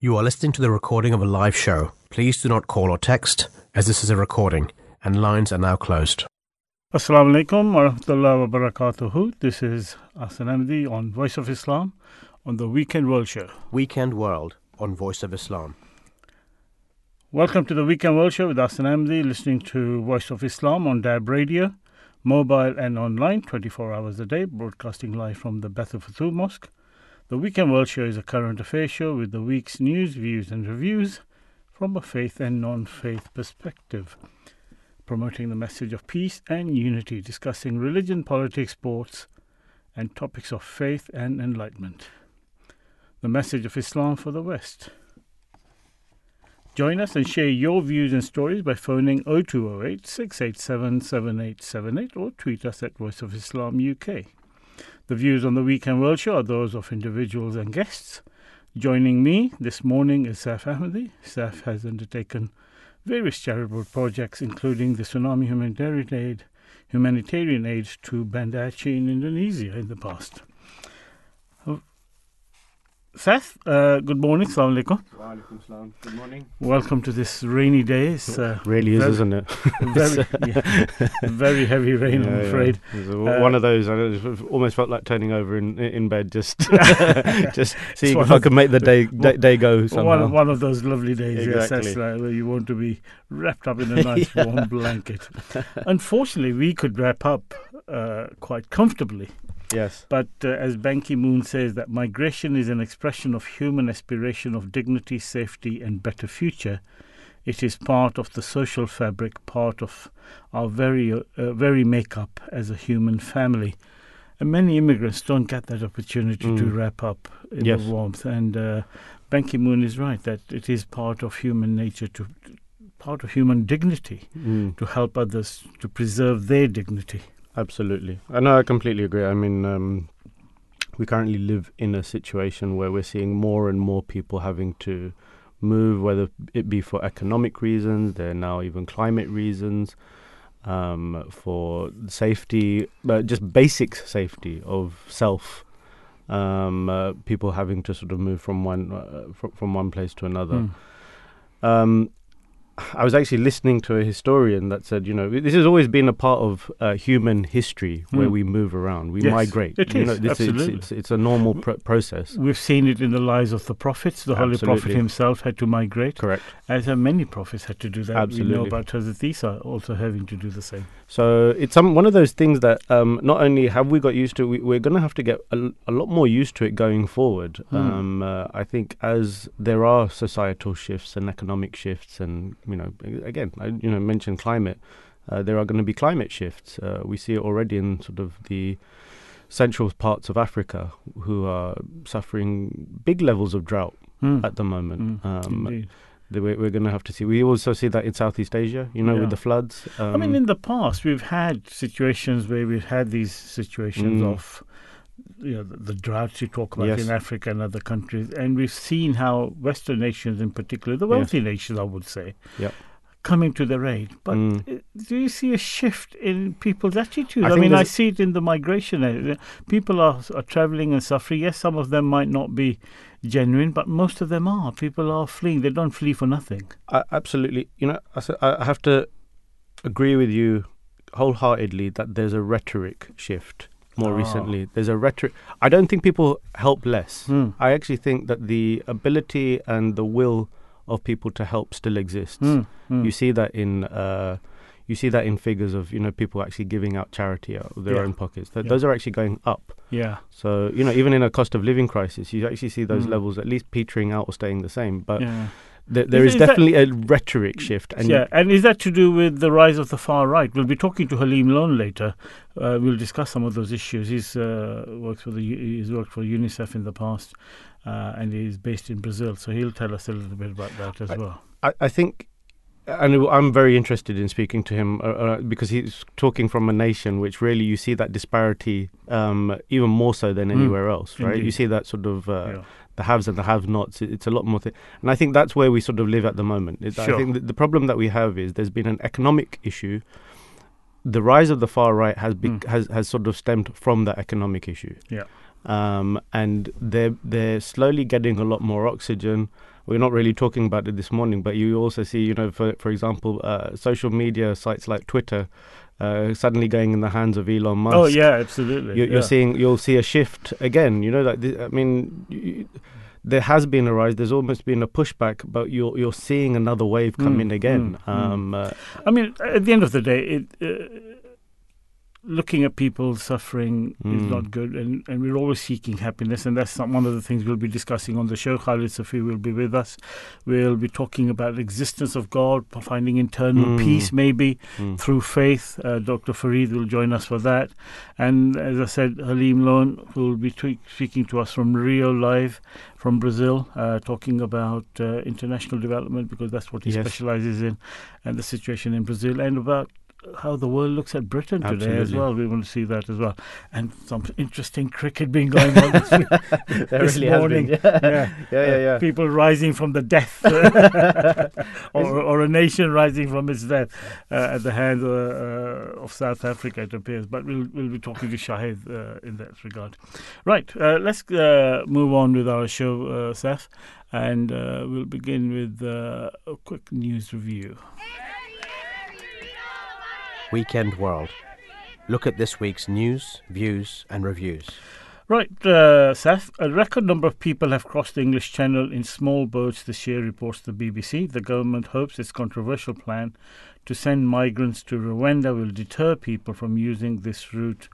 [0.00, 1.90] You are listening to the recording of a live show.
[2.08, 4.70] Please do not call or text, as this is a recording,
[5.02, 6.24] and lines are now closed.
[6.94, 9.34] Assalamu alaikum wa rahmatullahi wa barakatuhu.
[9.40, 11.94] This is Hassan Ahmadi on Voice of Islam
[12.46, 13.50] on the Weekend World Show.
[13.72, 15.74] Weekend World on Voice of Islam.
[17.32, 21.00] Welcome to the Weekend World Show with Hassan Ahmadi, listening to Voice of Islam on
[21.00, 21.74] DAB Radio,
[22.22, 26.70] mobile and online, 24 hours a day, broadcasting live from the Baitul Futuh Mosque.
[27.28, 30.66] The Weekend World Show is a current affairs show with the week's news, views, and
[30.66, 31.20] reviews
[31.70, 34.16] from a faith and non faith perspective,
[35.04, 39.26] promoting the message of peace and unity, discussing religion, politics, sports,
[39.94, 42.08] and topics of faith and enlightenment.
[43.20, 44.88] The message of Islam for the West.
[46.74, 52.64] Join us and share your views and stories by phoning 0208 687 7878 or tweet
[52.64, 54.37] us at Voice of Islam UK.
[55.08, 58.20] The views on the Weekend World Show are those of individuals and guests.
[58.76, 61.12] Joining me this morning is Saf Ahmadi.
[61.24, 62.50] Saf has undertaken
[63.06, 66.44] various charitable projects, including the tsunami humanitarian aid,
[66.88, 70.42] humanitarian aid to Banda Aceh in Indonesia in the past.
[73.18, 74.46] Seth, uh, good morning.
[74.46, 75.02] Assalamu alaikum.
[75.18, 75.92] Walaikum salam.
[76.02, 76.46] Good morning.
[76.60, 78.08] Welcome to this rainy day.
[78.12, 79.50] It's uh, really is, very- isn't it?
[79.80, 82.46] very, yeah, very heavy rain, I'm Yeah, yeah.
[82.48, 82.80] afraid.
[82.92, 83.88] It's a- Uh, one of those.
[83.88, 83.94] I
[84.52, 86.60] almost felt like turning over in in bed, just
[87.54, 90.20] just seeing if I could make the day day, day go somehow.
[90.20, 92.00] One, one of those lovely days, yes, that's Exactly.
[92.00, 95.28] right, where you want to be wrapped up in a nice warm blanket.
[95.86, 97.52] Unfortunately, we could wrap up
[97.88, 99.28] uh, quite comfortably.
[99.72, 100.06] Yes.
[100.08, 104.54] But uh, as Ban Ki moon says, that migration is an expression of human aspiration
[104.54, 106.80] of dignity, safety, and better future.
[107.44, 110.10] It is part of the social fabric, part of
[110.52, 113.74] our very, uh, very makeup as a human family.
[114.40, 116.74] And many immigrants don't get that opportunity to Mm.
[116.76, 117.82] wrap up in Yes.
[117.82, 118.24] the warmth.
[118.24, 118.82] And uh,
[119.30, 122.26] Ban Ki moon is right that it is part of human nature to,
[122.98, 127.22] part of human dignity Mm, to help others to preserve their dignity.
[127.60, 128.20] Absolutely.
[128.30, 128.58] I know.
[128.58, 129.24] I completely agree.
[129.24, 130.08] I mean, um,
[130.98, 135.12] we currently live in a situation where we're seeing more and more people having to
[135.60, 139.96] move, whether it be for economic reasons, there are now even climate reasons,
[140.64, 145.64] um, for safety, but just basic safety of self.
[146.28, 150.12] Um, uh, people having to sort of move from one uh, fr- from one place
[150.14, 150.68] to another.
[151.62, 151.66] Mm.
[151.66, 152.10] Um,
[152.94, 156.08] I was actually listening to a historian that said, you know, this has always been
[156.08, 158.30] a part of uh, human history where Mm.
[158.32, 159.78] we move around, we Yes, migrate.
[159.78, 160.74] it you is, know, this is- absolutely.
[160.76, 162.36] it's, it's a normal pr- process.
[162.36, 164.24] We've seen it in the lives of the prophets.
[164.24, 166.42] The Holy Prophet himself had to migrate, Correct.
[166.68, 168.14] as have many prophets had to do that.
[168.14, 168.68] We know Absolutely.
[168.68, 170.86] about Hazrat Isa also having to do the same.
[171.10, 174.36] So it's some one of those things that um, not only have we got used
[174.36, 177.06] to, we, we're going to have to get a lot more used to it going
[177.06, 177.56] forward.
[177.70, 177.76] Hmm.
[177.76, 182.92] Um, uh, I think as there are societal shifts and economic shifts, and you know,
[183.24, 184.78] again, I you know mentioned climate.
[185.30, 186.78] Uh, there are going to be climate shifts.
[186.78, 188.76] Uh, we see it already in sort of the
[189.48, 191.74] central parts of Africa, who are
[192.06, 194.44] suffering big levels of drought Mm.
[194.44, 195.22] at the moment.
[195.22, 195.86] Mm, Um,
[196.30, 197.24] we're, we're going to have to see.
[197.24, 199.20] We also see that in Southeast Asia, you know, Yeah.
[199.22, 199.88] with the floods.
[199.98, 204.32] Um, I mean, in the past, we've had situations where we've had these situations Mm.
[204.32, 204.62] of
[205.40, 207.00] you know, the, the droughts you talk about Yes.
[207.04, 211.40] in Africa and other countries, and we've seen how Western nations, in particular, the wealthy
[211.40, 212.74] nations, I would say, Yep.
[213.24, 214.10] coming to their aid.
[214.24, 214.82] But Mm.
[215.08, 217.46] do you see a shift in people's attitudes?
[217.46, 219.02] I I, mean, I see it in the migration.
[219.04, 219.36] uh,
[219.68, 221.40] People are, are traveling and suffering.
[221.40, 222.78] Yes, some of them might not be
[223.24, 224.72] genuine, but most of them are.
[224.72, 225.60] People are fleeing.
[225.62, 226.62] They don't flee for nothing.
[226.90, 227.68] I, absolutely.
[227.78, 228.22] You know, I,
[228.60, 229.08] I have to
[229.84, 230.64] agree with you
[231.14, 234.16] wholeheartedly that there's a rhetoric shift more Ah.
[234.16, 234.68] recently.
[234.74, 235.32] There's a rhetoric.
[235.62, 237.26] I don't think people help less.
[237.26, 237.50] Hmm.
[237.58, 240.48] I actually think that the ability and the will
[240.86, 242.38] of people to help still exists.
[242.38, 243.04] Mm, mm.
[243.04, 243.84] You see that in.
[243.84, 244.38] Uh,
[244.88, 247.84] you see that in figures of you know people actually giving out charity out of
[247.84, 248.00] their Yeah.
[248.02, 248.50] own pockets.
[248.50, 248.68] Th- Yeah.
[248.70, 249.72] Those are actually going up.
[249.90, 250.16] yeah.
[250.30, 253.10] So you know even in a cost of living crisis, you actually see those Mm.
[253.10, 255.00] levels at least petering out or staying the same.
[255.00, 255.48] But yeah.
[255.94, 258.78] Th- there Is- is, is that- definitely a rhetoric shift, and yeah, and is that
[258.80, 260.50] to do with the rise of the far right?
[260.54, 262.14] We'll be talking to Halim Lone later.
[262.60, 264.08] Uh, we'll discuss some of those issues.
[264.08, 267.32] He's uh, works for the he's worked for UNICEF in the past,
[267.86, 271.00] uh, and he's based in Brazil, so he'll tell us a little bit about that
[271.00, 271.40] as I- well.
[271.62, 272.28] I, I think,
[272.88, 276.72] and I'm very interested in speaking to him uh, uh, because he's talking from a
[276.72, 281.20] nation which really you see that disparity um, even more so than Mm, anywhere else,
[281.20, 281.42] right?
[281.42, 282.62] You see that sort of uh, yeah.
[282.96, 284.00] the haves and the have-nots.
[284.02, 286.36] It's a lot more, thi- and I think that's where we sort of live at
[286.36, 286.78] the moment.
[286.82, 287.14] It, Sure.
[287.14, 290.00] I think the, the problem that we have is there's been an economic issue.
[291.04, 292.64] The rise of the far right has be, Mm.
[292.66, 294.94] has has sort of stemmed from that economic issue.
[295.10, 295.24] Yeah.
[295.66, 299.48] um, and they're they're slowly getting a lot more oxygen.
[299.88, 302.74] We're not really talking about it this morning, but you also see, you know, for
[302.78, 305.48] for example, uh, social media sites like Twitter
[306.00, 307.96] uh, suddenly going in the hands of Elon Musk.
[307.96, 308.96] Oh yeah, absolutely.
[308.98, 309.20] You, are yeah.
[309.20, 311.02] seeing you'll see a shift again.
[311.02, 312.26] You know, like th- I mean.
[312.28, 312.68] You,
[313.24, 314.14] there has been a rise.
[314.16, 317.98] There's almost been a pushback, but you're you're seeing another wave come Mm, in again.
[318.06, 318.32] mm, mm.
[318.32, 318.70] um, uh,
[319.06, 320.88] I mean, at the end of the day, it, uh,
[322.24, 324.28] looking at people suffering is Mm.
[324.30, 327.56] not good, and, and we're always seeking happiness, and that's one of the things we'll
[327.56, 328.58] be discussing on the show.
[328.58, 329.96] Khalid Safi will be with us.
[330.44, 333.78] We'll be talking about the existence of God, finding internal Mm.
[333.78, 334.98] peace, maybe mm.
[335.00, 335.78] through faith.
[335.84, 336.32] Uh, Dr.
[336.32, 337.70] Farid will join us for that.
[338.18, 342.60] And as I said, Halim Lone will be tweak speaking to us from Rio Live
[342.96, 347.06] from Brazil, uh, talking about uh, international development because that's what he Yes.
[347.06, 347.78] specializes in,
[348.24, 349.88] and the situation in Brazil, and about
[350.38, 352.34] how the world looks at Britain today as well.
[352.34, 353.36] We want to see that as well.
[353.72, 356.28] And some interesting cricket being going on this, week,
[356.88, 357.66] this really morning.
[357.66, 357.80] been.
[357.82, 358.30] Yeah, yeah.
[358.50, 358.78] yeah, yeah.
[358.78, 358.98] yeah.
[358.98, 360.44] People rising from the death,
[361.94, 363.88] or, or a nation rising from its death
[364.30, 367.26] uh, at the hands uh, uh, of South Africa, it appears.
[367.26, 369.96] But we'll we'll be talking to Shahid uh, in that regard.
[370.44, 373.68] Right, uh, let's uh, move on with our show, uh, Seth,
[374.12, 377.76] and uh, we'll begin with uh, a quick news review.
[380.50, 381.28] Weekend World.
[382.08, 384.66] Look at this week's news, views, and reviews.
[385.28, 386.50] Right, uh, Seth.
[386.58, 390.22] A record number of people have crossed the English Channel in small boats this year,
[390.22, 391.30] reports the BBC.
[391.30, 393.36] The government hopes its controversial plan
[393.84, 397.90] to send migrants to Rwanda will deter people from using this route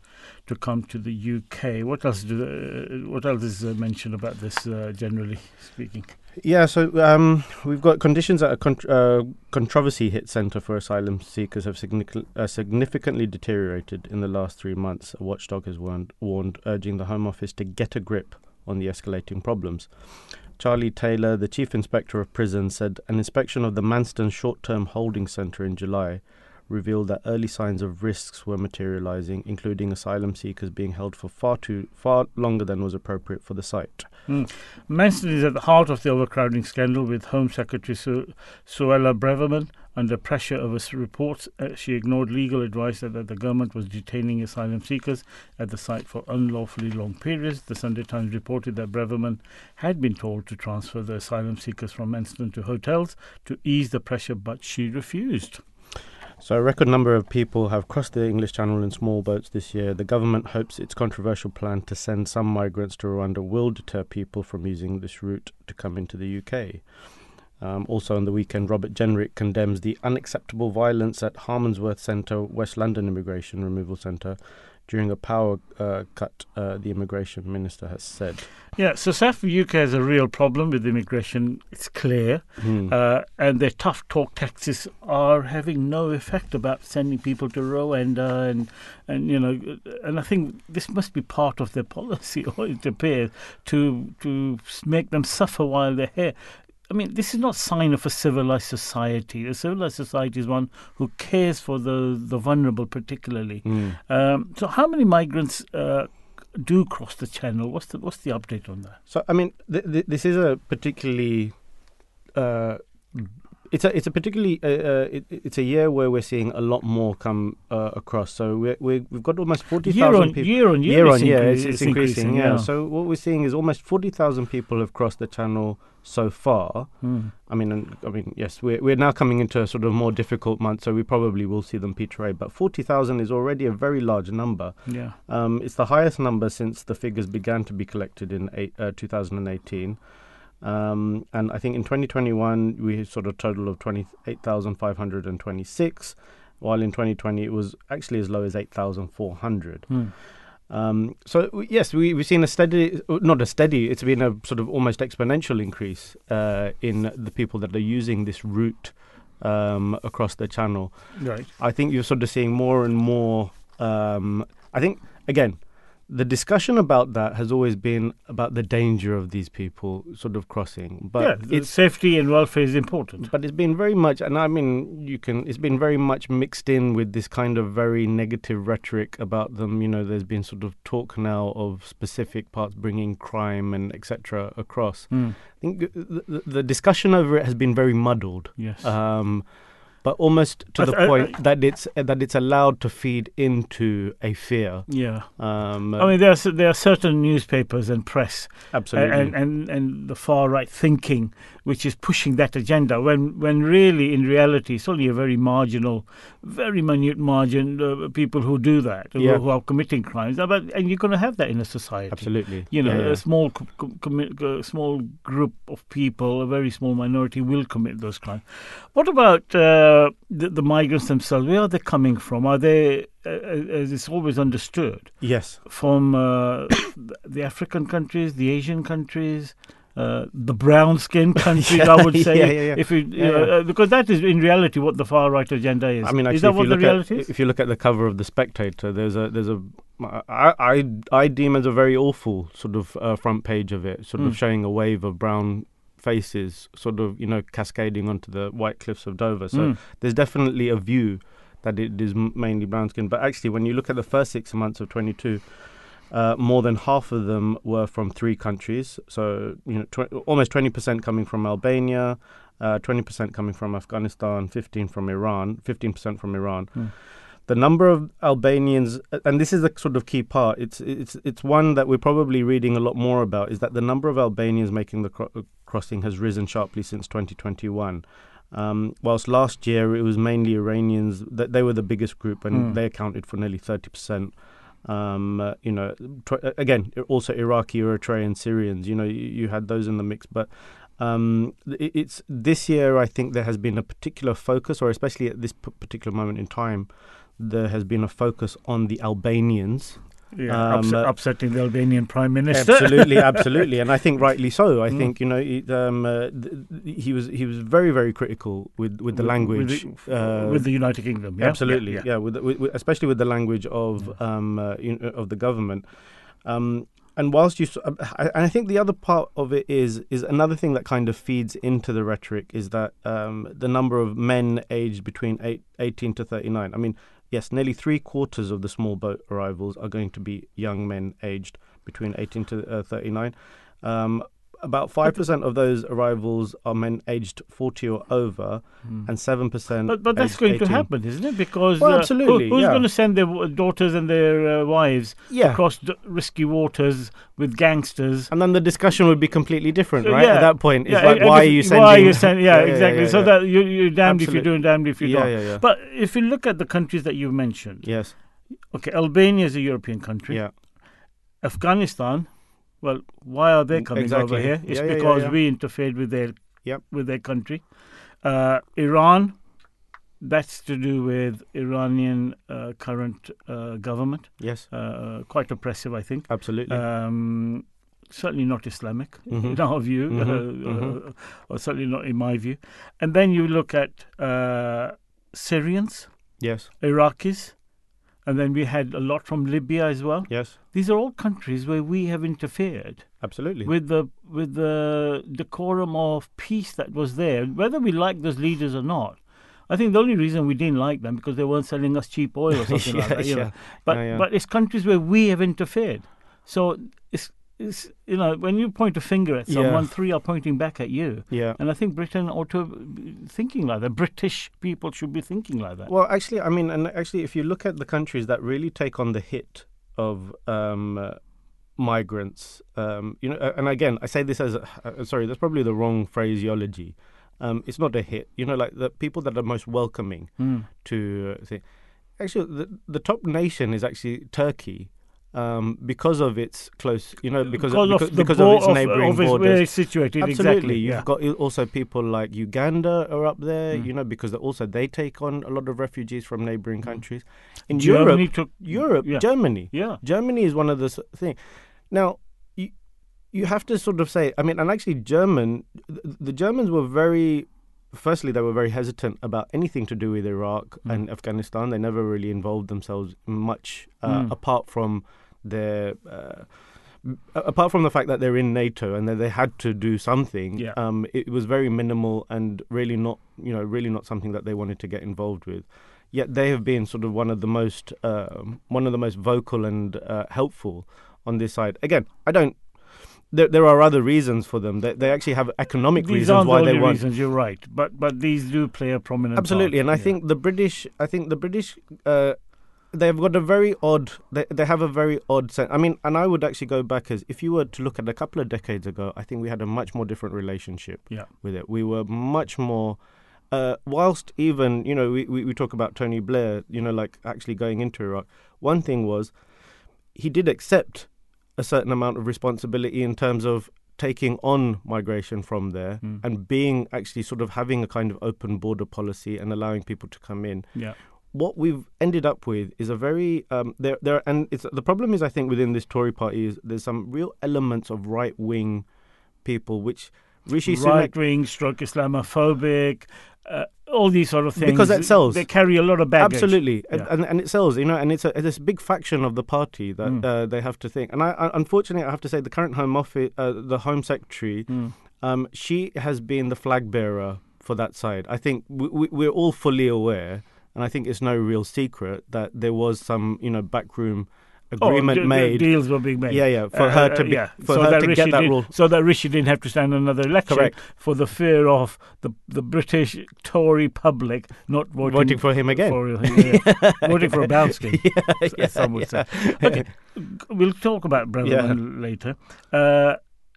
[0.46, 1.84] to come to the UK.
[1.84, 2.22] What else?
[2.22, 6.04] Do, uh, what else is uh, mentioned about this, uh, generally speaking?
[6.42, 9.22] Yeah, so um, we've got conditions at a con- uh,
[9.52, 14.74] controversy hit centre for asylum seekers have signic- uh, significantly deteriorated in the last three
[14.74, 15.14] months.
[15.20, 18.34] A watchdog has warned, warned, urging the Home Office to get a grip
[18.66, 19.88] on the escalating problems.
[20.58, 24.86] Charlie Taylor, the Chief Inspector of Prisons, said an inspection of the Manston Short Term
[24.86, 26.20] Holding Centre in July
[26.68, 31.56] revealed that early signs of risks were materialising, including asylum seekers being held for far
[31.56, 34.04] too far longer than was appropriate for the site.
[34.88, 38.32] Manston is at the heart of the overcrowding scandal, with Home Secretary Su-
[38.66, 41.48] Suella Braverman under pressure of his reports.
[41.58, 45.24] Uh, she ignored legal advice that, that the government was detaining asylum seekers
[45.58, 47.62] at the site for unlawfully long periods.
[47.62, 49.38] The Sunday Times reported that Braverman
[49.76, 54.00] had been told to transfer the asylum seekers from Manston to hotels to ease the
[54.00, 55.60] pressure, but she refused.
[56.40, 59.72] So, a record number of people have crossed the English Channel in small boats this
[59.72, 59.94] year.
[59.94, 64.42] The government hopes its controversial plan to send some migrants to Rwanda will deter people
[64.42, 66.80] from using this route to come into the UK.
[67.62, 72.76] Um, also, on the weekend, Robert Jenrick condemns the unacceptable violence at Harmondsworth Centre, West
[72.76, 74.36] London Immigration Removal Centre,
[74.86, 78.36] during a power uh, cut, uh, the immigration minister has said.
[78.76, 81.60] Yeah, so South UK has a real problem with immigration.
[81.70, 82.42] It's clear.
[82.56, 82.92] Hmm.
[82.92, 88.50] Uh, and their tough talk taxes are having no effect about sending people to Rwanda
[88.50, 88.68] and
[89.06, 92.84] and you know and I think this must be part of their policy or it
[92.84, 93.30] appears
[93.66, 96.34] to to make them suffer while they're here.
[96.94, 99.48] I mean, this is not sign of a civilized society.
[99.48, 103.58] A civilized society is one who cares for the the vulnerable, particularly.
[103.60, 103.88] Hmm.
[104.08, 106.06] Um, so, how many migrants uh,
[106.62, 107.68] do cross the channel?
[107.70, 109.00] What's the what's the update on that?
[109.04, 111.52] So I mean, th- th- this is a particularly,
[112.36, 112.78] uh,
[113.72, 116.60] it's a it's a particularly uh, uh, it, it's a year where we're seeing a
[116.60, 118.30] lot more come uh, across.
[118.30, 120.44] So we we we've got almost forty on people.
[120.44, 122.36] year on year, Year it's on year, it's increasing.
[122.36, 122.56] yeah.
[122.56, 126.86] So what we're seeing is almost forty thousand people have crossed the channel so far.
[127.00, 127.30] Hmm.
[127.48, 130.60] I mean, I mean, yes, we're we're now coming into a sort of more difficult
[130.60, 132.32] month, so we probably will see them peter away.
[132.32, 134.74] But forty thousand is already a very large number.
[134.86, 135.12] yeah.
[135.28, 138.92] Um, it's the highest number since the figures began to be collected in eight, uh,
[138.94, 139.98] 2018.
[140.62, 146.16] Um, and I think in 2021 we had sort of total of 28,526,
[146.58, 149.84] while in 2020 it was actually as low as 8,400.
[149.88, 150.06] Hmm.
[150.70, 154.60] Um, so yes, we, we've seen a steady, not a steady, it's been a sort
[154.60, 158.92] of almost exponential increase uh, in the people that are using this route
[159.42, 160.92] um, across the channel.
[161.20, 161.46] Right.
[161.60, 163.50] I think you're sort of seeing more and more.
[163.78, 165.58] Um, I think again,
[166.08, 170.48] the discussion about that has always been about the danger of these people sort of
[170.48, 173.30] crossing, but yeah, it's safety and welfare is important.
[173.30, 175.46] but it's been very much, and I mean, you can.
[175.48, 179.80] It's been very much mixed in with this kind of very negative rhetoric about them.
[179.80, 184.52] You know, there's been sort of talk now of specific parts bringing crime and etc.
[184.56, 185.06] across.
[185.06, 185.30] Hmm.
[185.30, 188.50] I think the, the, the discussion over it has been very muddled.
[188.56, 188.84] Yes.
[188.84, 189.44] Um,
[190.04, 193.30] but almost to I the th- I- point that it's that it's allowed to feed
[193.36, 194.84] into a fear.
[194.86, 195.22] Yeah.
[195.40, 199.18] Um, I mean, there are, there are certain newspapers and press absolutely.
[199.20, 201.32] and, and, and the far right thinking
[201.64, 206.04] which is pushing that agenda when, when really, in reality, it's only a very marginal,
[206.42, 209.38] very minute margin uh, people who do that, who- Yeah.
[209.38, 210.38] who, are committing crimes.
[210.38, 212.12] Uh, But, and you're going to have that in a society.
[212.12, 212.60] absolutely.
[212.76, 213.12] You know, Yeah, yeah.
[213.12, 217.64] a small co- co- commi- uh, small group of people, a very small minority, will
[217.64, 218.42] commit those crimes.
[218.92, 219.93] What about uh,
[220.40, 221.46] the, the migrants themselves?
[221.46, 222.46] Where are they coming from?
[222.46, 223.30] Are they, uh,
[223.80, 225.60] as it's always understood, yes.
[225.68, 226.66] from uh,
[227.36, 229.54] the African countries, the Asian countries,
[229.96, 232.34] uh, the brown skinned countries, I would say.
[232.38, 232.74] Yeah, yeah, yeah.
[232.78, 233.36] If you, Yeah, yeah.
[233.54, 236.04] uh, because that is in reality what the far right agenda is.
[236.06, 237.30] I mean, actually, is that if what you the look reality at is?
[237.30, 239.60] if you look at the cover of the Spectator, there's a there's a
[240.28, 240.84] I I,
[241.22, 244.26] I deem as a very awful sort of uh, front page of it, sort Mm.
[244.28, 245.66] of showing a wave of brown
[246.08, 249.48] faces, sort of you know cascading onto the white cliffs of Dover.
[249.48, 249.76] So Mm.
[250.00, 251.18] there's definitely a view
[251.62, 252.12] that it is
[252.46, 253.08] mainly brown skin.
[253.08, 255.40] But actually, when you look at the first six months of 22.
[256.12, 259.24] Uh, more than half of them were from three countries, so
[259.66, 262.18] you know, tw- almost twenty percent coming from Albania,
[262.60, 266.68] uh, twenty percent coming from Afghanistan, fifteen from Iran, fifteen percent from Iran.
[266.74, 266.86] Hmm.
[267.46, 270.58] The number of Albanians, and this is the sort of key part.
[270.58, 273.52] It's it's it's one that we're probably reading a lot more about.
[273.52, 275.30] Is that the number of Albanians making the cro-
[275.66, 278.04] crossing has risen sharply since 2021.
[278.52, 282.56] Um, whilst last year it was mainly Iranians, that they were the biggest group, and
[282.68, 282.72] Hmm.
[282.74, 284.34] they accounted for nearly 30 percent.
[284.86, 285.94] Um, uh, you know,
[286.26, 288.86] tw- again, also Iraqi, Eritrean, Syrians.
[288.88, 290.48] You know, you, you had those in the mix, but
[291.00, 292.96] um, it, it's this year.
[292.96, 296.38] I think there has been a particular focus, or especially at this p- particular moment
[296.38, 296.88] in time,
[297.38, 299.98] there has been a focus on the Albanians.
[300.36, 302.72] Yeah, um, upset, uh, upsetting the Albanian prime minister.
[302.72, 304.82] Absolutely, absolutely, and I think rightly so.
[304.82, 304.98] I Mm.
[304.98, 309.00] think you know it, um, uh, th- he was he was very very critical with,
[309.00, 309.84] with the With- language.
[309.84, 311.38] with the, uh, with the United Kingdom.
[311.38, 311.46] Yeah?
[311.46, 312.16] Absolutely, Yeah, yeah, yeah.
[312.16, 315.84] with, with, especially with the language of um, uh, you know, of the government.
[316.44, 320.24] Um, and whilst you, uh, I, I think the other part of it is is
[320.24, 324.16] another thing that kind of feeds into the rhetoric is that um, the number of
[324.18, 326.74] men aged between eight, 18 to thirty nine.
[326.74, 326.96] I mean,
[327.34, 331.14] yes, nearly three quarters of the small boat arrivals are going to be young men
[331.22, 333.34] aged between eighteen to uh, thirty nine.
[333.82, 334.22] Um,
[334.64, 339.08] about five percent of those arrivals are men aged forty or over, Mm.
[339.08, 339.88] and seven percent.
[339.88, 341.36] But, but that's going to happen, isn't it?
[341.38, 342.68] Because Well, uh, who- absolutely, who's yeah.
[342.74, 343.28] going to send their
[343.62, 348.28] daughters and their uh, wives Yeah, across d- risky waters with gangsters?
[348.32, 350.26] And then the discussion would be completely different, Uh, right?
[350.26, 350.34] yeah.
[350.34, 351.82] At that point, it's like, why are you sending?
[351.84, 352.44] Why are you sending?
[352.50, 353.06] Yeah, exactly.
[353.08, 355.60] so that you, you're damned if you do and damned if you don't.
[355.60, 358.14] But if you look at the countries that you've mentioned, yes,
[358.74, 360.36] okay, Albania is a European country.
[360.36, 360.50] yeah,
[361.42, 362.26] Afghanistan,
[362.86, 363.00] well,
[363.36, 364.36] why are they coming Exactly.
[364.36, 364.58] over here?
[364.70, 365.30] It's Yeah, yeah, yeah, because yeah.
[365.36, 366.30] we interfered with their
[366.70, 366.80] Yep.
[366.96, 367.58] with their country.
[368.32, 369.22] Uh, Iran,
[370.34, 374.24] that's to do with Iranian uh, current uh, government.
[374.50, 376.26] yes, Uh, quite oppressive, I think.
[376.30, 376.76] absolutely.
[376.76, 377.64] Um,
[378.10, 379.44] certainly not Islamic Mhm.
[379.52, 381.08] in our view, Mhm, uh, mhm.
[381.08, 381.12] uh,
[381.48, 382.56] or certainly not in my view.
[383.00, 384.86] And then you look at uh,
[385.34, 386.08] Syrians,
[386.40, 387.54] yes, Iraqis,
[388.26, 390.24] and then we had a lot from Libya as well.
[390.30, 393.66] yes, These are all countries where we have interfered absolutely.
[393.66, 398.74] with the with the decorum of peace that was there, whether we like those leaders
[398.74, 399.18] or not.
[399.70, 402.36] I think the only reason we didn't like them because they weren't selling us cheap
[402.36, 403.24] oil or something like that.
[403.24, 403.50] Yeah.
[403.84, 404.18] But Yeah, yeah.
[404.18, 406.02] but it's countries where we have interfered.
[406.44, 406.78] So
[407.58, 409.54] it's you know when you point a finger at Yeah.
[409.62, 411.22] someone, three are pointing back at you.
[411.30, 411.54] yeah.
[411.58, 413.90] And I think Britain ought to be thinking like that.
[413.90, 415.88] British people should be thinking like that.
[415.90, 418.98] Well, actually, I mean, and actually, if you look at the countries that really take
[418.98, 421.14] on the hit of um, uh,
[421.76, 425.62] migrants, um, you know, and again, I say this as a, uh, sorry, that's probably
[425.62, 426.94] the wrong phraseology.
[427.40, 430.64] Um, it's not a hit, you know, like the people that are most welcoming Mm.
[430.84, 431.62] to uh, say,
[432.20, 434.90] actually, the, the top nation is actually Turkey.
[435.34, 438.66] Um, because of its close, you know, because because because, of the because of its
[438.68, 439.46] neighbouring of its- borders.
[439.48, 440.22] where it's situated.
[440.22, 440.78] Absolutely, Exactly.
[440.78, 441.02] you've yeah.
[441.04, 443.84] got also people like Uganda are up there, Mm.
[443.86, 446.84] you know, because also they take on a lot of refugees from neighbouring Mm.
[446.84, 447.22] countries.
[447.68, 449.18] In Germany Europe, took Europe, Yeah.
[449.18, 449.96] Germany, yeah.
[450.04, 451.34] Germany is one of the thing.
[451.90, 452.20] Now,
[452.54, 452.68] you
[453.32, 455.64] you have to sort of say, I mean, and actually, German,
[456.28, 457.46] the Germans were very.
[457.96, 460.92] Firstly, they were very hesitant about anything to do with Iraq Mm.
[460.94, 461.70] and Afghanistan.
[461.70, 464.30] They never really involved themselves much, uh, Mm.
[464.32, 465.04] apart from
[465.44, 466.44] their uh,
[467.34, 470.58] apart from the fact that they're in NATO and that they had to do something.
[470.58, 470.72] Yeah.
[470.76, 474.54] Um, it was very minimal and really not, you know, really not something that they
[474.54, 475.64] wanted to get involved with.
[476.10, 479.16] Yet they have been sort of one of the most, um one of the most
[479.16, 480.86] vocal and uh, helpful
[481.26, 481.76] on this side.
[481.82, 482.56] Again, I don't.
[483.32, 484.80] there, there are other reasons for them.
[484.80, 486.94] They, they actually have economic These reasons why the they want.
[486.94, 487.18] reasons.
[487.18, 489.38] You're right, but but these do play a prominent.
[489.38, 489.80] Absolutely, part.
[489.86, 490.04] and I Yeah.
[490.06, 492.34] think the British, I think the British, uh,
[492.94, 494.12] they've got a very odd.
[494.32, 495.68] They they have a very odd sense.
[495.72, 498.08] I mean, and I would actually go back as if you were to look at
[498.08, 499.12] a couple of decades ago.
[499.16, 501.24] I think we had a much more different relationship Yeah.
[501.42, 501.68] with it.
[501.68, 502.96] We were much more.
[503.52, 507.18] Uh, whilst even you know we, we, we talk about Tony Blair, you know, like
[507.24, 508.26] actually going into Iraq.
[508.60, 509.30] One thing was
[510.14, 511.06] he did accept
[511.56, 516.20] a certain amount of responsibility in terms of taking on migration from there Mm.
[516.24, 520.08] and being actually sort of having a kind of open border policy and allowing people
[520.08, 520.64] to come in.
[520.74, 520.94] Yeah.
[521.42, 525.12] What we've ended up with is a very um, there there and it's the problem
[525.14, 528.84] is I think within this Tory party is there's some real elements of right wing
[529.42, 530.12] people which
[530.46, 533.04] Rishi right wing stroke Islamophobic,
[533.50, 534.72] uh, all these sort of things.
[534.72, 535.34] Because that sells.
[535.34, 536.34] They carry a lot of baggage.
[536.34, 537.06] Absolutely, and, Yeah.
[537.10, 539.92] and and it sells, you know, and it's a this big faction of the party
[539.92, 540.24] that Mm.
[540.24, 541.12] uh, they have to think.
[541.12, 544.02] And I, I unfortunately I have to say the current Home Office, uh, the Home
[544.02, 544.92] Secretary, Mm.
[545.22, 548.26] um, she has been the flag bearer for that side.
[548.28, 550.42] I think we, we, we're all fully aware,
[550.74, 554.28] and I think it's no real secret that there was some you know backroom
[554.82, 555.58] Oh, agreement d- d- made.
[555.58, 556.32] deals were being made.
[556.34, 557.50] Yeah, yeah, for Uh, her to be, yeah.
[557.60, 558.64] for so her that to Rishi get that rule.
[558.70, 560.80] so that Rishi didn't have to stand another election Correct.
[560.96, 565.90] for the fear of the the British Tory public not voting, Voting for him again.
[565.92, 568.00] for, yeah, voting for a bounce game.
[568.58, 569.24] yeah, some would say.
[569.62, 569.84] Okay,
[570.48, 572.34] we'll talk about Braverman later.
[572.72, 573.14] Uh,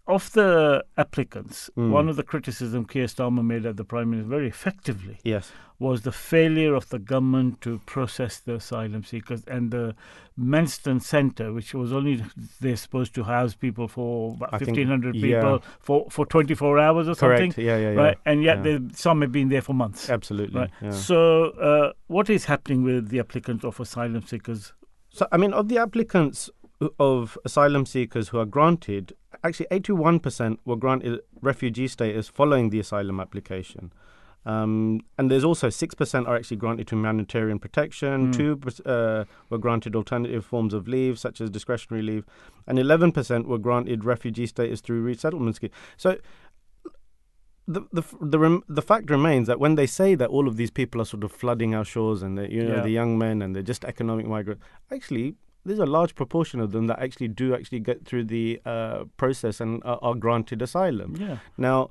[0.07, 1.89] of the applicants, Mm.
[1.91, 6.01] one of the criticism Keir Starmer made at the Prime Minister very effectively Yes, was
[6.01, 9.95] the failure of the government to process the asylum seekers and the
[10.39, 12.23] Manston Centre, which was only
[12.61, 15.57] they're supposed to house people for about I think- 1,500 people yeah.
[15.79, 17.51] for, for 24 hours or something.
[17.51, 17.57] correct.
[17.57, 17.99] Yeah, yeah, yeah.
[18.01, 18.79] Right, and yet yeah.
[18.93, 20.09] some have been there for months.
[20.09, 20.61] Absolutely.
[20.61, 20.69] Right.
[20.81, 20.91] yeah.
[20.91, 24.73] So, uh, what is happening with the applicants of asylum seekers?
[25.09, 26.49] So, I mean, of the applicants
[26.99, 33.19] of asylum seekers who are granted, actually 81% were granted refugee status following the asylum
[33.19, 33.91] application.
[34.45, 38.35] Um, and there's also 6% are actually granted humanitarian protection, Mm.
[38.83, 42.25] 2 uh, were granted alternative forms of leave, such as discretionary leave,
[42.65, 45.71] and 11% were granted refugee status through resettlement scheme.
[45.97, 46.17] So
[47.67, 50.71] the the the rem- the fact remains that when they say that all of these
[50.71, 52.81] people are sort of flooding our shores and they're, you know Yeah.
[52.83, 55.35] the young men and they're just economic migrants, actually
[55.67, 59.59] there's a large proportion of them that actually do actually get through the uh, process
[59.59, 61.15] and are, are granted asylum.
[61.19, 61.37] Yeah.
[61.57, 61.89] Now,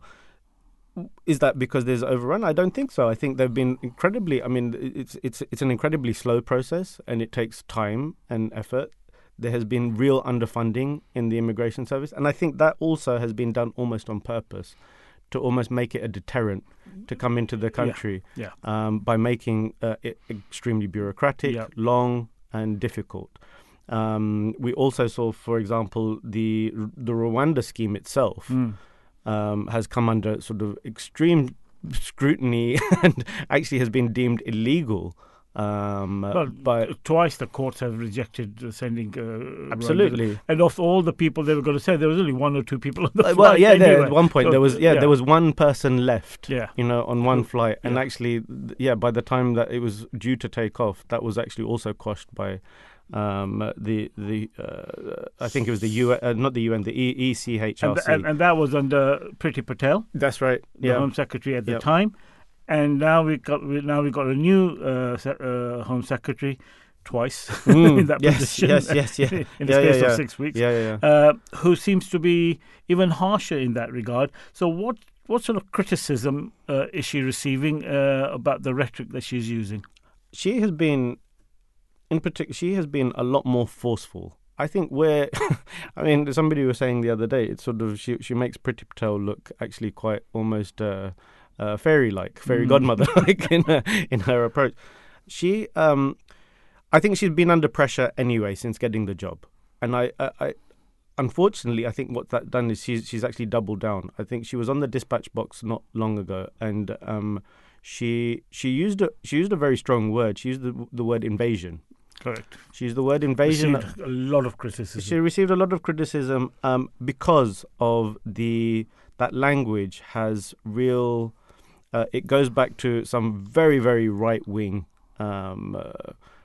[1.27, 2.43] is that because there's overrun?
[2.43, 3.09] I don't think so.
[3.09, 4.43] I think they've been incredibly.
[4.43, 8.91] I mean, it's it's it's an incredibly slow process, and it takes time and effort.
[9.39, 13.35] There has been real underfunding in the immigration service, and I think that also has
[13.35, 14.75] been done almost on purpose
[15.31, 16.65] to almost make it a deterrent
[17.09, 18.51] to come into the country yeah.
[18.65, 21.67] um, by making uh, it extremely bureaucratic, Yeah.
[21.77, 23.31] long, and difficult.
[23.89, 28.75] Um, we also saw, for example, the the Rwanda scheme itself Mm.
[29.27, 31.55] um, has come under sort of extreme
[31.93, 35.17] scrutiny and actually has been deemed illegal.
[35.55, 39.09] Um, Well, but Twice the courts have rejected sending.
[39.17, 39.73] Uh, Rwanda.
[39.73, 40.39] absolutely.
[40.49, 42.63] And of all the people they were going to send, there was only one or
[42.63, 43.37] two people on the Uh, flight.
[43.39, 44.07] well, yeah, there, anyway.
[44.07, 45.01] at one point So, there was yeah, yeah.
[45.01, 46.51] there was one person left.
[46.51, 46.69] Yeah.
[46.77, 48.01] You know, on one flight, and Yeah.
[48.03, 48.43] actually,
[48.79, 51.93] yeah, by the time that it was due to take off, that was actually also
[51.95, 52.61] quashed by
[53.13, 56.83] um, uh, the the uh, I think it was the UN, uh, not the UN,
[56.83, 57.83] the e- ECHRC.
[57.83, 60.61] And, th- and, and that was under Priti Patel, That's right.
[60.81, 61.81] the Yeah, Home Secretary at the Yep.
[61.81, 62.17] time.
[62.69, 66.59] And now we got we, now we got a new uh, uh, Home Secretary
[67.05, 68.69] twice Mm, in that yes, position.
[68.71, 69.45] yes, yes, yeah.
[69.61, 70.09] in the Yeah, yeah, space yeah.
[70.11, 70.59] of six weeks.
[70.59, 71.09] yeah, yeah, yeah.
[71.09, 74.33] uh, who seems to be even harsher in that regard.
[74.53, 74.97] So, what
[75.29, 79.85] what sort of criticism uh, is she receiving uh, about the rhetoric that she's using?
[80.33, 81.17] she has been
[82.11, 85.29] in particular she has been a lot more forceful i think where
[85.97, 88.89] i mean somebody was saying the other day it's sort of she she makes Priti
[88.89, 91.11] Patel look actually quite almost uh,
[91.59, 92.69] uh fairy like fairy Mm.
[92.69, 94.75] godmother like in her, in her approach
[95.27, 96.17] she um
[96.93, 99.47] i think she's been under pressure anyway since getting the job
[99.83, 100.55] and i i, I
[101.19, 104.55] unfortunately i think what that done is she's she's actually doubled down i think she
[104.57, 107.43] was on the dispatch box not long ago and um
[107.89, 110.41] she she used a she used a very strong word.
[110.41, 111.83] She used the the word invasion.
[112.21, 112.57] Correct.
[112.73, 113.75] She used the word invasion.
[113.75, 115.01] Received a lot of criticism.
[115.01, 118.87] She received a lot of criticism um, because of the
[119.19, 121.35] that language has real.
[121.93, 124.87] Uh, it goes back to some very very right wing
[125.19, 125.93] um, uh,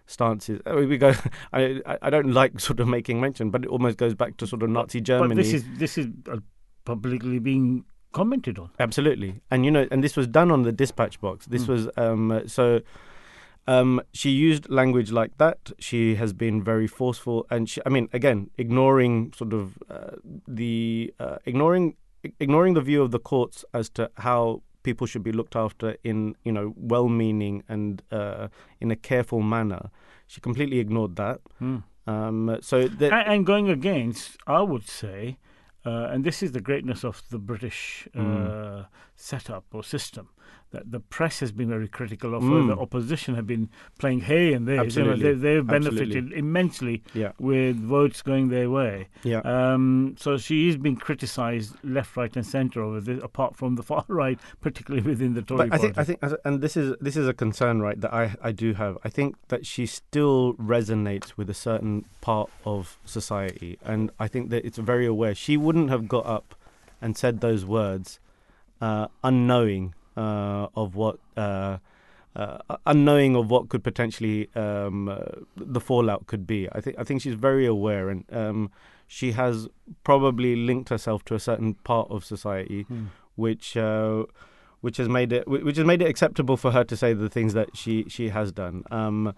[0.05, 0.61] stances.
[0.65, 1.13] I mean, we go.
[1.53, 4.63] I I- don't like sort of making mention, but it almost goes back to sort
[4.63, 5.35] of Nazi Germany.
[5.35, 6.37] But this is this is uh,
[6.85, 8.69] publicly being commented on.
[8.79, 11.45] Absolutely, and you know, and this was done on the dispatch box.
[11.47, 11.67] This Mm.
[11.69, 12.81] was um, so.
[13.67, 15.71] Um, she used language like that.
[15.79, 20.15] She has been very forceful, and she, I mean, again, ignoring sort of uh,
[20.47, 21.95] the uh, ignoring
[22.39, 26.35] ignoring the view of the courts as to how people should be looked after in
[26.43, 28.47] you know well-meaning and uh,
[28.79, 29.89] in a careful manner.
[30.27, 31.39] She completely ignored that.
[31.61, 31.83] Mm.
[32.07, 35.37] Um, so that, and, and going against, I would say,
[35.85, 38.85] uh, and this is the greatness of the British uh, Mm.
[39.15, 40.29] setup or system
[40.71, 42.69] that the press has been very critical of Mm.
[42.69, 42.75] her.
[42.75, 43.67] The opposition have been
[43.99, 44.85] playing hay and there.
[44.85, 46.37] You know, they, they've benefited Absolutely.
[46.37, 49.09] immensely yeah, with votes going their way.
[49.23, 49.39] yeah.
[49.39, 53.83] Um, so she is being criticised left, right, and centre over this, apart from the
[53.91, 56.17] far right, particularly within the Tory But I think, I party.
[56.21, 57.99] think, and this is this is a concern, right?
[57.99, 58.97] That I I do have.
[59.03, 64.49] I think that she still resonates with a certain part of society, and I think
[64.51, 65.35] that it's very aware.
[65.35, 66.55] She wouldn't have got up
[67.01, 68.19] and said those words,
[68.79, 69.95] uh, unknowing
[70.75, 71.17] of what.
[71.37, 71.77] Uh,
[72.33, 75.17] uh, unknowing of what could potentially um, uh,
[75.57, 78.71] the fallout could be, I think I think she's very aware, and um,
[79.05, 79.67] she has
[80.05, 83.07] probably linked herself to a certain part of society Hmm.
[83.35, 84.23] which uh,
[84.79, 87.53] which has made it which has made it acceptable for her to say the things
[87.53, 88.83] that she she has done.
[88.91, 89.33] Um,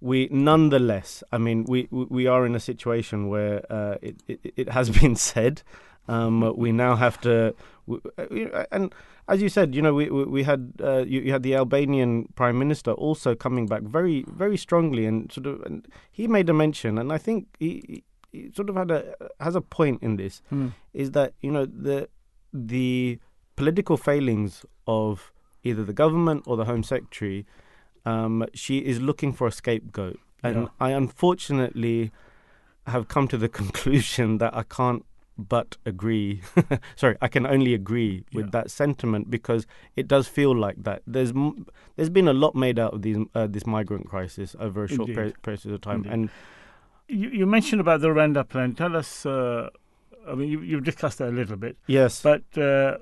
[0.00, 4.68] we nonetheless, I mean, we we are in a situation where uh, it, it it
[4.70, 5.62] has been said.
[6.08, 7.52] Um, we now have to, uh,
[8.72, 8.94] and
[9.28, 12.58] as you said, you know, we we, had uh, you, you had the Albanian prime
[12.58, 16.98] minister also coming back very very strongly and sort of, and he made a mention,
[16.98, 20.68] and I think he, he sort of had a has a point in this Hmm.
[20.92, 22.08] is that you know the
[22.52, 23.18] the
[23.56, 27.44] political failings of either the government or the Home Secretary,
[28.06, 30.68] um, she is looking for a scapegoat, and Yeah.
[30.80, 32.10] I unfortunately
[32.86, 35.04] have come to the conclusion that I can't
[35.48, 36.42] but agree.
[36.96, 38.50] Sorry, I can only agree with Yeah.
[38.52, 41.02] that sentiment because it does feel like that.
[41.06, 41.32] There's
[41.96, 45.00] there's been a lot made out of these uh, this migrant crisis over a short
[45.08, 45.14] Indeed.
[45.14, 46.12] period, period of time, Indeed.
[46.12, 46.30] and
[47.08, 48.74] You, you mentioned about the Rwanda plan.
[48.74, 49.26] Tell us.
[49.26, 49.68] Uh,
[50.28, 52.98] I mean, you, you've discussed that a little bit, yes, but uh,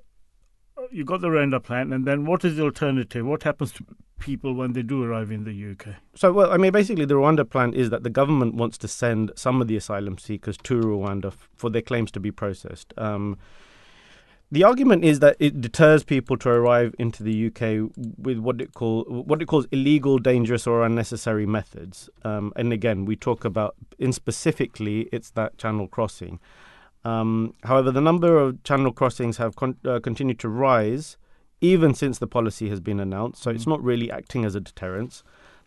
[0.91, 3.27] you got the Rwanda plan, and then what is the alternative?
[3.27, 3.85] What happens to
[4.19, 5.95] people when they do arrive in the UK?
[6.15, 9.33] So, well, I mean, basically, the Rwanda plan is that the government wants to send
[9.37, 12.93] some of the asylum seekers to Rwanda f- for their claims to be processed.
[12.97, 13.39] Um,
[14.51, 18.73] the argument is that it deters people to arrive into the UK with what it
[18.73, 22.09] call what it calls illegal, dangerous, or unnecessary methods.
[22.25, 26.41] Um, and again, we talk about in specifically, it's that channel crossing.
[27.09, 31.17] Um, however, the number of channel crossings have con- uh, continued to rise
[31.61, 33.43] even since the policy has been announced.
[33.43, 33.73] So it's Mm.
[33.75, 35.23] not really acting as a deterrence.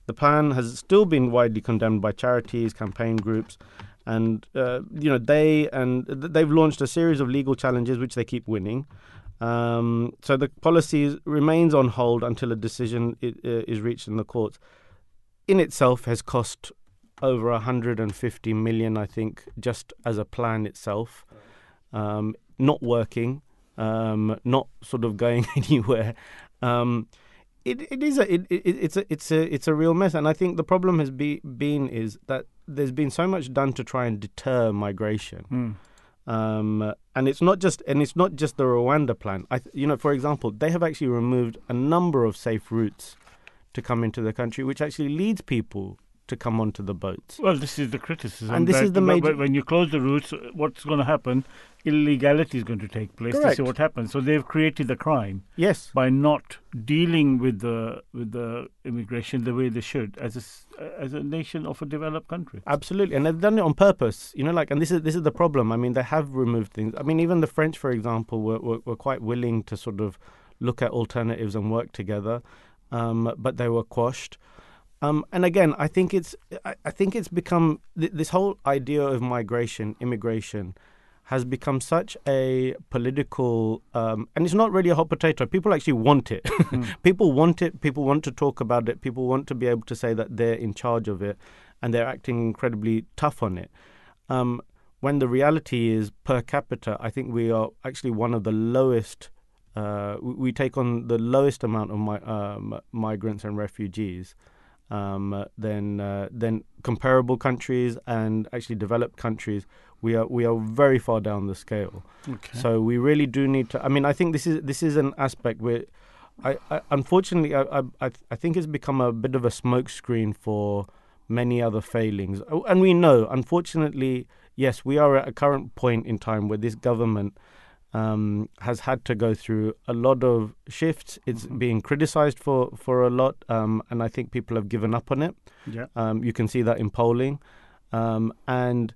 [0.05, 3.57] The plan has still been widely condemned by charities, campaign groups,
[4.05, 8.15] and uh, you know they and th- they've launched a series of legal challenges which
[8.15, 8.85] they keep winning.
[9.39, 14.07] Um, so the policy is- remains on hold until a decision i- uh, is reached
[14.07, 14.59] in the courts.
[15.47, 16.71] In itself, has cost
[17.21, 21.25] over 150 million, I think, just as a plan itself,
[21.93, 23.41] um, not working,
[23.77, 26.13] um, not sort of going anywhere.
[26.61, 27.07] Um,
[27.63, 30.27] it, it is a it, it, it's a it's a it's a real mess, and
[30.27, 33.83] I think the problem has be, been is that there's been so much done to
[33.83, 35.45] try and deter migration,
[36.27, 39.45] um, and it's not just and it's not just the Rwanda plan.
[39.51, 43.15] I you know, for example, they have actually removed a number of safe routes
[43.73, 45.99] to come into the country, which actually leads people
[46.31, 47.39] to come onto the boats.
[47.45, 48.55] Well, this is the criticism.
[48.55, 51.43] And this is the major- When you close the routes, what's going to happen?
[51.83, 53.33] Illegality is going to take place.
[53.33, 53.59] This Correct.
[53.59, 54.11] is what happens.
[54.11, 56.57] So they've created the crime Yes, by not
[56.93, 60.43] dealing with the with the immigration the way they should as a
[61.05, 62.61] as a nation of a developed country.
[62.67, 64.31] Absolutely, and they've done it on purpose.
[64.37, 65.71] You know, like, and this is this is the problem.
[65.71, 66.93] I mean, they have removed things.
[67.01, 70.19] I mean, even the French, for example, were were, were quite willing to sort of
[70.59, 72.43] look at alternatives and work together,
[72.91, 74.37] um, but they were quashed.
[75.01, 79.01] Um, and again, I think it's I, I think it's become th- this whole idea
[79.01, 80.75] of migration, immigration,
[81.23, 85.45] has become such a political, um, and it's not really a hot potato.
[85.45, 86.47] People actually want it.
[87.03, 87.81] people want it.
[87.81, 89.01] People want to talk about it.
[89.01, 91.37] People want to be able to say that they're in charge of it,
[91.81, 93.71] and they're acting incredibly tough on it.
[94.29, 94.61] Um,
[94.99, 99.31] when the reality is, per capita, I think we are actually one of the lowest.
[99.75, 104.35] Uh, we we take on the lowest amount of mi- um, migrants and refugees
[104.91, 109.65] um, than uh, than comparable countries and actually developed countries.
[110.01, 112.03] We are we are very far down the scale.
[112.27, 112.57] Okay.
[112.57, 113.83] So we really do need to.
[113.83, 115.83] I mean, I think this is this is an aspect where,
[116.43, 120.35] I, I unfortunately I, I I I think it's become a bit of a smokescreen
[120.35, 120.87] for
[121.29, 126.05] many other failings, Oh, and we know, unfortunately, yes, we are at a current point
[126.05, 127.37] in time where this government
[127.93, 131.19] um, has had to go through a lot of shifts.
[131.25, 131.57] It's mm-hmm.
[131.57, 135.21] being criticized for, for a lot, um, and I think people have given up on
[135.21, 135.35] it.
[135.67, 135.87] Yeah.
[135.95, 137.39] Um, you can see that in polling.
[137.91, 138.93] Um, and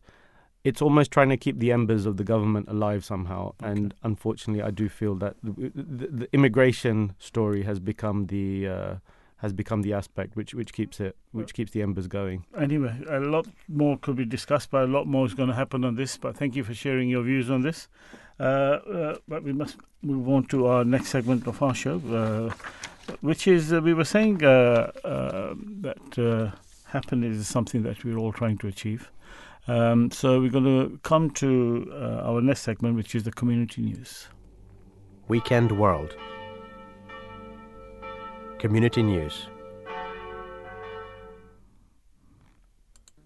[0.63, 3.53] it's almost trying to keep the embers of the government alive somehow.
[3.61, 3.71] Okay.
[3.71, 8.67] And unfortunately, I do feel that the, the, the immigration story has become the.
[8.67, 8.95] Uh,
[9.39, 12.45] has become the aspect which which keeps it which keeps the embers going.
[12.57, 15.83] Anyway, a lot more could be discussed, but a lot more is going to happen
[15.83, 16.17] on this.
[16.17, 17.89] But thank you for sharing your views on this.
[18.39, 22.53] Uh, uh, but we must move on to our next segment of our show, uh,
[23.21, 24.93] which is we were saying that
[26.85, 29.11] happiness is something that we're all trying to achieve.
[29.67, 31.91] Um, so we're going to come to
[32.23, 34.27] our next segment, which is the community news.
[35.27, 36.15] Weekend World.
[38.59, 39.47] Community News.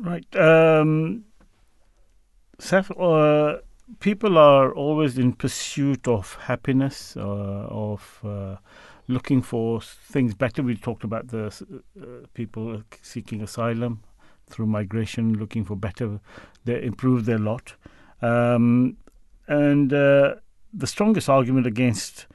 [0.00, 0.24] Right.
[0.34, 1.24] Um,
[2.58, 3.58] Seth, uh,
[4.00, 8.56] people are always in pursuit of happiness, uh, of uh,
[9.08, 10.62] looking for things better.
[10.62, 11.46] We talked about the
[12.00, 14.02] uh, people seeking asylum
[14.48, 16.18] through migration, looking for better,
[16.64, 17.74] they improve their lot.
[18.22, 18.96] Um,
[19.48, 20.36] and uh,
[20.72, 22.26] the strongest argument against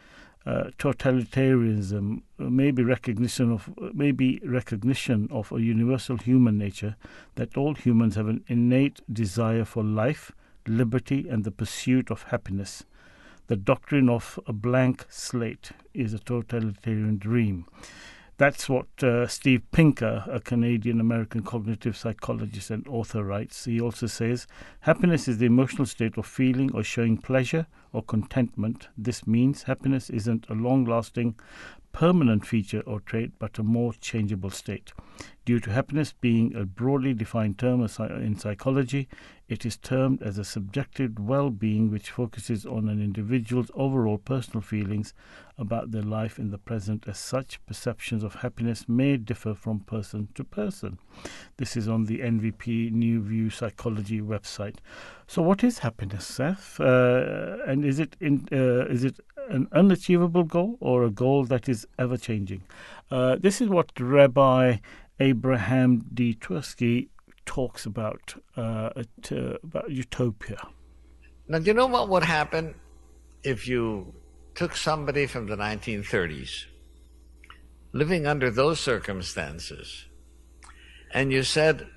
[0.46, 6.96] uh, totalitarianism may be recognition of maybe recognition of a universal human nature
[7.34, 10.32] that all humans have an innate desire for life,
[10.68, 12.86] liberty, and the pursuit of happiness.
[13.48, 17.66] The doctrine of a blank slate is a totalitarian dream.
[18.38, 23.64] That's what uh, Steve Pinker, a Canadian American cognitive psychologist and author, writes.
[23.64, 24.46] He also says
[24.82, 28.90] happiness is the emotional state of feeling or showing pleasure or contentment.
[28.98, 31.36] This means happiness isn't a long lasting,
[31.94, 34.92] permanent feature or trait, but a more changeable state.
[35.46, 39.08] Due to happiness being a broadly defined term in psychology,
[39.48, 44.62] it is termed as a subjective well being which focuses on an individual's overall personal
[44.62, 45.14] feelings
[45.60, 47.08] about their life in the present.
[47.08, 50.98] As such, perceptions of happiness may differ from person to person.
[51.58, 54.78] This is on the NVP New View Psychology website.
[55.28, 56.80] So, what is happiness, Seth?
[56.80, 61.70] Uh, and is it in, uh, is it an unachievable goal or a goal that
[61.70, 62.64] is ever changing?
[63.12, 64.78] Uh, this is what Rabbi
[65.20, 66.34] Abraham D.
[66.40, 67.10] Twerski
[67.46, 68.90] talks about uh,
[69.64, 70.68] about utopia.
[71.48, 72.76] Now, do you know what would happen
[73.44, 74.14] if you
[74.56, 76.66] took somebody from the 1930s,
[77.92, 80.06] living under those circumstances,
[81.14, 81.88] and you said,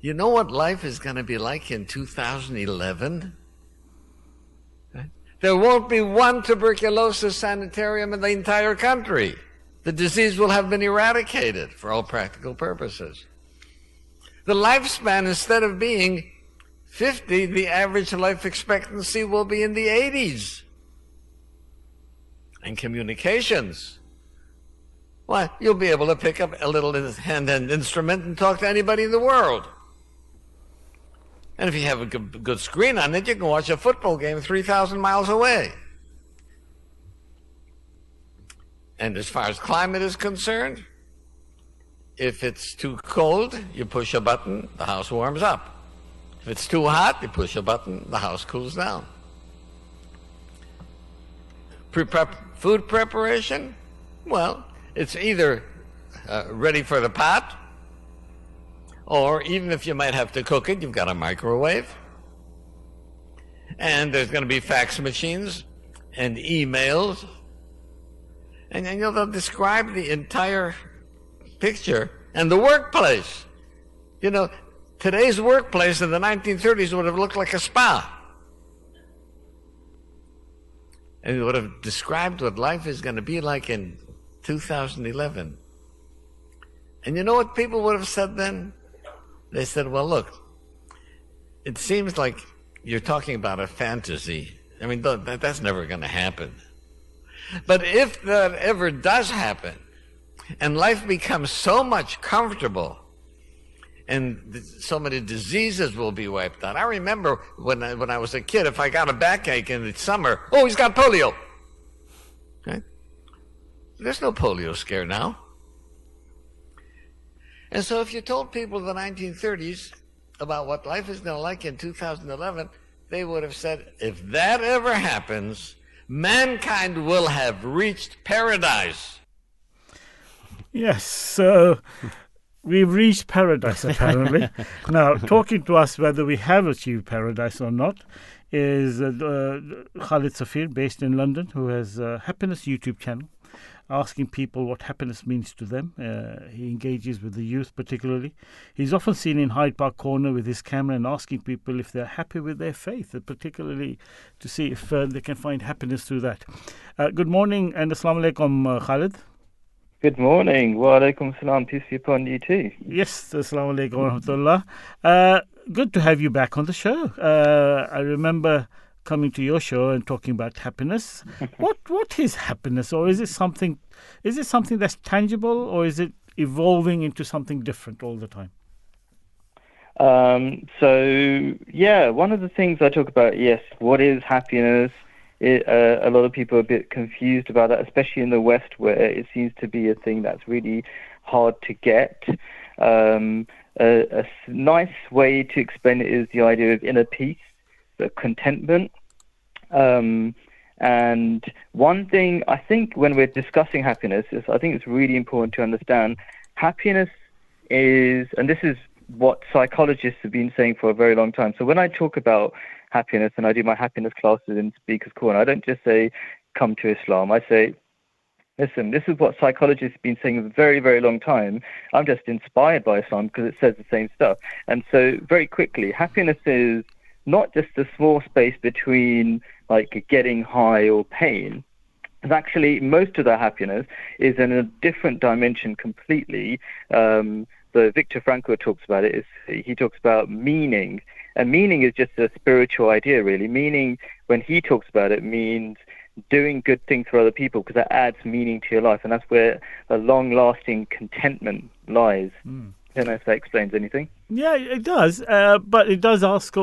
[0.00, 3.36] you know what life is going to be like in 2011?
[5.40, 9.34] There won't be one tuberculosis sanitarium in the entire country.
[9.84, 13.26] The disease will have been eradicated for all practical purposes.
[14.44, 16.30] The lifespan, instead of being
[16.86, 20.62] 50, the average life expectancy will be in the 80s.
[22.62, 23.98] And communications.
[25.26, 29.04] Why, you'll be able to pick up a little hand-hand instrument and talk to anybody
[29.04, 29.66] in the world.
[31.58, 34.16] And if you have a good, good screen on it, you can watch a football
[34.16, 35.72] game 3,000 miles away.
[39.02, 40.84] And as far as climate is concerned,
[42.16, 45.74] if it's too cold, you push a button, the house warms up.
[46.40, 49.04] If it's too hot, you push a button, the house cools down.
[51.90, 53.74] Pre-prep food preparation,
[54.24, 55.64] well, it's either
[56.28, 57.56] uh, ready for the pot,
[59.06, 61.92] or even if you might have to cook it, you've got a microwave.
[63.80, 65.64] And there's going to be fax machines
[66.16, 67.26] and emails.
[68.72, 70.74] And, you know, they'll describe the entire
[71.60, 73.44] picture and the workplace.
[74.22, 74.48] You know,
[74.98, 78.20] today's workplace in the 1930s would have looked like a spa.
[81.22, 83.98] And it would have described what life is going to be like in
[84.42, 85.58] 2011.
[87.04, 88.72] And you know what people would have said then?
[89.52, 90.42] They said, well, look,
[91.66, 92.38] it seems like
[92.82, 94.58] you're talking about a fantasy.
[94.80, 96.54] I mean, that, that's never going to happen.
[97.66, 99.78] But if that ever does happen,
[100.60, 102.98] and life becomes so much comfortable
[104.08, 106.76] and so many diseases will be wiped out.
[106.76, 109.84] I remember when I, when I was a kid, if I got a backache in
[109.84, 111.34] the summer, oh, he's got polio.
[112.66, 112.82] Okay?
[113.98, 115.38] There's no polio scare now.
[117.70, 119.92] And so if you told people in the 1930s
[120.40, 122.68] about what life is going to like in 2011,
[123.08, 125.76] they would have said, if that ever happens,
[126.12, 129.20] mankind will have reached paradise.
[130.70, 131.78] Yes, so
[132.62, 134.50] we've reached paradise apparently.
[134.90, 138.04] now, talking to us whether we have achieved paradise or not
[138.50, 143.28] is uh, uh, Khalid Safir, based in London, who has a happiness YouTube channel,
[143.92, 145.92] asking people what happiness means to them.
[145.98, 148.34] Uh, he engages with the youth particularly.
[148.74, 152.06] He's often seen in Hyde Park Corner with his camera and asking people if they're
[152.06, 153.98] happy with their faith, particularly
[154.40, 156.44] to see if uh, they can find happiness through that.
[156.98, 159.14] Uh, good morning and Assalamu alaikum, uh, Khalid.
[160.00, 160.78] Good morning.
[160.78, 161.66] Wa alaikum salam.
[161.66, 162.72] Peace be upon you too.
[162.84, 164.64] Yes, Assalamu alaikum wa rahmatullah.
[165.04, 167.04] Uh, good to have you back on the show.
[167.18, 168.68] Uh, I remember
[169.04, 171.24] coming to your show and talking about happiness.
[171.58, 173.78] what what is happiness, or is it something?
[174.22, 178.50] Is it something that's tangible, or is it evolving into something different all the time?
[180.00, 184.90] Um, so, yeah, one of the things I talk about, yes, what is happiness?
[185.40, 188.40] It, uh, a lot of people are a bit confused about that, especially in the
[188.40, 190.84] West, where it seems to be a thing that's really
[191.22, 192.22] hard to get.
[192.78, 193.46] Um,
[193.80, 197.36] a, a nice way to explain it is the idea of inner peace,
[198.10, 198.90] contentment.
[199.70, 200.34] Um,
[200.78, 205.54] and one thing I think when we're discussing happiness is I think it's really important
[205.54, 206.16] to understand
[206.54, 207.08] happiness
[207.70, 208.76] is, and this is
[209.16, 211.54] what psychologists have been saying for a very long time.
[211.58, 212.52] So when I talk about
[212.90, 216.10] happiness and I do my happiness classes in Speaker's Corner, I don't just say,
[216.54, 217.30] come to Islam.
[217.32, 217.74] I say,
[218.58, 221.62] listen, this is what psychologists have been saying for a very, very long time.
[221.92, 224.38] I'm just inspired by Islam because it says the same stuff.
[224.68, 226.84] And so, very quickly, happiness is
[227.26, 231.64] not just a small space between like getting high or pain.
[232.22, 233.86] It's actually most of the happiness
[234.18, 236.60] is in a different dimension completely.
[236.92, 239.14] Um, the Viktor Frankl talks about it.
[239.14, 241.00] Is he talks about meaning,
[241.36, 243.48] and meaning is just a spiritual idea, really.
[243.48, 245.78] Meaning, when he talks about it, means
[246.28, 249.28] doing good things for other people because that adds meaning to your life, and that's
[249.30, 252.30] where a long-lasting contentment lies.
[252.46, 252.72] Mm.
[252.94, 254.08] I don't know if that explains anything.
[254.28, 256.62] Yeah, it does, uh, but it does ask uh,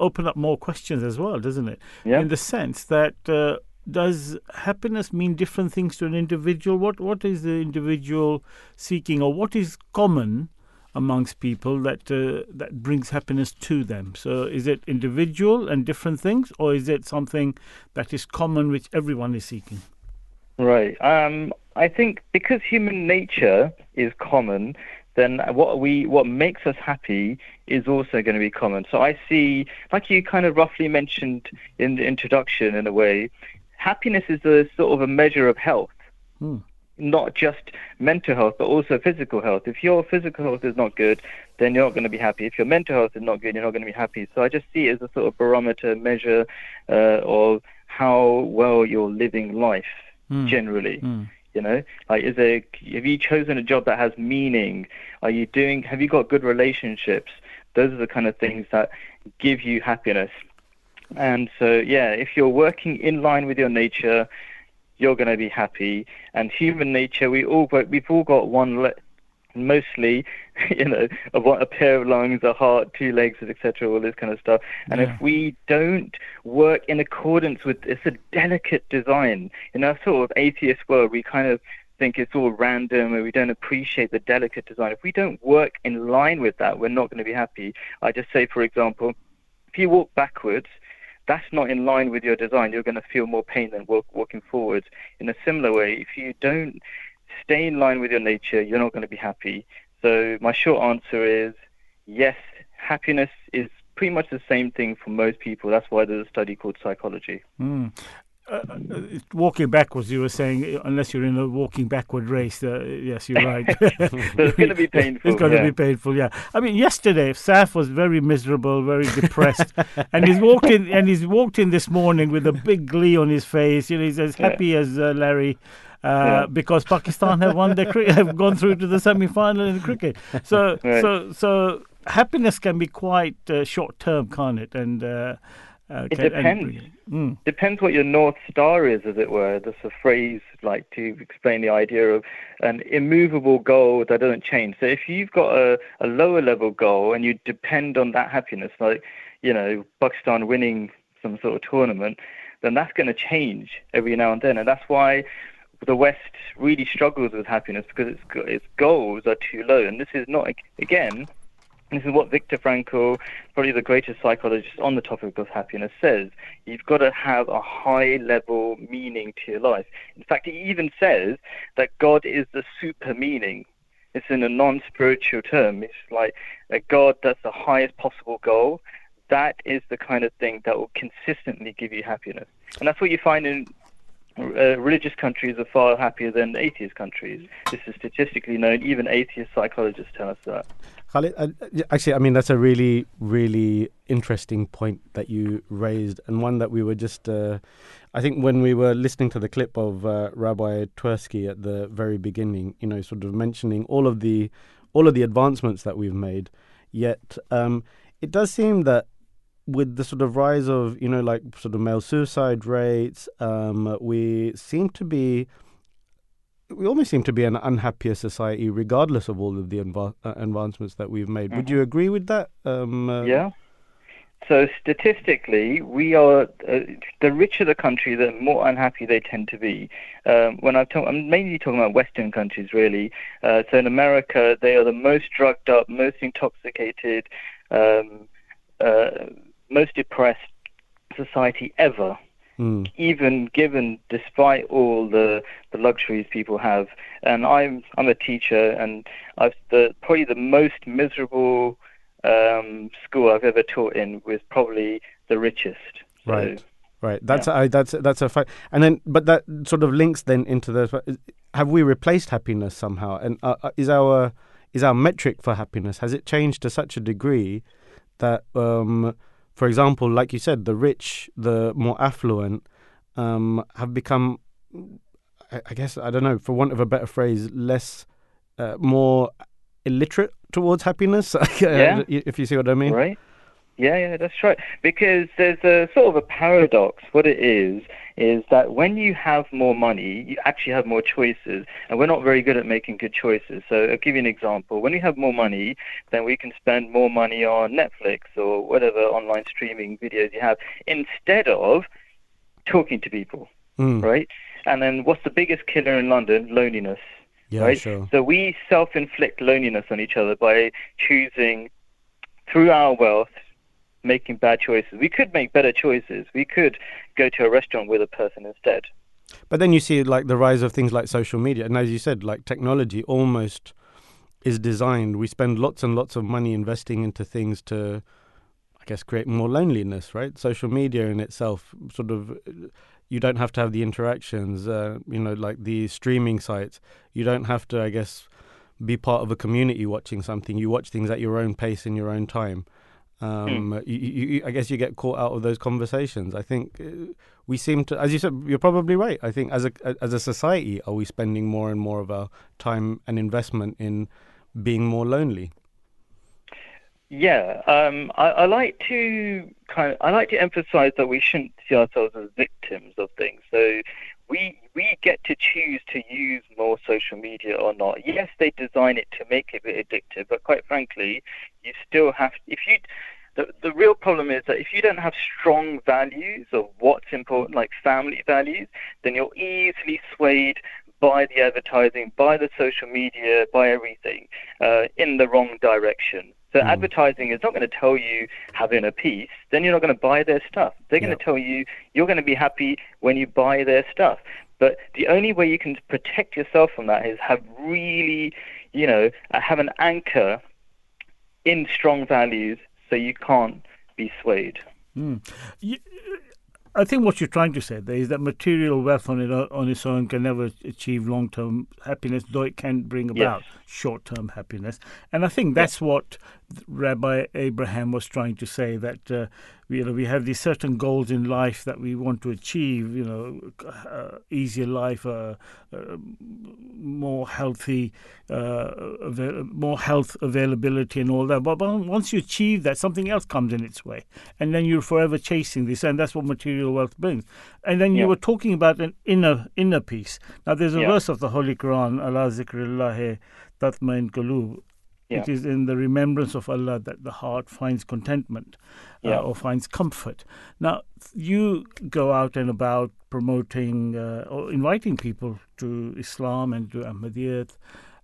[0.00, 1.78] open up more questions as well, doesn't it?
[2.04, 2.20] Yeah.
[2.20, 3.58] In the sense that uh,
[3.90, 6.78] does happiness mean different things to an individual?
[6.78, 8.42] What what is the individual
[8.76, 10.48] seeking, or what is common
[10.94, 14.14] amongst people that uh, that brings happiness to them?
[14.16, 17.56] So, is it individual and different things, or is it something
[17.92, 19.82] that is common, which everyone is seeking?
[20.58, 20.96] Right.
[21.00, 24.76] Um, I think because human nature is common,
[25.14, 28.86] then what we what makes us happy is also going to be common.
[28.90, 31.48] So I see, like you kind of roughly mentioned
[31.78, 33.30] in the introduction, in a way,
[33.76, 35.90] happiness is a sort of a measure of health.
[36.38, 36.58] Hmm.
[36.98, 39.62] Not just mental health, but also physical health.
[39.66, 41.20] If your physical health is not good,
[41.58, 42.46] then you're not going to be happy.
[42.46, 44.28] If your mental health is not good, you're not going to be happy.
[44.34, 46.46] So I just see it as a sort of barometer measure
[46.88, 49.84] uh, of how well you're living life
[50.32, 50.46] Hmm.
[50.46, 50.98] generally.
[50.98, 51.24] Hmm.
[51.54, 52.62] You know, like is there
[52.92, 54.86] have you chosen a job that has meaning?
[55.22, 55.82] Are you doing?
[55.82, 57.30] Have you got good relationships?
[57.74, 58.90] Those are the kind of things that
[59.38, 60.30] give you happiness.
[61.16, 64.28] And so, yeah, if you're working in line with your nature,
[64.98, 66.06] you're going to be happy.
[66.32, 68.90] And human nature, we all we've all got one.
[69.54, 70.24] Mostly,
[70.70, 74.14] you know, a, one- a pair of lungs, a heart, two legs, etc., all this
[74.14, 74.60] kind of stuff.
[74.90, 75.14] And Yeah.
[75.14, 79.50] if we don't work in accordance with, it's a delicate design.
[79.74, 81.60] In our sort of atheist world, we kind of
[81.98, 84.92] think it's all random and we don't appreciate the delicate design.
[84.92, 87.74] If we don't work in line with that, we're not going to be happy.
[88.00, 89.12] I just say, for example,
[89.68, 90.66] if you walk backwards,
[91.28, 92.72] that's not in line with your design.
[92.72, 94.86] You're going to feel more pain than walk, walking forwards.
[95.20, 96.80] In a similar way, if you don't
[97.42, 99.66] stay in line with your nature, you're not going to be happy.
[100.00, 101.54] So my short answer is
[102.06, 102.36] yes,
[102.76, 105.70] happiness is pretty much the same thing for most people.
[105.70, 107.42] That's why there's a study called psychology.
[107.58, 107.88] Hmm.
[108.50, 109.00] Uh, uh,
[109.32, 112.62] walking backwards, you were saying, unless you're in a walking backward race.
[112.62, 113.64] Uh, yes, you're right.
[113.80, 115.30] So it's going to be painful.
[115.30, 115.64] It's going to yeah.
[115.66, 116.28] be painful, yeah.
[116.52, 119.72] I mean, yesterday Saf was very miserable, very depressed,
[120.12, 123.28] and he's walked in and he's walked in this morning with a big glee on
[123.28, 123.88] his face.
[123.90, 124.50] You know, he's as Yeah.
[124.50, 125.56] happy as uh, Larry.
[126.04, 126.46] Uh, Yeah.
[126.52, 130.78] Because Pakistan have won the cri- have gone through to the semi-final in cricket, so
[130.84, 131.00] Right.
[131.02, 134.74] so so happiness can be quite uh, short-term, can't it?
[134.74, 135.36] And uh,
[136.10, 136.80] It and depends.
[137.10, 137.36] Mm.
[137.44, 139.60] depends what your north star is, as it were.
[139.64, 142.22] That's a phrase like to explain the idea of
[142.62, 144.76] an immovable goal that doesn't change.
[144.80, 148.72] So if you've got a, a lower level goal and you depend on that happiness,
[148.80, 149.02] like
[149.42, 150.90] you know Pakistan winning
[151.22, 152.18] some sort of tournament,
[152.62, 155.24] then that's going to change every now and then, and that's why
[155.86, 156.18] the West
[156.56, 159.84] really struggles with happiness because its its goals are too low.
[159.84, 161.26] And this is not again.
[161.90, 163.18] This is what Viktor Frankl,
[163.52, 166.30] probably the greatest psychologist on the topic of happiness, says.
[166.64, 169.84] You've got to have a high level meaning to your life.
[170.16, 171.36] In fact, he even says
[171.76, 173.66] that God is the super meaning.
[174.14, 175.82] It's in a non spiritual term.
[175.82, 176.34] It's like
[176.70, 178.80] a God that's the highest possible goal.
[179.28, 182.48] That is the kind of thing that will consistently give you happiness.
[182.78, 183.66] And that's what you find in
[184.38, 187.48] uh, religious countries are far happier than atheist countries.
[187.70, 188.82] This is statistically known.
[188.82, 190.66] Even atheist psychologists tell us that.
[191.12, 191.48] Khalid, uh,
[191.90, 196.70] actually, I mean that's a really, really interesting point that you raised, and one that
[196.70, 197.28] we were just.
[197.28, 197.58] Uh,
[198.14, 201.86] I think when we were listening to the clip of uh, Rabbi Twerski at the
[201.88, 204.50] very beginning, you know, sort of mentioning all of the
[204.92, 206.50] all of the advancements that we've made,
[206.90, 207.84] yet um,
[208.20, 209.06] it does seem that
[209.66, 213.96] with the sort of rise of you know like sort of male suicide rates, um,
[214.00, 215.46] we seem to be
[216.76, 220.94] we almost seem to be an unhappier society, regardless of all of the uh, advancements
[220.96, 221.54] that we've made.
[221.54, 222.50] Would you agree with that?
[222.64, 223.50] Um, uh, Yeah.
[224.48, 226.80] So statistically, we are uh,
[227.20, 229.88] the richer the country, the more unhappy they tend to be.
[230.26, 233.12] Um, when I'm, talk- I'm mainly talking about Western countries, really.
[233.44, 237.28] Uh, so in America, they are the most drugged up, most intoxicated,
[237.70, 238.28] um,
[238.80, 239.10] uh,
[239.72, 240.40] most depressed
[241.16, 242.18] society ever.
[242.58, 242.92] Mm.
[242.98, 245.42] even given despite all the
[245.72, 246.86] the luxuries people have
[247.22, 249.06] and i'm i'm a teacher and
[249.38, 251.78] i've the probably the most miserable
[252.24, 256.64] um school i've ever taught in was probably the richest So, Right.
[257.02, 257.18] Right.
[257.20, 258.48] That's I, that's that's a fact.
[258.70, 261.18] And then, but that sort of links then into the.
[261.52, 263.18] Have we replaced happiness somehow?
[263.18, 264.32] And uh, uh, is our
[264.72, 267.62] is our metric for happiness has it changed to such a degree
[268.18, 269.14] that, um,
[269.54, 272.66] for example, like you said, the rich, the more affluent,
[273.16, 274.38] um, have become,
[275.50, 278.06] I, I guess I don't know, for want of a better phrase, less,
[278.58, 279.30] uh, more
[279.84, 281.34] illiterate towards happiness.
[281.60, 282.02] Yeah.
[282.08, 282.92] if you see what I mean.
[282.92, 283.18] Right?
[283.76, 284.58] Yeah, yeah, that's right.
[284.82, 287.02] Because there's a sort of a paradox.
[287.12, 287.82] What it is
[288.18, 292.22] is that when you have more money, you actually have more choices, and we're not
[292.22, 293.62] very good at making good choices.
[293.68, 294.82] So I'll give you an example.
[294.82, 295.76] When you have more money,
[296.10, 300.58] then we can spend more money on Netflix or whatever online streaming videos you have,
[300.86, 301.84] instead of
[302.66, 303.48] talking to people,
[303.78, 304.02] Mm.
[304.02, 304.28] right?
[304.66, 306.54] And then what's the biggest killer in London?
[306.54, 307.00] Loneliness
[307.48, 307.62] Yeah.
[307.62, 307.78] right?
[307.78, 308.06] Sure.
[308.10, 311.70] So we self-inflict loneliness on each other by choosing
[312.50, 313.30] through our wealth,
[314.04, 314.98] making bad choices.
[314.98, 316.26] We could make better choices.
[316.34, 316.78] We could
[317.16, 318.84] go to a restaurant with a person instead.
[319.48, 321.98] But then you see like the rise of things like social media, and as you
[321.98, 323.72] said, like technology almost
[324.44, 325.16] is designed.
[325.16, 328.02] We spend lots and lots of money investing into things to,
[328.80, 330.14] I guess, create more loneliness.
[330.14, 330.36] Right?
[330.36, 332.36] Social media in itself, sort of,
[333.08, 334.68] you don't have to have the interactions.
[334.68, 336.80] Uh, you know, like the streaming sites,
[337.12, 338.28] you don't have to, I guess,
[338.84, 340.58] be part of a community watching something.
[340.58, 342.66] You watch things at your own pace in your own time.
[343.22, 346.34] Um, you, you, you, I guess you get caught out of those conversations.
[346.34, 347.12] I think uh,
[347.46, 349.18] we seem to, as you said, you're probably right.
[349.22, 352.28] I think as a as a society, are we spending more and more of our
[352.58, 354.08] time and investment in
[354.60, 355.52] being more lonely?
[357.08, 361.52] Yeah, um, I, I like to kind of, I like to emphasize that we shouldn't
[361.68, 363.42] see ourselves as victims of things.
[363.50, 363.82] So
[364.28, 368.06] we we get to choose to use more social media or not.
[368.06, 371.22] Yes, they design it to make it addictive, but quite frankly,
[371.62, 372.78] you still have if you
[373.34, 377.56] the, the real problem is that if you don't have strong values of what's important,
[377.56, 378.68] like family values,
[379.02, 380.58] then you're easily swayed
[381.00, 384.28] by the advertising, by the social media, by everything
[384.60, 386.32] uh, in the wrong direction.
[386.52, 386.66] So Mm.
[386.66, 389.28] advertising is not going to tell you have inner peace.
[389.50, 390.74] Then you're not going to buy their stuff.
[390.88, 394.18] They're going to tell you you're going to be happy when you buy their stuff.
[394.58, 398.32] But the only way you can protect yourself from that is have really,
[398.72, 400.40] you know, uh, have an anchor
[401.44, 403.64] in strong values so you can't
[403.96, 404.58] be swayed.
[404.94, 405.78] You,
[406.74, 409.68] I think what you're trying to say there is that material wealth on it on
[409.68, 414.78] its own can never achieve long-term happiness, though it can bring about short-term happiness.
[415.12, 416.16] And I think that's what
[416.68, 419.26] Rabbi Abraham was trying to say that uh,
[419.68, 422.94] we, you know we have these certain goals in life that we want to achieve.
[422.96, 425.34] You know, uh, easier life, uh,
[425.72, 425.96] uh
[426.76, 427.92] more healthy,
[428.30, 431.40] uh, avail- more health availability, and all that.
[431.40, 434.04] But, but once you achieve that, something else comes in its way,
[434.38, 437.24] and then you're forever chasing this, and that's what material wealth brings.
[437.64, 440.18] And then you were talking about an inner inner peace.
[440.46, 440.88] Now, there's a Yeah.
[440.88, 443.18] verse of the Holy Quran, Allah zikrillah
[443.60, 444.58] tatmain qulub.
[445.18, 445.34] It Yeah.
[445.34, 448.56] is in the remembrance of Allah that the heart finds contentment
[449.04, 450.24] uh, or finds comfort.
[450.58, 450.82] Now,
[451.14, 457.50] you go out and about promoting uh, or inviting people to Islam and to Ahmadiyyat.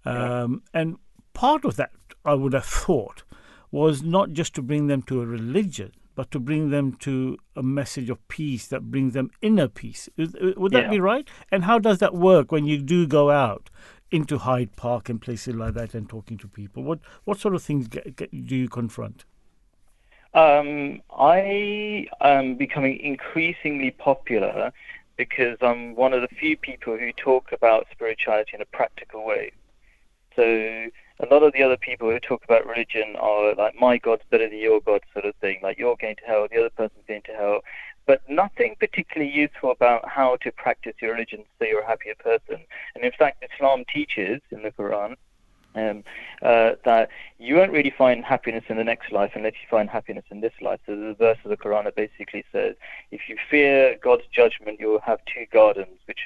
[0.04, 0.96] Um, And
[1.34, 1.92] part of that,
[2.24, 3.22] I would have thought,
[3.70, 7.12] was not just to bring them to a religion, but to bring them to
[7.54, 10.08] a message of peace that brings them inner peace.
[10.18, 10.90] Uh, Would that Yeah.
[10.90, 11.28] be right?
[11.52, 13.70] And how does that work when you do go out
[14.10, 16.82] into Hyde Park and places like that and talking to people?
[16.82, 19.24] What what sort of things get, get, do you confront?
[20.34, 24.72] Um, I am becoming increasingly popular
[25.16, 29.52] because I'm one of the few people who talk about spirituality in a practical way.
[30.36, 30.42] So
[31.20, 34.48] a lot of the other people who talk about religion are like, my God's better
[34.48, 37.22] than your God sort of thing, like you're going to hell, the other person's going
[37.22, 37.60] to hell,
[38.08, 42.64] but nothing particularly useful about how to practice your religion so you're a happier person.
[42.94, 45.14] And in fact, Islam teaches in the Quran
[45.74, 46.02] um,
[46.40, 50.24] uh, that you won't really find happiness in the next life unless you find happiness
[50.30, 50.80] in this life.
[50.86, 52.76] So a verse of the Quran that basically says,
[53.10, 56.20] if you fear God's judgment, you will have two gardens, which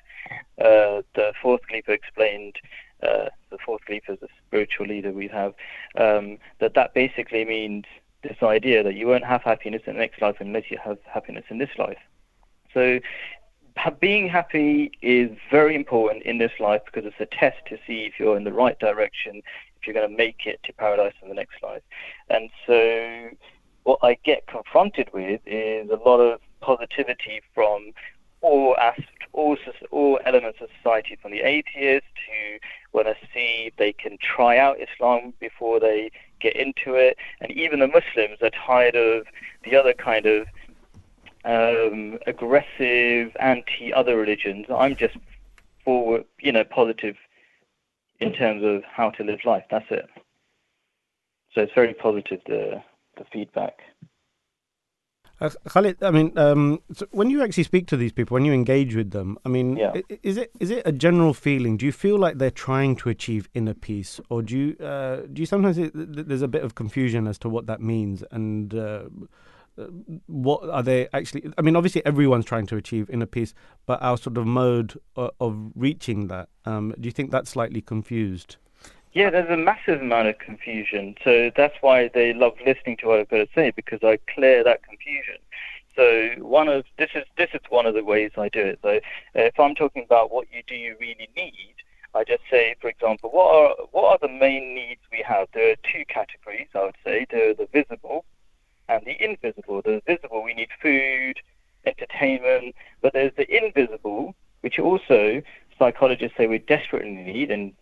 [0.61, 2.57] uh, the fourth Khalifa explained.
[3.03, 5.55] Uh, the fourth Khalifa is a spiritual leader we have.
[5.99, 7.87] Um, that that basically means
[8.23, 11.45] this idea that you won't have happiness in the next life unless you have happiness
[11.51, 11.99] in this life.
[12.73, 13.01] So
[14.01, 18.19] being happy is very important in this life because it's a test to see if
[18.19, 19.43] you're in the right direction,
[19.81, 21.83] if you're going to make it to paradise in the next life.
[22.29, 23.31] And so,
[23.85, 27.93] what I get confronted with is a lot of positivity from
[28.41, 29.57] all aspects, all,
[29.91, 32.59] all elements of society, from the atheists to
[32.93, 36.11] want to see they can try out Islam before they
[36.43, 39.27] get into it, and even the Muslims are tired of
[39.65, 40.47] the other kind of
[41.45, 44.67] um, aggressive, anti-other religions.
[44.71, 45.17] I'm just
[45.85, 47.17] forward, you know, positive
[48.21, 49.65] in terms of how to live life.
[49.71, 50.09] That's it.
[51.55, 52.83] So it's very positive the
[53.19, 53.81] the feedback.
[55.41, 58.53] Uh, Khalid, I mean, um, so when you actually speak to these people, when you
[58.53, 59.93] engage with them, I mean, Yeah.
[60.23, 61.77] is it is it a general feeling?
[61.77, 65.43] Do you feel like they're trying to achieve inner peace, or do you uh, do
[65.43, 68.73] you sometimes th- th- there's a bit of confusion as to what that means and
[68.75, 69.05] uh,
[69.79, 69.87] uh,
[70.27, 71.51] what are they actually?
[71.59, 73.53] I mean, obviously everyone's trying to achieve inner peace,
[73.87, 77.81] but our sort of mode of, of reaching that, um, do you think that's slightly
[77.81, 78.59] confused?
[79.13, 81.17] Yeah, there's a massive amount of confusion.
[81.23, 84.65] So that's why they love listening to what I've got to say because I clear
[84.65, 85.37] that confusion.
[85.95, 88.79] So one of this is this is one of the ways I do it.
[88.83, 89.01] So uh,
[89.35, 91.75] if I'm talking about what you do you really need,
[92.15, 95.49] I just say, for example, what are what are the main needs we have?
[95.53, 97.27] There are two categories, I would say.
[97.31, 98.25] There are the visible
[98.89, 99.83] and the invisible.
[99.83, 101.39] The visible we need food,
[101.85, 105.43] entertainment, but there's the invisible, which also
[105.79, 107.75] psychologists say we desperately need, and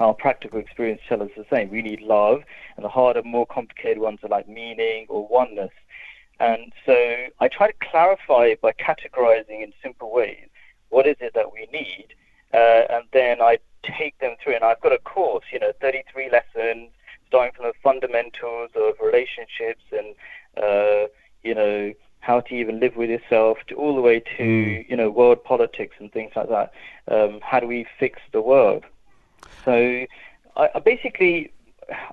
[0.00, 1.70] our practical experience tells us the same.
[1.70, 2.42] We need love,
[2.76, 5.70] and the harder, more complicated ones are like meaning or oneness.
[6.40, 10.48] And so I try to clarify by categorizing in simple ways
[10.88, 12.08] what is it that we need,
[12.52, 14.54] uh, and then I take them through.
[14.54, 16.90] And I've got a course, you know, 33 lessons,
[17.26, 20.14] starting from the fundamentals of relationships and,
[20.56, 21.08] uh,
[21.42, 25.10] you know, how to even live with yourself, to all the way to, you know,
[25.10, 26.72] world politics and things like that.
[27.08, 28.84] Um, how do we fix the world?
[29.64, 30.06] So
[30.56, 31.52] I, I basically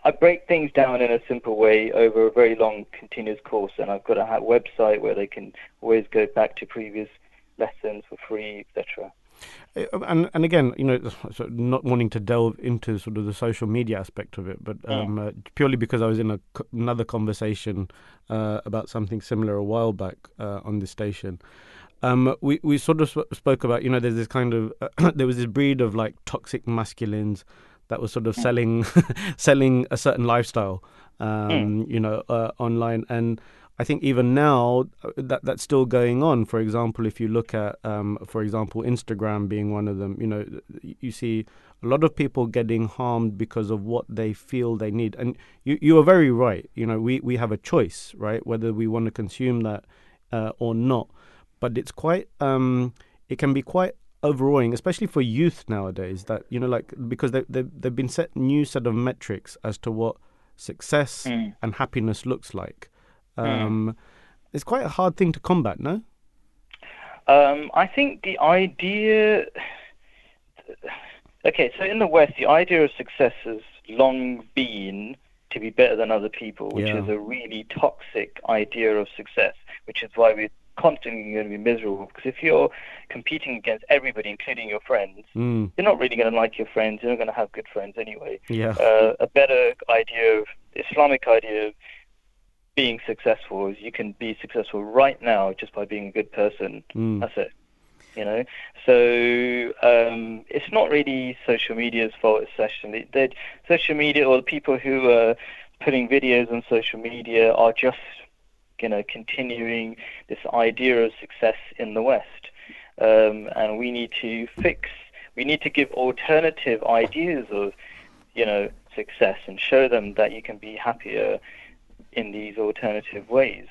[0.03, 3.89] I break things down in a simple way over a very long continuous course, and
[3.89, 7.09] I've got a website where they can always go back to previous
[7.57, 9.11] lessons for free, etc.
[9.75, 13.33] Uh, And and again, you know, of not wanting to delve into sort of the
[13.33, 16.39] social media aspect of it, but um, uh, purely because I was in a,
[16.73, 17.89] another conversation
[18.29, 21.39] uh, about something similar a while back uh, on this station.
[22.03, 24.73] Um, we we sort of sp- spoke about, you know, there's this kind of
[25.15, 27.45] there was this breed of like toxic masculines
[27.89, 28.85] that was sort of selling
[29.37, 30.83] selling a certain lifestyle,
[31.19, 33.41] um, you know, uh, online and.
[33.79, 36.45] I think even now uh, that that's still going on.
[36.45, 40.27] For example, if you look at, um, for example, Instagram being one of them, you
[40.27, 40.45] know,
[40.83, 41.47] you see
[41.81, 45.15] a lot of people getting harmed because of what they feel they need.
[45.17, 46.69] And you you are very right.
[46.75, 49.85] You know, we we have a choice, right, whether we want to consume that
[50.31, 51.09] uh, or not.
[51.61, 52.93] But it's quite, um,
[53.29, 53.93] it can be quite
[54.23, 56.25] overawing, especially for youth nowadays.
[56.25, 59.77] That you know, like because they they they've been set new set of metrics as
[59.79, 60.17] to what
[60.57, 61.55] success Mm.
[61.61, 62.89] and happiness looks like.
[63.37, 63.95] Um,
[64.53, 66.01] It's quite a hard thing to combat, no?
[67.27, 69.45] Um, I think the idea.
[71.45, 75.15] Okay, so in the West, the idea of success has long been
[75.51, 77.01] to be better than other people, which Yeah.
[77.01, 79.55] is a really toxic idea of success,
[79.85, 80.49] which is why we're
[80.81, 82.05] constantly going to be miserable.
[82.07, 82.69] Because if you're
[83.09, 86.99] competing against everybody, including your friends, Mm, you're not really going to like your friends.
[87.01, 88.39] You're not going to have good friends anyway.
[88.49, 88.71] yeah.
[88.71, 91.73] Uh, a better idea of Islamic idea of
[92.75, 96.83] being successful is you can be successful right now just by being a good person.
[96.95, 97.51] Mm, That's it.
[98.15, 98.43] You know,
[98.85, 102.41] so um, it's not really social media's fault.
[102.43, 103.33] It's actually that
[103.69, 105.35] social media or the people who are
[105.79, 107.97] putting videos on social media are just,
[108.81, 109.95] you know, continuing
[110.27, 112.49] this idea of success in the West,
[112.99, 114.89] um, and we need to fix.
[115.35, 117.73] We need to give alternative ideas of,
[118.33, 121.39] you know, success and show them that you can be happier
[122.11, 123.67] in these alternative ways.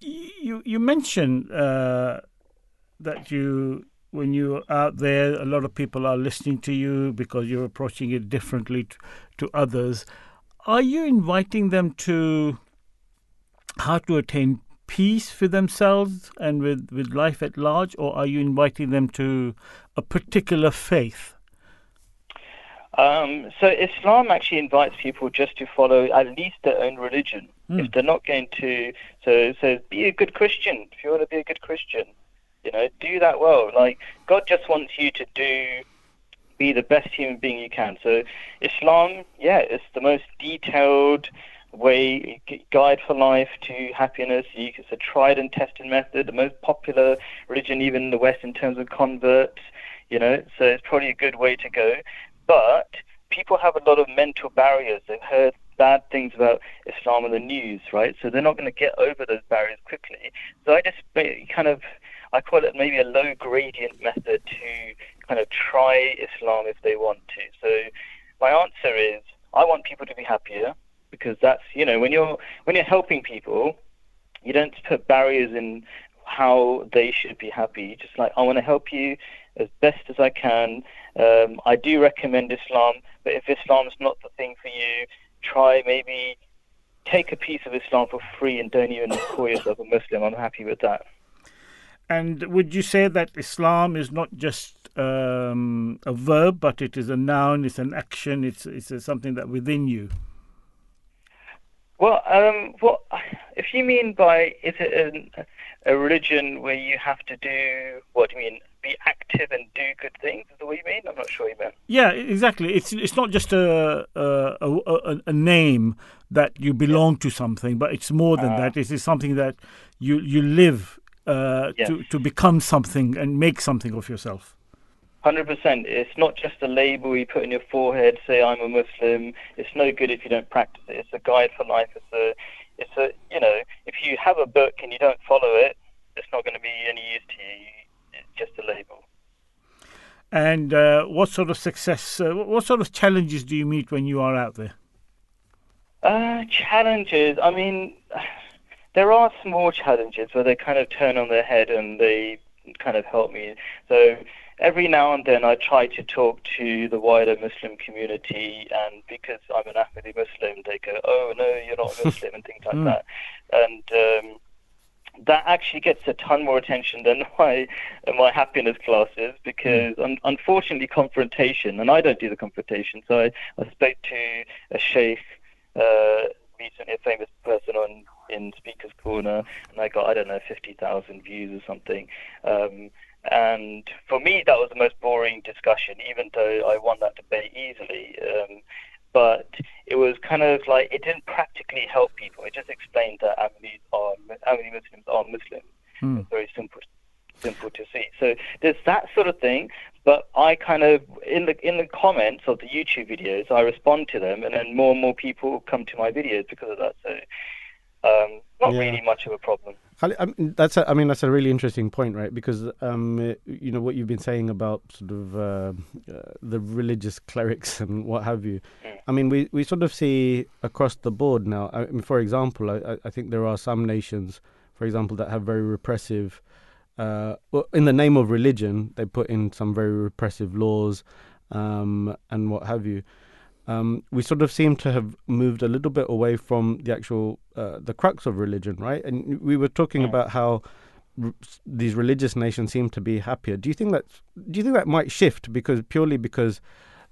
[0.00, 2.20] You you mentioned uh,
[3.00, 7.48] that you when you're out there, a lot of people are listening to you because
[7.48, 8.96] you're approaching it differently to,
[9.38, 10.04] to others.
[10.66, 12.58] Are you inviting them to
[13.80, 18.40] how to attain peace for themselves and with, with life at large, or are you
[18.40, 19.54] inviting them to
[19.96, 21.34] a particular faith?
[22.98, 27.48] Um, so Islam actually invites people just to follow at least their own religion.
[27.68, 27.80] Hmm.
[27.80, 28.92] If they're not going to,
[29.24, 30.88] so says be a good Christian.
[30.90, 32.04] If you want to be a good Christian,
[32.64, 33.70] you know, do that well.
[33.74, 35.82] Like God just wants you to do,
[36.58, 37.96] be the best human being you can.
[38.02, 38.24] So
[38.60, 41.28] Islam, yeah, it's the most detailed
[41.72, 42.40] way
[42.72, 44.46] guide for life to happiness.
[44.54, 47.16] It's a tried and tested method, the most popular
[47.48, 49.60] religion even in the West in terms of converts.
[50.08, 51.94] You know, so it's probably a good way to go
[52.50, 52.90] but
[53.30, 55.02] people have a lot of mental barriers.
[55.06, 58.16] They've heard bad things about Islam in the news, right?
[58.20, 60.32] So they're not going to get over those barriers quickly.
[60.66, 60.96] So I just
[61.54, 61.80] kind of,
[62.32, 66.96] I call it maybe a low gradient method to kind of try Islam if they
[66.96, 67.42] want to.
[67.62, 67.68] So
[68.40, 69.22] my answer is,
[69.54, 70.74] I want people to be happier
[71.10, 73.76] because that's, you know, when you're when you're helping people,
[74.42, 75.84] you don't put barriers in
[76.24, 77.96] how they should be happy.
[78.00, 79.16] Just like I want to help you
[79.56, 80.82] as best as I can.
[81.18, 82.94] Um, I do recommend Islam,
[83.24, 85.06] but if Islam's not the thing for you,
[85.42, 86.36] try maybe
[87.04, 90.22] take a piece of Islam for free and don't even call yourself a Muslim.
[90.22, 91.02] I'm happy with that.
[92.08, 97.08] And would you say that Islam is not just um, a verb, but it is
[97.08, 100.10] a noun, it's an action, it's it's something that within you?
[102.00, 103.00] Well, um, what
[103.56, 105.30] if you mean by is it an,
[105.86, 108.60] a religion where you have to do what do you mean?
[108.82, 110.46] Be active and do good things?
[110.50, 111.02] Is that what you mean?
[111.06, 111.74] I'm not sure you meant.
[111.86, 112.74] Yeah, exactly.
[112.74, 114.70] It's it's not just a a, a,
[115.12, 115.96] a- a name
[116.30, 118.76] that you belong to something, but it's more than that.
[118.76, 119.56] It is something that
[119.98, 121.88] you you live uh, Yes.
[121.88, 124.56] to to become something and make something of yourself.
[125.22, 125.86] Hundred percent.
[125.86, 128.18] It's not just a label you put on your forehead.
[128.26, 129.34] Say I'm a Muslim.
[129.58, 130.96] It's no good if you don't practice it.
[130.96, 131.90] It's a guide for life.
[131.94, 132.34] It's a,
[132.78, 135.76] it's a, you know, if you have a book and you don't follow it,
[136.16, 137.66] it's not going to be any use to you.
[138.14, 139.04] It's just a label.
[140.32, 142.20] And uh, what sort of success?
[142.20, 144.72] Uh, what sort of challenges do you meet when you are out there?
[146.02, 147.38] Uh, challenges.
[147.42, 147.94] I mean,
[148.94, 152.38] there are small challenges where they kind of turn on their head and they
[152.78, 153.54] kind of help me.
[153.88, 154.16] So
[154.60, 159.40] every now and then I try to talk to the wider Muslim community, and because
[159.54, 162.76] I'm an Ahmadi Muslim, they go, "Oh no, you're not a Muslim," and things like
[162.76, 162.84] Mm.
[162.84, 163.04] that.
[163.52, 164.36] And um,
[165.26, 167.66] that actually gets a ton more attention than my
[168.16, 173.32] my happiness classes because un- unfortunately confrontation and I don't do the confrontation so I,
[173.58, 175.18] I spoke to a sheikh
[175.76, 176.22] uh,
[176.58, 179.42] recently a famous person on in Speaker's Corner
[179.72, 182.06] and I got I don't know 50,000 views or something
[182.44, 182.90] um,
[183.30, 187.52] and for me that was the most boring discussion even though I won that debate
[187.54, 188.62] easily um,
[189.12, 189.50] but
[189.86, 192.44] it was kind of like it didn't practically help people.
[192.44, 194.12] It just explained that Ahmadis are
[194.46, 195.64] Ahmadi Muslims are Muslims.
[195.98, 196.18] Hmm.
[196.18, 196.80] It's very simple,
[197.42, 198.04] simple to see.
[198.18, 199.70] So there's that sort of thing.
[200.04, 204.08] But I kind of in the in the comments of the YouTube videos, I respond
[204.08, 206.94] to them, and then more and more people come to my videos because of that.
[207.02, 207.10] So
[208.08, 208.78] um, not Yeah.
[208.80, 209.74] really much of a problem.
[210.02, 212.32] I mean, that's a, I mean that's a really interesting point, right?
[212.32, 215.72] Because um, uh, you know what you've been saying about sort of uh,
[216.10, 218.60] uh, the religious clerics and what have you.
[219.06, 221.68] I mean, we, we sort of see across the board now.
[221.72, 224.40] I mean, for example, I, I- I think there are some nations,
[224.74, 226.40] for example, that have very repressive.
[226.98, 231.02] Uh, well, in the name of religion, they put in some very repressive laws
[231.50, 233.02] um, and what have you.
[233.70, 237.38] Um, we sort of seem to have moved a little bit away from the actual
[237.56, 239.02] uh, the crux of religion, right?
[239.04, 240.50] And we were talking about how
[241.22, 241.34] r-
[241.80, 243.56] these religious nations seem to be happier.
[243.56, 244.04] Do you think that
[244.50, 246.60] do you think that might shift because purely because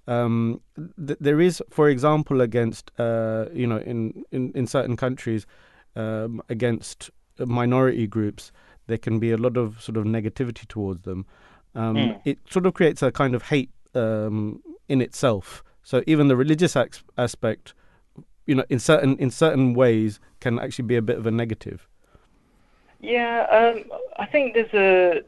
[0.07, 0.61] um,
[1.07, 5.47] th- there is, for example, against uh, you know in, in, in certain countries
[5.97, 8.51] um, against minority groups,
[8.87, 11.21] there can be a lot of sort of negativity towards them.
[11.75, 12.21] Um, Mm.
[12.25, 15.63] It sort of creates a kind of hate um, in itself.
[15.89, 16.77] So even the religious
[17.17, 17.73] aspect,
[18.45, 21.89] you know, in certain in certain ways, can actually be a bit of a negative.
[23.01, 23.85] Yeah, um,
[24.19, 25.23] I think there's a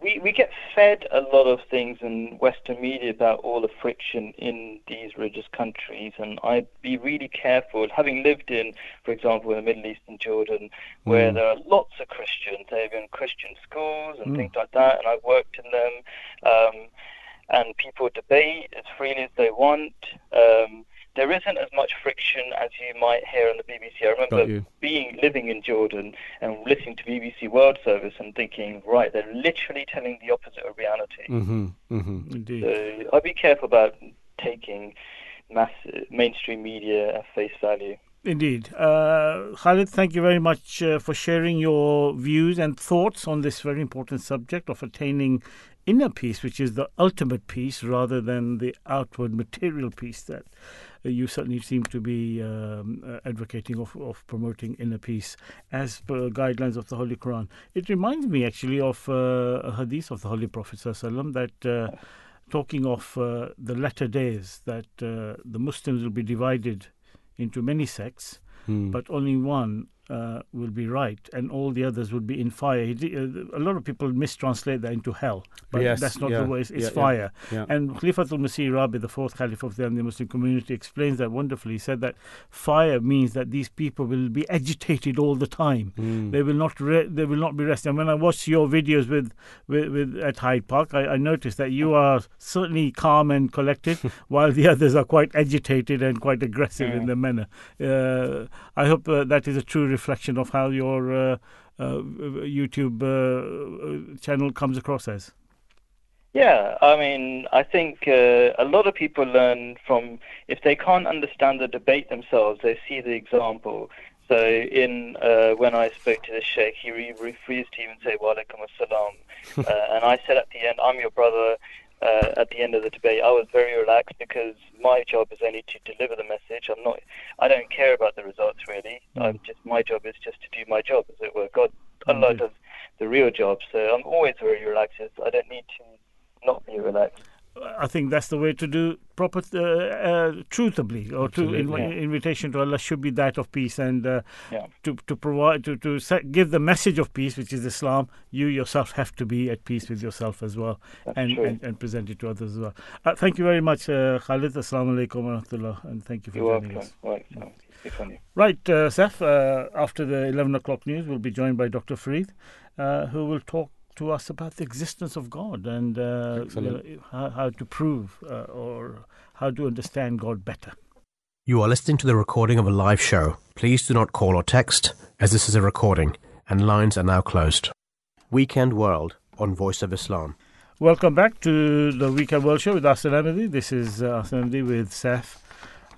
[0.00, 4.32] we we get fed a lot of things in Western media about all the friction
[4.38, 7.88] in these religious countries, and I'd be really careful.
[7.90, 8.72] Having lived in,
[9.04, 10.70] for example, in the Middle East and Jordan,
[11.02, 11.34] where Mm.
[11.34, 14.36] there are lots of Christians, they've in Christian schools and Mm.
[14.36, 15.92] things like that, and I've worked in them,
[16.52, 16.76] um,
[17.50, 19.94] and people debate as freely as they want.
[20.32, 20.84] Um,
[21.16, 24.04] there isn't as much friction as you might hear on the BBC.
[24.04, 29.12] I remember being living in Jordan and listening to BBC World Service and thinking, right,
[29.12, 31.24] they're literally telling the opposite of reality.
[31.28, 31.66] Mm-hmm.
[31.92, 32.34] Mm-hmm.
[32.34, 32.62] Indeed.
[32.62, 33.94] So I'd be careful about
[34.42, 34.94] taking
[35.50, 35.70] mass
[36.10, 37.96] mainstream media at face value.
[38.24, 38.74] Indeed.
[38.74, 43.60] Uh, Khalid, thank you very much uh, for sharing your views and thoughts on this
[43.60, 45.42] very important subject of attaining
[45.86, 50.44] inner peace, which is the ultimate peace rather than the outward material peace that
[51.04, 55.36] uh, you certainly seem to be um, uh, advocating of, of promoting inner peace
[55.72, 57.48] as per guidelines of the Holy Quran.
[57.74, 61.66] It reminds me actually of uh, a hadith of the Holy Prophet that.
[61.66, 61.96] Uh,
[62.50, 66.88] Talking of uh, the latter days, that uh, the Muslims will be divided
[67.38, 68.90] into many sects, Mm.
[68.92, 72.82] but only one uh, will be right, and all the others would be in fire.
[72.82, 76.46] Uh, a lot of people mistranslate that into hell, but Yes, that's not yeah, the
[76.46, 76.60] way.
[76.60, 77.32] It's, it's yeah, fire.
[77.50, 77.66] yeah.
[77.68, 81.74] And Khalifatul Masih Rabi, the fourth caliph of the Muslim community, explains that wonderfully.
[81.74, 82.16] He said that
[82.50, 85.92] fire means that these people will be agitated all the time.
[85.98, 86.32] Mm.
[86.32, 86.80] They will not.
[86.80, 87.90] Re- they will not be resting.
[87.90, 89.32] And when I watch your videos with,
[89.68, 93.98] with, with at Hyde Park, I, I noticed that you are certainly calm and collected,
[94.28, 97.46] while the others are quite agitated and quite aggressive in their manner.
[97.80, 98.46] Uh,
[98.76, 101.36] I hope uh, that is a true reflection of how your uh,
[101.78, 101.98] uh,
[102.60, 105.32] YouTube uh, channel comes across as.
[106.34, 110.18] Yeah, I mean, I think uh, a lot of people learn from
[110.48, 113.78] if they can't understand the debate themselves, they see the example.
[114.28, 114.38] So,
[114.82, 116.90] in uh, when I spoke to the sheikh, he
[117.30, 119.12] refused to even say "Wa alaikum assalam,"
[119.70, 121.56] uh, and I said at the end, "I'm your brother."
[122.02, 125.38] Uh, at the end of the debate, I was very relaxed because my job is
[125.44, 126.68] only to deliver the message.
[126.68, 127.00] I'm not.
[127.38, 129.00] I don't care about the results really.
[129.16, 131.48] I'm just my job is just to do my job, as it were.
[131.54, 131.70] God,
[132.06, 132.38] Allah Indeed.
[132.40, 132.50] does
[132.98, 133.58] the real job.
[133.72, 135.00] So I'm always very relaxed.
[135.24, 135.84] I don't need to
[136.46, 137.24] not be relaxed.
[137.78, 141.90] I think that's the way to do proper, uh, uh, truthfully, or to inv- Yeah.
[141.90, 144.66] invitation to Allah should be that of peace, and uh, Yeah.
[144.82, 148.08] to to provide to to set, give the message of peace, which is Islam.
[148.30, 150.80] You yourself have to be at peace with yourself as well,
[151.16, 152.74] and, and and present it to others as well.
[153.04, 154.52] Uh, thank you very much, uh, Khalid.
[154.54, 156.90] Assalamu alaikum wa rahmatullah, and thank you for You're joining welcome.
[156.90, 156.96] us.
[157.02, 157.52] Right, so,
[157.84, 158.18] good on you.
[158.34, 161.94] Right, uh, Saf, uh, after the 11 o'clock news, we'll be joined by Dr.
[161.96, 162.32] Farid,
[162.78, 166.82] uh, who will talk to us about the existence of God and uh, you know,
[167.10, 170.72] how, how to prove uh, or how to understand God better.
[171.46, 173.36] You are listening to the recording of a live show.
[173.54, 176.16] Please do not call or text, as this is a recording,
[176.48, 177.70] and lines are now closed.
[178.30, 180.36] Weekend World on Voice of Islam.
[180.80, 183.50] Welcome back to the Weekend World Show with Asan Ahmadi.
[183.50, 185.36] This is uh, Asan Ahmadi with Saf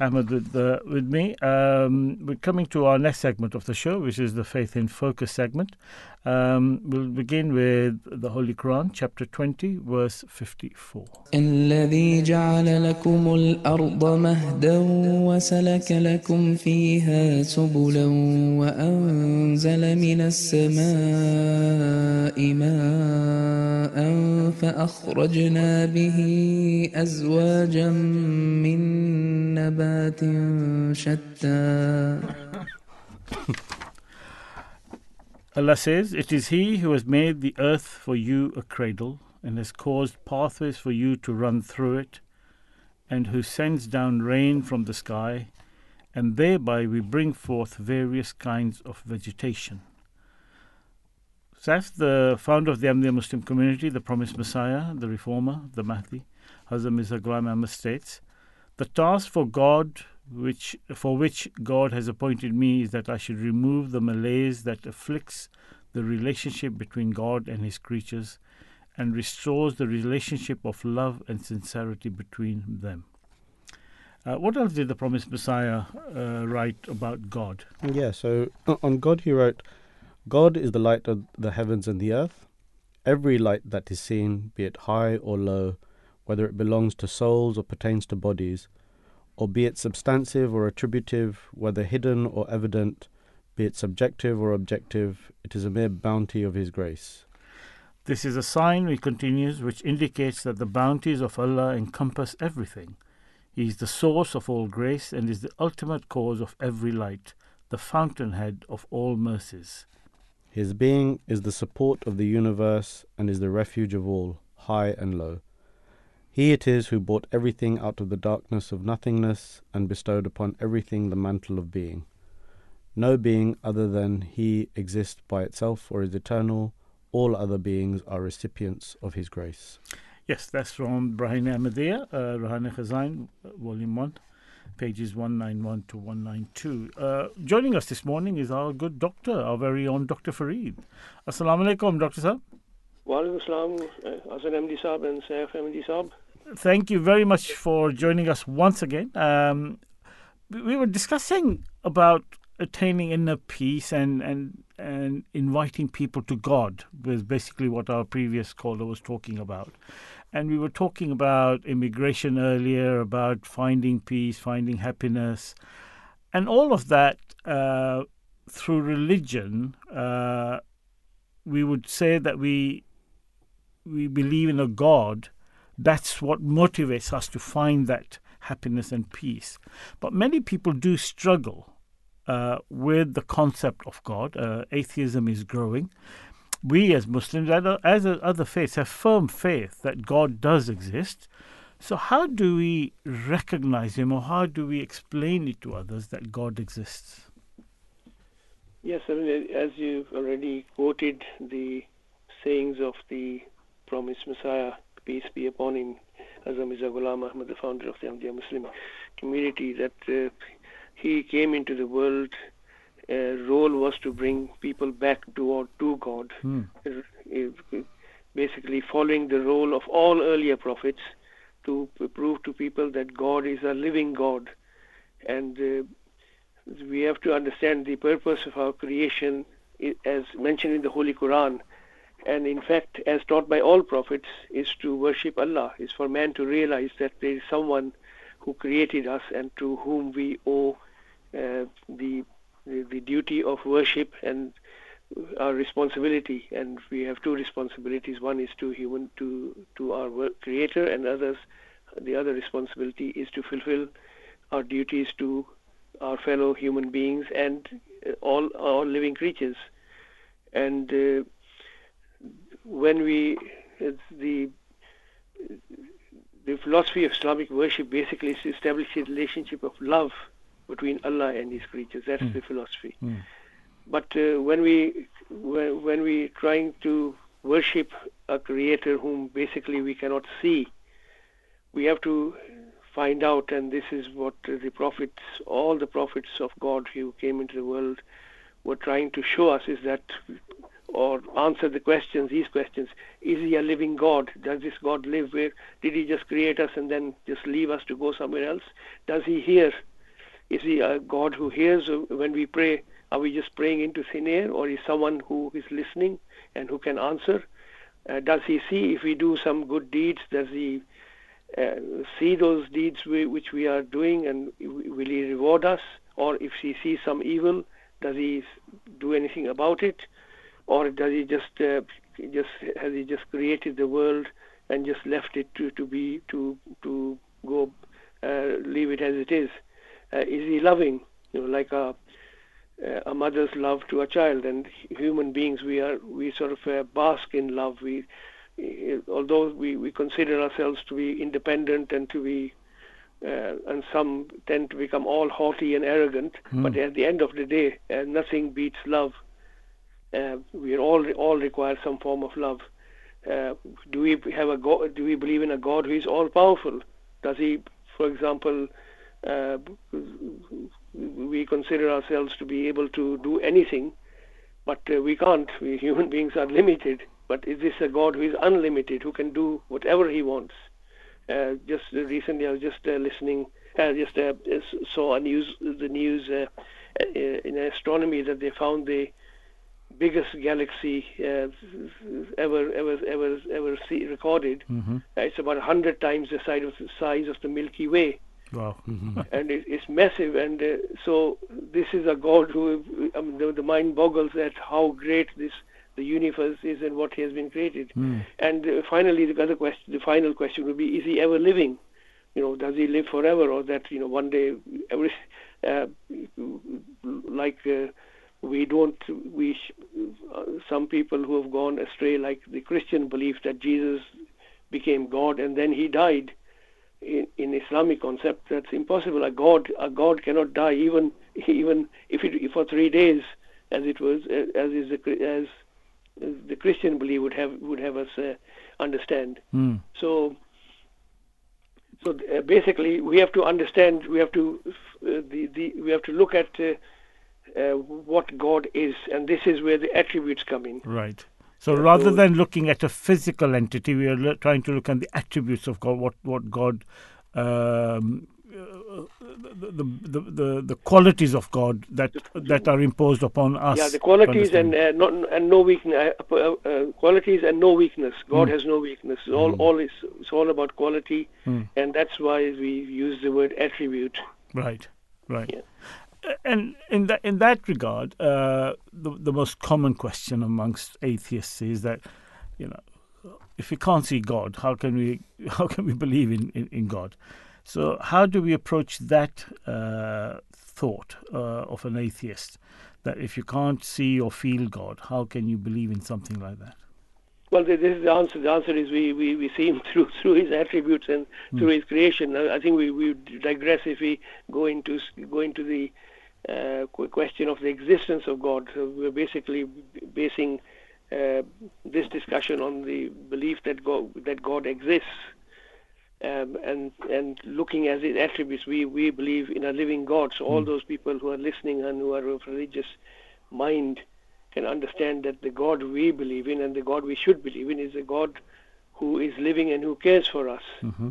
[0.01, 1.35] Ahmed with, uh, with me.
[1.37, 4.89] Um, we're coming to our next segment of the show, which is the Faith in
[4.89, 5.77] Focus segment.
[6.27, 11.05] Um, we'll begin with the Holy Quran, chapter 20, verse 54.
[11.35, 14.79] الذي جعل لكم الأرض مهدا
[15.29, 18.07] وسلك لكم فيها سبلا
[18.59, 20.77] وأنزل من السماء
[22.55, 23.97] ماء
[24.51, 26.19] فأخرجنا به
[26.95, 28.81] أزواجا من
[29.55, 30.21] نبات
[30.93, 32.19] شتى
[35.57, 39.57] Allah says, It is He who has made the earth for you a cradle and
[39.57, 42.21] has caused pathways for you to run through it,
[43.09, 45.49] and who sends down rain from the sky,
[46.15, 49.81] and thereby we bring forth various kinds of vegetation.
[51.59, 56.27] Saf, the founder of the Ahmadiyya Muslim community, the promised Messiah, the Reformer, the Mahdi,
[56.71, 58.21] Hazrat Mirza Ghulam states,
[58.77, 63.39] The task for God which for which God has appointed me is that I should
[63.39, 65.49] remove the malaise that afflicts
[65.93, 68.39] the relationship between God and his creatures
[68.97, 73.05] and restores the relationship of love and sincerity between them.
[74.25, 75.83] Uh, what else did the promised Messiah
[76.15, 77.65] uh, write about God?
[77.93, 79.63] Yeah, so uh, on God he wrote,
[80.29, 82.47] God is the light of the heavens and the earth.
[83.05, 85.77] Every light that is seen, be it high or low,
[86.25, 88.67] whether it belongs to souls or pertains to bodies,
[89.37, 93.09] or be it substantive or attributive, whether hidden or evident,
[93.55, 97.25] be it subjective or objective, it is a mere bounty of His grace.
[98.07, 102.97] This is a sign, he continues, which indicates that the bounties of Allah encompass everything.
[103.53, 107.35] He is the source of all grace and is the ultimate cause of every light,
[107.71, 109.87] the fountainhead of all mercies.
[110.51, 114.95] His being is the support of the universe and is the refuge of all, high
[114.97, 115.41] and low.
[116.37, 120.55] He it is who brought everything out of the darkness of nothingness and bestowed upon
[120.61, 122.05] everything the mantle of being.
[122.95, 126.75] No being other than He exists by itself or is eternal.
[127.11, 129.79] All other beings are recipients of His grace.
[130.29, 133.29] Yes, that's from Barahin-e-Ahmadiyya, uh, Ruhani Khazain,
[133.59, 134.19] Volume 1,
[134.77, 136.91] pages 191 to 192.
[136.99, 140.33] Uh, joining us this morning is our good doctor, our very own Dr.
[140.33, 140.75] Fareed.
[141.27, 142.21] Assalamu alaikum, Dr.
[142.21, 142.43] Saab.
[143.09, 146.11] Walaikum Assalam, uh, Hassan MD Saab and Saif MD Saab.
[146.55, 149.11] Thank you very much for joining us once again.
[149.15, 149.81] Um,
[150.49, 152.25] we- we were discussing about
[152.59, 158.53] attaining inner peace and, and and inviting people to God was basically what our previous
[158.53, 159.75] caller was talking about.
[160.35, 165.55] And we were talking about immigration earlier, about finding peace, finding happiness,
[166.31, 168.03] and all of that uh,
[168.51, 169.75] through religion.
[169.91, 170.61] Uh,
[171.47, 172.85] we would say that we
[173.87, 175.31] we believe in a God.
[175.79, 179.59] That's what motivates us to find that happiness and peace.
[180.01, 181.73] But many people do struggle
[182.27, 184.37] uh, with the concept of God.
[184.37, 185.91] Uh, atheism is growing.
[186.63, 191.29] We as Muslims, as- as other faiths, have firm faith that God does exist.
[191.79, 196.33] So, how do we recognize Him or how do we explain it to others that
[196.33, 197.31] God exists?
[198.83, 201.85] Yes, I mean, as you've already quoted the
[202.43, 203.43] sayings of the
[203.87, 204.73] promised Messiah,
[205.07, 205.97] peace be upon him,
[206.47, 208.67] Hazrat Mirza Ghulam Ahmad, the founder of the Ahmadiyya Muslim
[209.17, 210.29] community, that uh,
[210.95, 212.31] he came into the world.
[213.09, 216.63] Uh, role was to bring people back toward to God, Hmm.
[216.85, 217.79] Uh,
[218.35, 220.99] basically following the role of all earlier prophets
[221.65, 224.51] to p- prove to people that God is a living God,
[225.27, 225.85] and uh,
[226.91, 229.45] we have to understand the purpose of our creation
[230.05, 231.61] as mentioned in the Holy Quran
[232.27, 236.35] and in fact as taught by all prophets is to worship Allah is for man
[236.35, 237.93] to realize that there is someone
[238.41, 240.77] who created us and to whom we owe
[241.35, 242.25] uh, the,
[242.67, 244.53] the the duty of worship and
[245.39, 246.49] our responsibility.
[246.51, 248.21] And we have two responsibilities.
[248.21, 251.37] One is to human to to our creator and others
[252.01, 253.87] the other responsibility is to fulfill
[254.53, 255.47] our duties to
[256.01, 257.69] our fellow human beings and
[258.07, 259.57] uh, all all living creatures.
[260.53, 261.25] And uh,
[262.67, 263.39] when we
[263.79, 264.51] it's the
[266.45, 270.13] the philosophy of Islamic worship basically is to establish a relationship of love
[270.69, 272.05] between Allah and His creatures.
[272.07, 272.97] That's the philosophy.
[273.03, 273.23] Mm.
[273.87, 277.93] But uh, when we when we trying to worship
[278.29, 280.67] a creator whom basically we cannot see,
[281.73, 282.35] we have to
[282.95, 287.41] find out, and this is what the prophets, all the prophets of God who came
[287.41, 288.01] into the world,
[288.65, 290.03] were trying to show us is that,
[290.97, 292.89] or answer the questions, these questions:
[293.21, 294.31] Is He a living God?
[294.41, 295.33] Does this God live?
[295.33, 298.63] Where did He just create us and then just leave us to go somewhere else?
[299.07, 299.73] Does He hear?
[300.49, 302.83] Is He a God who hears when we pray?
[303.13, 306.19] Are we just praying into thin air, or is someone who is listening
[306.55, 307.45] and who can answer?
[308.09, 310.21] Uh, does He see if we do some good deeds?
[310.31, 310.83] Does He
[311.59, 311.77] uh,
[312.19, 315.81] see those deeds we, which we are doing, and will He reward us?
[316.17, 317.65] Or if He sees some evil,
[318.01, 318.45] does He
[318.99, 320.01] do anything about it?
[320.67, 321.83] Or does He just uh,
[322.33, 322.49] just
[322.81, 324.27] has He just created the world
[324.69, 327.71] and just left it to, to be to to go
[328.23, 329.51] uh, leave it as it is?
[330.13, 331.01] Uh, is He loving?
[331.33, 331.95] You know, like a
[332.85, 336.59] uh, a mother's love to a child and human beings we are we sort of
[336.67, 338.05] uh, bask in love we
[338.63, 342.53] uh, although we, we consider ourselves to be independent and to be
[343.27, 347.35] uh, and some tend to become all haughty and arrogant but at the end of
[347.35, 349.13] the day uh, nothing beats love
[350.17, 352.61] uh, we all all require some form of love
[353.31, 353.55] uh,
[353.91, 356.81] do we have a god do we believe in a god who is all powerful
[357.23, 357.59] does he
[357.97, 358.69] for example
[359.27, 359.59] uh,
[360.95, 363.93] we consider ourselves to be able to do anything,
[364.65, 365.51] but uh, we can't.
[365.61, 367.03] We human beings are limited.
[367.29, 370.55] But is this a God who is unlimited, who can do whatever he wants?
[371.29, 373.47] Uh, just uh, recently, I was just uh, listening
[373.79, 374.33] I just uh,
[374.95, 376.47] saw news the news uh,
[377.01, 377.09] uh,
[377.45, 379.11] in astronomy that they found the
[379.99, 381.49] biggest galaxy uh,
[382.39, 384.65] ever ever ever ever see, recorded.
[384.71, 384.97] Mm-hmm.
[385.17, 388.19] Uh, it's about hundred times the size of the size of the Milky Way,
[388.53, 388.77] Wow.
[389.33, 390.35] and it, it's massive.
[390.35, 394.55] And uh, so this is a God who I mean, the, the mind boggles at
[394.55, 395.53] how great this
[395.97, 397.91] the universe is and what He has been created.
[397.93, 398.21] Hmm.
[398.39, 401.79] And uh, finally, the other question, the final question would be: Is He ever living?
[402.35, 404.55] You know, does He live forever, or that you know one day
[404.91, 405.13] every
[405.67, 405.87] uh,
[407.43, 407.59] like.
[408.47, 408.97] We don't
[409.35, 409.73] we sh-
[410.35, 414.01] uh, some people who have gone astray like the christian belief that jesus
[414.71, 416.31] became god and then he died
[417.01, 421.13] in, in islamic concept that's impossible a god a god cannot die even
[421.47, 423.23] even if it for 3 days
[423.73, 424.23] as it was
[424.65, 425.01] as is the,
[425.39, 425.47] as
[426.51, 428.35] the christian belief would have would have us uh,
[428.81, 429.77] understand Hmm.
[430.01, 430.37] so
[432.05, 436.03] so uh, basically we have to understand we have to uh, the, the we have
[436.03, 436.75] to look at uh,
[437.57, 440.81] uh, what God is, and this is where the attributes come in.
[440.85, 441.25] Right.
[441.59, 444.89] So Yeah, rather so- than looking at a physical entity, we are trying to look
[444.89, 445.99] at the attributes of God.
[445.99, 446.85] What what God,
[447.35, 449.85] um, uh, the, the,
[450.15, 453.79] the the the qualities of God that that are imposed upon us.
[453.79, 456.15] yeah, the qualities and uh, not and no weakness.
[456.31, 458.15] Uh, uh, uh, qualities and no weakness.
[458.29, 458.53] God Hmm.
[458.55, 459.19] has no weakness.
[459.27, 459.91] It's all all is
[460.21, 461.63] it's all about quality, Hmm.
[461.77, 464.19] and that's why we use the word attribute.
[464.55, 464.87] Right,
[465.29, 465.51] right.
[465.53, 465.61] Yeah.
[466.45, 471.83] And in that in that regard, uh, the the most common question amongst atheists is
[471.83, 472.01] that,
[472.59, 472.81] you know,
[473.59, 476.87] if we can't see God, how can we how can we believe in in, in
[476.87, 477.17] God?
[477.65, 482.59] So how do we approach that uh, thought uh, of an atheist?
[483.03, 486.59] That if you can't see or feel God, how can you believe in something like
[486.59, 486.77] that?
[487.53, 488.41] Well, this is the answer.
[488.41, 491.85] The answer is we, we, we see him through through his attributes and through his
[491.85, 492.37] creation.
[492.37, 494.21] I I think we, we digress if we
[494.51, 494.99] go into
[495.31, 495.93] go into the
[496.49, 498.69] uh, question of the existence of God.
[498.75, 499.65] So we're basically
[500.15, 500.61] basing
[501.13, 501.43] uh,
[501.85, 505.09] this discussion on the belief that God that God exists.
[506.25, 510.33] Um, and and looking at his attributes, we, we believe in a living God.
[510.37, 512.87] So all those people who are listening and who are of religious
[513.51, 514.01] mind
[514.53, 517.79] can understand that the God we believe in and the God we should believe in
[517.79, 518.41] is a God
[518.99, 520.63] who is living and who cares for us.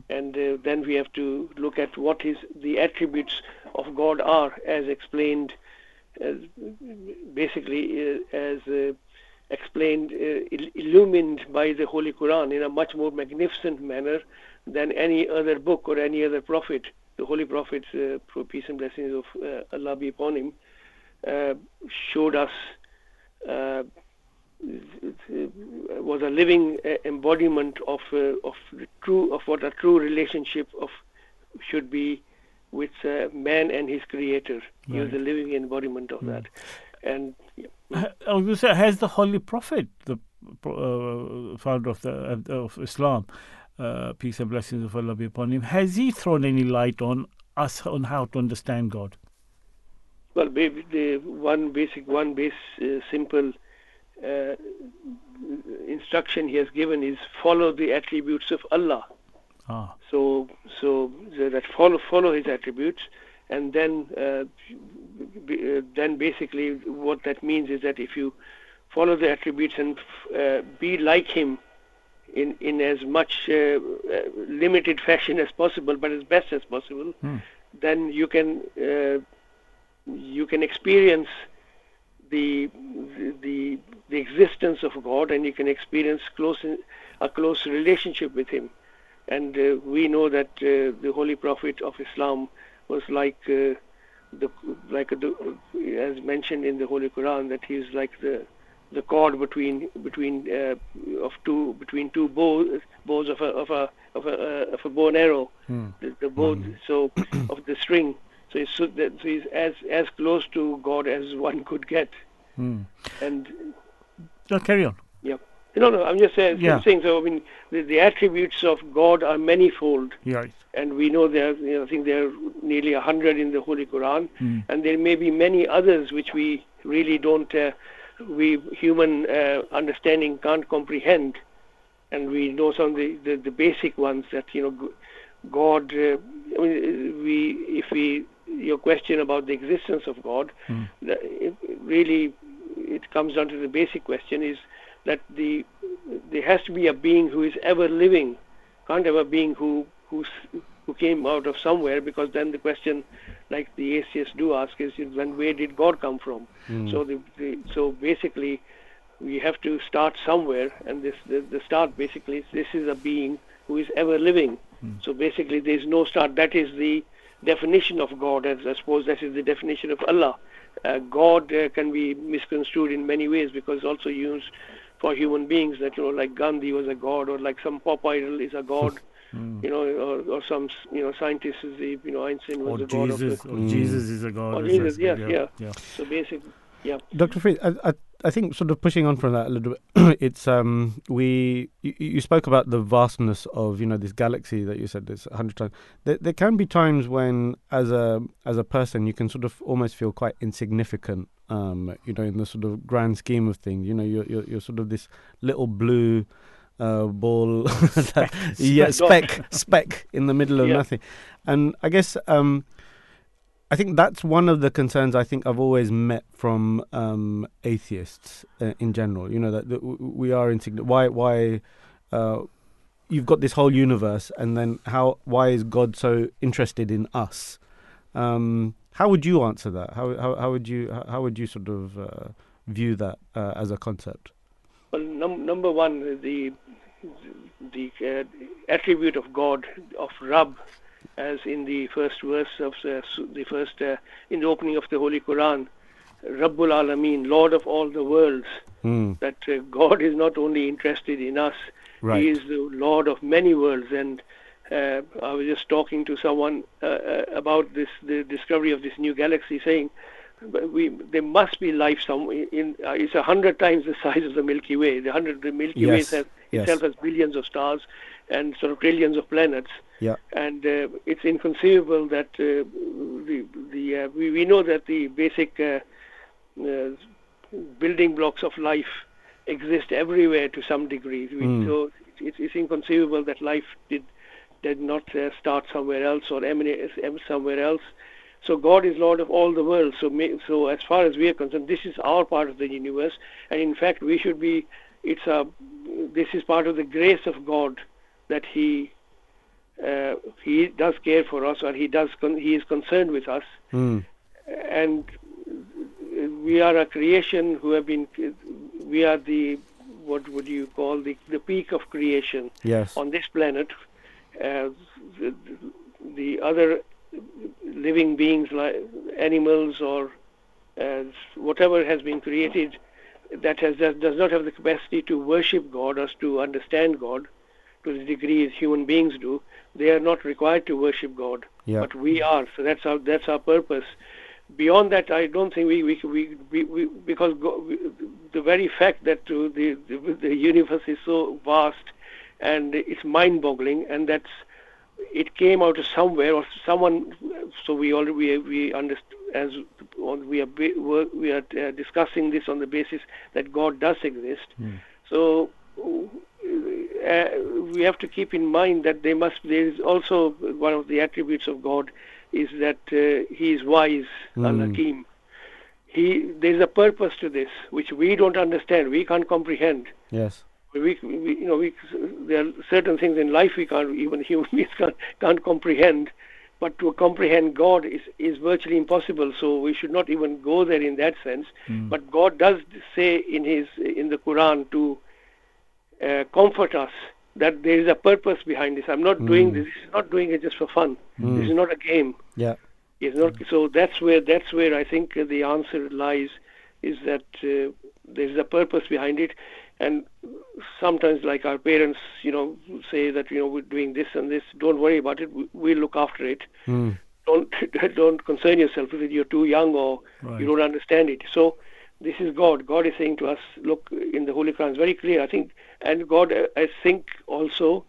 [0.09, 3.36] And uh, then we have to look at what is the attributes
[3.75, 5.53] of God are, as explained,
[6.19, 6.38] as
[7.33, 8.93] basically uh, as uh,
[9.49, 14.19] explained, uh, il- illumined by the Holy Quran in a much more magnificent manner
[14.65, 16.83] than any other book or any other prophet.
[17.17, 20.53] The Holy Prophet, uh, peace and blessings of uh, Allah be upon him,
[21.27, 21.53] uh,
[22.11, 22.51] showed us
[23.47, 23.83] uh,
[24.62, 30.68] was a living uh, embodiment of uh, of the true of what a true relationship
[30.82, 30.89] of
[31.70, 32.22] should be
[32.72, 34.62] with uh, man and his creator.
[34.88, 36.45] He was a living embodiment of that,
[37.03, 37.68] and yeah,
[38.28, 40.18] I was gonna say, has the Holy Prophet, the
[40.66, 43.26] uh, founder of the of Islam,
[43.80, 47.26] uh, peace and blessings of Allah be upon him, has he thrown any light on
[47.58, 49.16] us on how to understand God?
[50.36, 52.51] well, the one basic, one base,
[52.82, 53.53] uh, simple
[54.24, 54.55] uh,
[55.88, 59.05] instruction he has given is follow the attributes of Allah.
[59.68, 60.47] Ah, So,
[60.80, 63.01] so that follow follow his attributes,
[63.49, 64.43] and then uh,
[65.45, 68.34] b- uh, then basically what that means is that if you
[68.89, 69.97] follow the attributes and
[70.38, 71.57] uh, be like him
[72.34, 73.80] in in as much uh, uh,
[74.47, 77.38] limited fashion as possible, but as best as possible, Hmm.
[77.82, 79.18] then you can uh,
[80.39, 81.30] you can experience
[82.30, 82.69] the
[83.41, 83.78] the
[84.09, 86.63] the existence of God, and you can experience close
[87.21, 88.69] a close relationship with Him.
[89.28, 92.47] And uh, we know that uh, the Holy Prophet of Islam
[92.88, 93.73] was like uh,
[94.39, 94.49] the
[94.89, 95.57] like the,
[95.99, 98.45] as mentioned in the Holy Quran that he is like the
[98.91, 100.76] the cord between between uh,
[101.21, 104.89] of two between two bows bows of a of a of a, uh, of a
[104.89, 105.49] bow and arrow
[106.01, 106.55] the, the bow
[106.88, 107.11] so
[107.49, 108.15] of the string
[108.56, 112.10] so he's so, he's as as close to God as one could get
[112.56, 112.82] hmm.
[113.22, 113.47] and
[114.49, 114.95] No, carry on.
[115.24, 115.38] yeah
[115.76, 116.82] no no I'm just saying, Yeah.
[116.82, 117.41] saying so I mean
[117.72, 120.51] the, the attributes of God are manifold right.
[120.74, 122.32] and we know there are, you know, I think there are
[122.62, 124.64] nearly a hundred in the Holy Quran, Mm.
[124.70, 126.47] and there may be many others which we
[126.84, 127.72] really don't, uh,
[128.39, 128.47] we
[128.84, 131.38] human uh, understanding can't comprehend,
[132.12, 134.74] and we know some of the, the, the basic ones that you know,
[135.60, 135.93] God.
[135.93, 136.18] Uh,
[136.58, 137.38] I mean, we
[137.82, 140.88] if we your question about the existence of God, Mm.
[141.02, 142.34] it, really
[142.78, 144.58] it comes down to the basic question is
[145.06, 145.66] that the
[146.32, 148.36] there has to be a being who is ever living
[148.88, 150.28] can't have a being who who's
[150.86, 153.04] who came out of somewhere because then the question
[153.50, 156.91] like the atheists do ask is when where did god come from Mm.
[156.91, 158.62] so the, the so basically
[159.22, 162.96] we have to start somewhere and this the, the start basically is this is a
[162.96, 164.58] being who is ever living
[165.04, 167.04] so basically there is no start that is the
[167.46, 170.36] definition of god as i suppose that is the definition of allah
[170.84, 174.50] uh, god uh, can be misconstrued in many ways because it's also used
[175.00, 178.06] for human beings that you know like gandhi was a god or like some pop
[178.06, 179.00] idol is a god
[179.64, 182.78] you know or, or some you know scientists is the you know einstein was Or
[182.78, 183.70] the god of Jesus, the, or Mm.
[183.70, 184.54] Jesus is a god.
[184.56, 185.48] Or Jesus, I yeah, yeah.
[185.60, 185.72] yeah.
[185.98, 186.52] so basically
[186.86, 187.39] yeah Dr.
[187.39, 190.47] Freed, I, I, I think sort of pushing on from that a little bit, it's
[190.47, 194.88] um we you, you spoke about the vastness of you know this galaxy that you
[194.88, 195.71] said this a hundred times.
[196.05, 199.61] There, there can be times when, as a as a person, you can sort of
[199.63, 201.27] almost feel quite insignificant.
[201.49, 204.43] Um, you know, in the sort of grand scheme of things, you know, you're you're,
[204.45, 205.07] you're sort of this
[205.41, 206.25] little blue
[206.79, 207.63] uh, ball,
[208.15, 209.31] that, yeah, Speck.
[209.31, 210.77] speck speck in the middle of Yeah.
[210.77, 210.99] nothing,
[211.45, 212.65] and I guess um.
[213.72, 218.45] I think that's one of the concerns I think I've always met from um, atheists
[218.61, 219.32] uh, in general.
[219.32, 220.88] You know that, that we are insignificant.
[220.88, 221.07] Why?
[221.07, 221.61] Why?
[222.11, 222.43] Uh,
[223.09, 225.18] you've got this whole universe, and then how?
[225.26, 227.57] Why is God so interested in us?
[228.13, 229.93] Um, how would you answer that?
[229.93, 230.16] How?
[230.16, 230.91] How, how would you?
[231.07, 232.30] How, would you sort of uh,
[232.68, 234.32] view that uh, as a concept?
[234.91, 236.53] Well, num- number one, the
[237.74, 238.24] the uh,
[238.70, 239.66] attribute of God
[239.97, 240.55] of Rab,
[241.18, 243.03] as in the first verse of the,
[243.34, 243.97] the first uh,
[244.30, 245.68] in the opening of the Holy Quran,
[246.24, 248.47] Rabbul Alameen, Lord of all the worlds.
[248.84, 251.56] Mm, That uh, God is not only interested in us,
[252.01, 252.22] right.
[252.22, 253.91] He is the Lord of many worlds.
[253.91, 254.22] And
[254.72, 258.93] uh, I was just talking to someone uh, uh, about this, the discovery of this
[258.99, 259.89] new galaxy, saying
[260.72, 262.45] we there must be life somewhere.
[262.51, 264.99] In uh, it's a hundred times the size of the Milky Way.
[264.99, 266.62] The hundred the Milky Way Yes, has, yes.
[266.64, 267.82] itself has billions of stars
[268.30, 269.71] and sort of trillions of planets.
[269.99, 270.15] Yeah.
[270.34, 272.67] And uh, it's inconceivable that uh,
[273.28, 275.80] the the uh, we, we know that the basic uh,
[276.61, 276.89] uh,
[277.80, 278.93] building blocks of life
[279.47, 281.28] exist everywhere to some degree.
[281.28, 281.65] We, Mm.
[281.65, 284.03] So it's, it's inconceivable that life did
[284.63, 286.91] did not uh, start somewhere else or emanate
[287.28, 287.82] somewhere else.
[288.43, 289.95] So God is Lord of all the world.
[289.99, 292.69] So ma- so as far as we are concerned, this is our part of the
[292.69, 293.13] universe,
[293.49, 294.65] and in fact we should be.
[295.03, 295.45] It's a.
[296.13, 297.80] This is part of the grace of God
[298.28, 298.91] that He.
[299.86, 302.07] Uh, he does care for us, or he does.
[302.21, 304.05] Con- he is concerned with us, Mm,
[304.69, 305.03] and
[306.43, 308.07] we are a creation who have been
[308.80, 309.59] we are the
[310.05, 312.95] what would you call the the peak of creation yes.
[312.95, 313.67] on this planet
[314.41, 314.69] uh,
[315.19, 315.34] the,
[316.15, 316.80] the other
[317.65, 318.76] living beings like
[319.17, 320.11] animals or
[320.80, 321.03] uh,
[321.36, 322.78] whatever has been created
[323.32, 327.28] that has that does not have the capacity to worship God or to understand God
[327.86, 329.41] to the degree as human beings do
[329.75, 331.45] they are not required to worship God.
[331.65, 331.81] Yeah.
[331.81, 332.45] but we are.
[332.55, 333.86] So that's our that's our purpose.
[334.55, 337.79] Beyond that i don't think we we we, we, we because go, we,
[338.31, 341.86] the very fact that uh, the, the the universe is so vast
[342.39, 344.29] and it's mind boggling and that's
[345.11, 347.15] it came out of somewhere or someone
[347.65, 349.49] so we already we, we understand as
[350.05, 350.49] we are
[351.23, 353.01] we are discussing this on the basis
[353.33, 354.47] that god does exist.
[355.09, 357.30] So uh,
[357.73, 360.32] we have to keep in mind that they must there is also
[360.67, 361.91] one of the attributes of god
[362.32, 364.05] is that uh, he is wise
[364.36, 364.47] Mm.
[364.47, 365.05] al-hakim
[365.88, 366.05] he
[366.41, 369.88] there is a purpose to this which we don't understand we can't comprehend.
[370.11, 370.43] Yes.
[370.73, 371.73] we, we you know we
[372.28, 376.11] there are certain things in life we can't even human beings can't, can't comprehend.
[376.59, 380.82] But to comprehend god is is virtually impossible so we should not even go there
[380.82, 381.47] in that sense.
[381.93, 382.59] But god does
[382.95, 384.97] say in his in the quran to
[386.04, 386.91] uh, comfort us
[387.36, 388.86] that there is a purpose behind this.
[388.88, 389.66] I'm not doing this.
[389.66, 390.98] This is not doing it just for fun.
[391.20, 392.16] This is not a game.
[392.36, 392.56] Yeah.
[393.02, 396.30] it's not so that's where that's where I think the answer lies
[396.82, 397.72] is that uh,
[398.08, 399.32] there's a purpose behind it.
[399.82, 400.06] And
[400.80, 402.58] sometimes like our parents you know
[402.89, 405.34] say that you know we're doing this and this don't worry about it.
[405.34, 406.43] We, we'll look after it.
[406.68, 407.54] Mm, don't
[407.96, 409.12] don't concern yourself with it.
[409.12, 410.39] You're too young or Right.
[410.39, 411.24] you don't understand it.
[411.32, 411.58] So
[412.02, 414.93] this is god god is saying to us look in the holy quran it's very
[414.93, 417.86] clear i think and god uh, i think also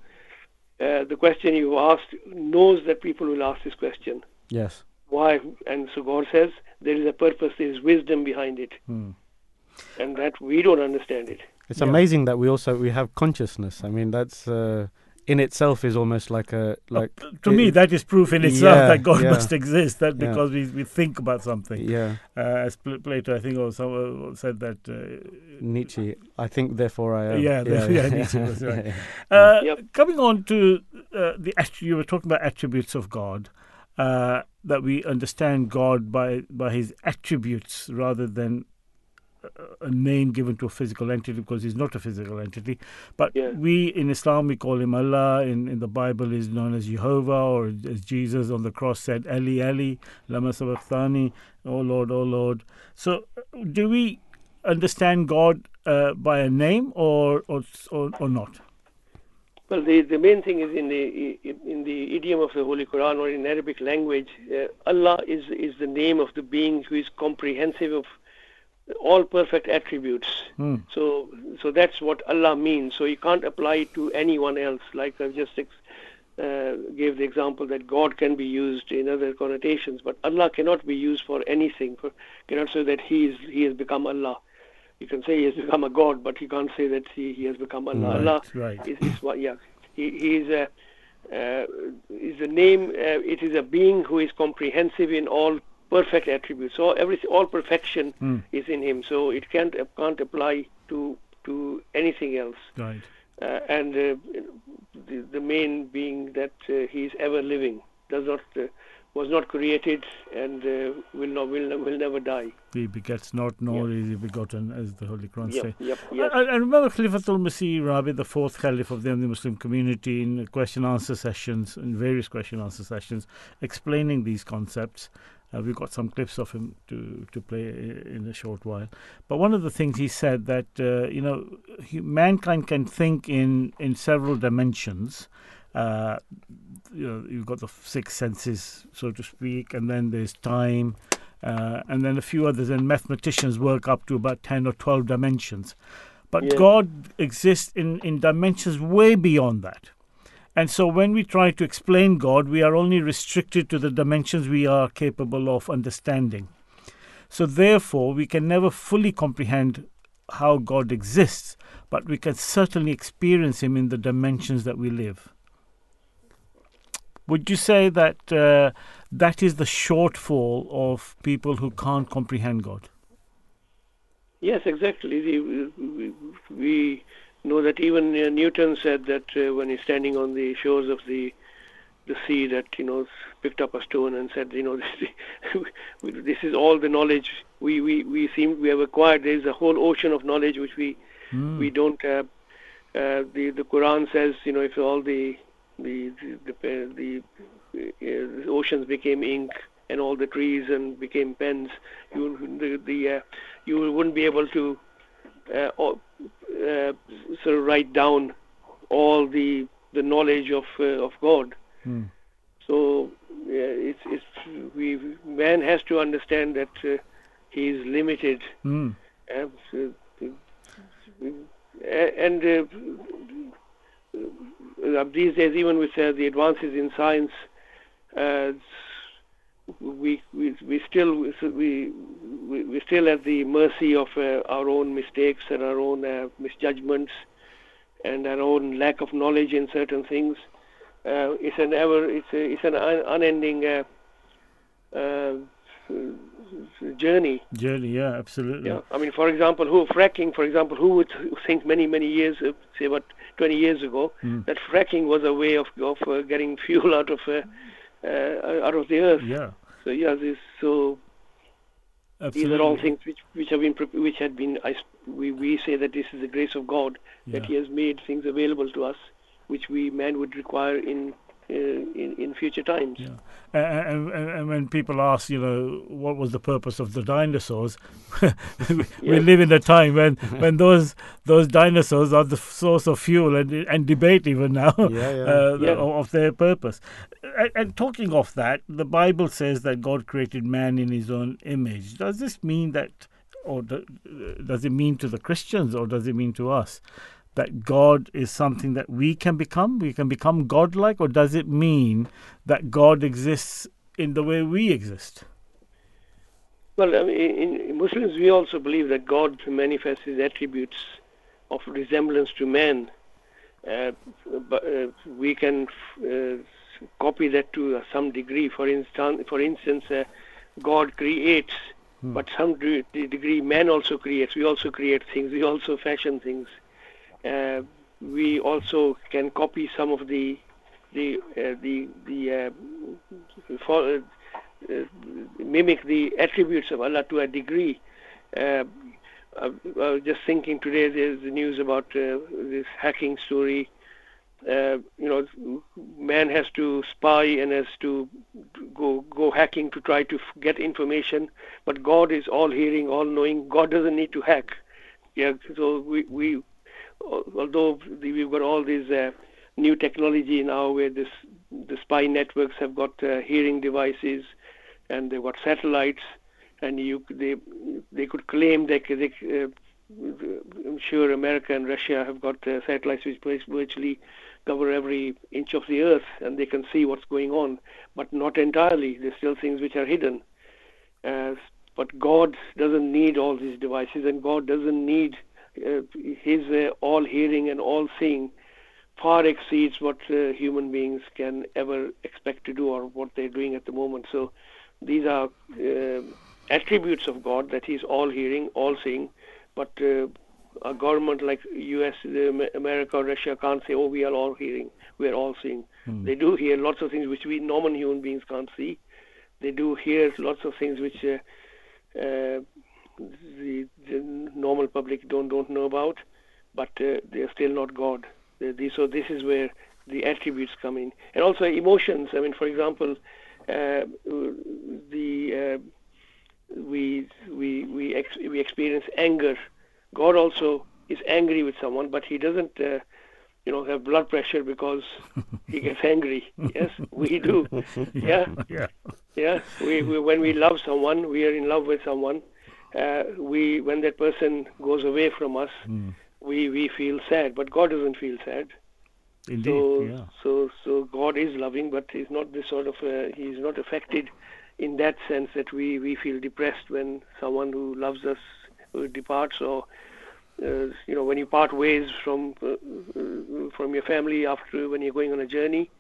[0.80, 4.84] uh, the question you asked knows that people will ask this question yes.
[5.08, 6.50] why and so god says
[6.80, 9.10] there is a purpose there is wisdom behind it Hmm.
[9.98, 11.88] and that we don't understand it It's Yeah.
[11.90, 13.82] amazing that we also we have consciousness.
[13.82, 14.86] I mean, that's uh,
[15.26, 17.10] in itself is almost like a like
[17.42, 19.30] to me that is proof in itself Yeah, that God yeah.
[19.30, 19.98] must exist.
[19.98, 20.28] That Yeah.
[20.28, 21.80] because we, we think about something.
[21.80, 24.78] yeah Uh, as Plato, I think, or also said that.
[24.88, 25.28] Uh,
[25.60, 26.14] Nietzsche.
[26.38, 27.40] I think therefore I am.
[27.40, 28.86] Yeah, the- yeah, Nietzsche was right.
[28.86, 28.94] yeah.
[29.36, 29.78] Uh, Yep.
[29.92, 30.80] Coming on to
[31.14, 33.48] uh, the attri- you were talking about attributes of God,
[33.98, 38.64] uh, that we understand God by by His attributes rather than
[39.80, 42.78] a- name given to a physical entity because He's not a physical entity.
[43.16, 43.50] But Yeah.
[43.50, 45.42] we in Islam we call Him Allah.
[45.44, 49.26] In in the Bible is known as Jehovah, or as Jesus on the cross said,
[49.26, 49.94] Eli Eli,
[50.28, 51.32] lama sabachthani,
[51.64, 52.64] Oh Lord, Oh Lord.
[52.94, 53.26] So
[53.72, 54.18] do we
[54.64, 58.60] understand God uh, by a name or or or, or not?
[59.68, 61.38] Well, the, the main thing is in the
[61.72, 65.74] in the idiom of the Holy Quran or in Arabic language, uh, Allah is is
[65.80, 68.04] the name of the being who is comprehensive of
[69.00, 70.28] all perfect attributes.
[70.56, 70.76] Hmm.
[70.92, 71.28] So
[71.60, 72.94] so that's what Allah means.
[72.94, 74.82] So you can't apply it to anyone else.
[74.94, 75.82] Like I've just ex-
[76.38, 80.86] uh, gave the example that God can be used in other connotations, but Allah cannot
[80.86, 81.96] be used for anything.
[81.96, 82.10] For,
[82.46, 84.38] cannot say that He is He has become Allah.
[85.00, 87.44] You can say He has become a God, but you can't say that He, he
[87.44, 88.18] has become Allah.
[88.18, 88.88] Right, Allah right.
[88.88, 89.56] is, is what, yeah.
[89.94, 90.68] He, he is a
[91.32, 91.66] uh,
[92.10, 92.90] is a name.
[92.90, 95.58] Uh, it is a being who is comprehensive in all
[95.90, 96.74] perfect attributes.
[96.76, 98.38] So every all perfection Hmm.
[98.52, 99.02] is in him.
[99.02, 102.56] So it can't can't apply to to anything else.
[102.76, 103.02] Right.
[103.42, 104.16] Uh, and uh,
[105.06, 108.62] the, the main being that uh, he is ever living, does not uh,
[109.12, 110.04] was not created
[110.34, 112.48] and uh, will not will, will never die.
[112.74, 115.74] He begets not, nor is he begotten, as the Holy Quran Yep, says.
[115.78, 116.30] yep, yes.
[116.34, 120.46] I, I remember Khalifatul Masih Rabi, the fourth Caliph of the Ahmadi Muslim community, in
[120.48, 123.26] question answer sessions, in various question answer sessions,
[123.62, 125.08] explaining these concepts.
[125.54, 128.88] Uh, we've got some clips of him to, to play in a short while.
[129.28, 131.46] But one of the things he said that, uh, you know,
[131.82, 135.28] he, mankind can think in, in several dimensions.
[135.74, 136.18] Uh,
[136.92, 140.96] you know, you've got the six senses, so to speak, and then there's time,
[141.42, 142.70] uh, and then a few others.
[142.70, 145.74] And mathematicians work up to about 10 or 12 dimensions.
[146.30, 146.56] But Yeah.
[146.56, 149.90] God exists in, in dimensions way beyond that.
[150.56, 154.48] And so when we try to explain God, we are only restricted to the dimensions
[154.48, 156.48] we are capable of understanding.
[157.28, 159.86] So therefore, we can never fully comprehend
[160.32, 161.58] how God exists,
[161.90, 165.28] but we can certainly experience Him in the dimensions that we live.
[167.28, 168.70] Would you say that uh,
[169.12, 172.88] that is the shortfall of people who can't comprehend God?
[174.40, 175.20] Yes, exactly.
[175.20, 176.12] The, we,
[176.50, 177.04] we
[177.46, 181.00] know that even uh, Newton said that uh, when he's standing on the shores of
[181.06, 181.32] the
[182.06, 183.06] the sea, that you know
[183.42, 185.64] picked up a stone and said, you know, this,
[186.24, 189.22] this is all the knowledge we, we, we seem we have acquired.
[189.24, 190.96] There is a whole ocean of knowledge which we
[191.30, 191.58] Hmm.
[191.58, 192.02] we don't.
[192.04, 192.22] Uh,
[192.94, 195.36] uh, the the Quran says, you know, if all the
[195.78, 196.12] the
[196.46, 197.22] the the, the,
[197.76, 199.50] uh, the oceans became ink
[199.90, 201.70] and all the trees and became pens,
[202.14, 203.20] you the the uh,
[203.64, 204.78] you wouldn't be able to
[205.54, 205.70] uh,
[206.22, 206.92] uh,
[207.42, 208.34] sort of write down
[208.88, 211.54] all the the knowledge of uh, of God.
[211.84, 212.04] Hmm.
[212.66, 213.10] So
[213.46, 214.24] yeah, it's it's
[214.74, 216.96] we man has to understand that uh,
[217.50, 218.42] he is limited.
[219.70, 219.94] So,
[221.22, 222.64] uh, and uh,
[224.84, 227.32] uh, these days, even with uh, the advances in science,
[228.16, 228.52] uh,
[229.80, 231.12] we, we we still
[231.42, 231.90] we
[232.48, 236.28] we we're still at the mercy of uh, our own mistakes and our own uh,
[236.38, 237.12] misjudgments
[238.04, 240.36] and our own lack of knowledge in certain things.
[241.04, 243.82] Uh, it's an ever it's a, it's an un- unending uh,
[244.96, 245.34] uh,
[246.96, 247.42] journey.
[247.54, 248.70] Journey, yeah, absolutely.
[248.70, 251.10] Yeah, I mean, for example, who fracking, for example, who would
[251.46, 253.04] think many many years, uh, say about
[253.38, 254.46] 20 years ago, Mm.
[254.46, 257.20] that fracking was a way of of uh, getting fuel out of
[258.06, 259.22] uh, out of the earth.
[259.22, 259.50] Yeah,
[259.84, 260.98] So yeah, this so
[262.20, 262.50] absolutely.
[262.50, 264.74] these are all things which which have been which had been I,
[265.06, 266.98] we we say that this is the grace of God
[267.32, 268.96] that He has made things available to us,
[269.48, 271.14] which we man would require in
[271.48, 272.98] in in future times.
[272.98, 273.10] Yeah.
[273.52, 277.78] And, and, and when people ask, you know, what was the purpose of the dinosaurs,
[278.22, 279.20] we, we Yeah.
[279.20, 280.94] live in a time when, when those
[281.24, 285.22] those dinosaurs are the source of fuel and and debate even now Yeah, yeah.
[285.22, 285.74] Uh, the- Yeah.
[286.00, 286.80] of their purpose.
[287.22, 291.38] And, and talking of that, the Bible says that God created man in His own
[291.44, 291.94] image.
[291.98, 293.06] Does this mean that,
[293.44, 293.84] or do,
[294.44, 296.80] does it mean to the Christians, or does it mean to us?
[297.36, 301.48] That God is something that we can become, we can become godlike, or does it
[301.48, 302.08] mean
[302.44, 305.24] that God exists in the way we exist?
[306.76, 310.76] Well, I mean, in, Muslims, we also believe that God manifests His attributes
[311.50, 312.90] of resemblance to man
[313.66, 313.92] uh,
[314.48, 314.86] but, uh,
[315.18, 315.66] we can
[316.00, 316.36] uh,
[317.00, 318.48] copy that to some degree.
[318.48, 320.04] For instance, for instance, uh,
[320.62, 321.54] God creates,
[322.02, 324.36] but some de- degree man also creates.
[324.36, 325.32] We also create things.
[325.32, 326.48] We also fashion things.
[327.26, 327.62] Uh,
[328.00, 330.38] we also can copy some of the
[330.92, 334.02] the uh, the the uh, for,
[334.70, 334.72] uh,
[335.38, 337.80] mimic the attributes of Allah to a degree.
[338.36, 338.64] I,
[339.74, 340.88] was just thinking today.
[340.88, 343.68] There's the news about this hacking story.
[344.48, 345.26] Uh, you know,
[345.98, 348.08] man has to spy and has to
[348.74, 351.28] go go hacking to try to f- get information.
[351.64, 353.48] But God is all hearing, all knowing.
[353.48, 354.56] God doesn't need to hack.
[355.14, 355.32] Yeah.
[355.56, 356.42] So we we
[357.00, 359.10] although the, we've got all these uh,
[359.56, 361.08] new technology now where this
[361.50, 364.24] the spy networks have got uh, hearing devices
[364.90, 366.02] and they've got satellites
[366.62, 367.36] and you they
[367.92, 369.12] they could claim they, they
[369.44, 369.48] uh,
[369.88, 374.00] I'm sure America and Russia have got uh, satellites which virtually
[374.44, 377.58] cover every inch of the earth and they can see what's going on
[377.94, 378.98] but not entirely.
[378.98, 380.22] There's still things which are hidden.
[381.04, 381.34] Uh,
[381.76, 385.18] but God doesn't need all these devices and God doesn't need uh,
[386.22, 388.30] his uh, all hearing and all seeing
[389.00, 393.54] far exceeds what uh, human beings can ever expect to do or what they're doing
[393.54, 394.06] at the moment.
[394.10, 394.32] So
[394.80, 395.28] these are
[395.60, 396.02] uh,
[396.50, 399.10] attributes of God that He's all hearing, all seeing.
[399.54, 400.06] But uh,
[400.62, 401.94] a government like U.S.,
[402.54, 405.64] America, or Russia can't say, "Oh, we are all hearing, we are all seeing."
[406.04, 408.78] They do hear lots of things which we normal human beings can't see.
[409.40, 411.18] They do hear lots of things which uh,
[411.98, 412.40] uh,
[412.98, 414.00] the, the
[414.34, 415.98] normal public don't don't know about,
[416.54, 418.06] but uh, they are still not God.
[418.38, 419.50] They- they- so this is where
[419.86, 422.08] the attributes come in, and also emotions.
[422.12, 422.96] I mean, for example,
[423.48, 423.82] uh,
[424.90, 425.58] the uh,
[426.60, 429.36] we we we ex- we experience anger.
[429.94, 432.60] God also is angry with someone, but He doesn't.
[432.60, 432.78] Uh,
[433.44, 434.82] you know, have blood pressure because
[435.46, 436.32] he gets angry.
[436.52, 437.46] Yes, we do.
[437.94, 438.66] Yeah, Yeah.
[439.14, 442.22] yeah, we, we when we love someone, we are in love with someone.
[442.74, 445.50] Uh, we when that person goes away from us,
[446.20, 447.34] we we feel sad.
[447.34, 448.48] But God doesn't feel sad.
[449.28, 449.50] Indeed.
[449.50, 450.04] So yeah.
[450.22, 454.10] so so God is loving, but He's not this sort of uh, He's not affected
[454.58, 458.18] in that sense that we we feel depressed when someone who loves us
[458.92, 459.64] departs or.
[460.38, 464.82] Uh, you know, when you part ways from uh, uh, from your family after when
[464.82, 465.70] you're going on a journey,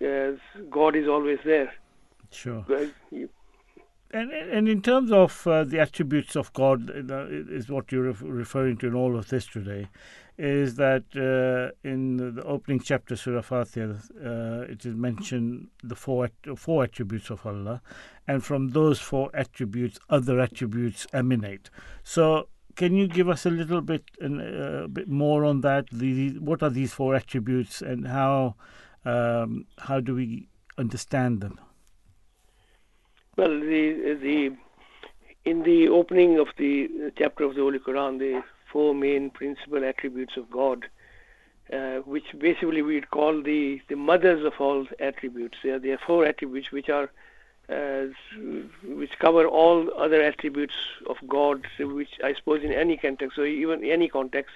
[0.00, 0.30] uh,
[0.70, 1.70] God is always there.
[2.30, 2.64] Sure.
[4.12, 8.76] And and in terms of uh, the attributes of God, uh, is what you're referring
[8.78, 9.88] to in all of this today,
[10.38, 15.96] is that uh, in the, the opening chapter Surah Fatiha, uh, it is mentioned the
[15.96, 17.82] four four attributes of Allah,
[18.28, 21.70] and from those four attributes, other attributes emanate.
[22.02, 22.48] So.
[22.76, 25.86] Can you give us a little bit, uh, a bit more on that?
[25.90, 28.56] The, what are these four attributes, and how
[29.06, 31.58] um, how do we understand them?
[33.36, 34.56] Well, the the
[35.44, 38.42] in the opening of the chapter of the Holy Quran, the
[38.72, 40.86] four main principal attributes of God,
[41.70, 45.58] uh, which basically we'd call the the mothers of all attributes.
[45.62, 47.10] There, there are four attributes which are
[47.68, 48.06] uh,
[48.82, 50.74] which cover all other attributes
[51.06, 54.54] of God, which I suppose in any context, so even any context,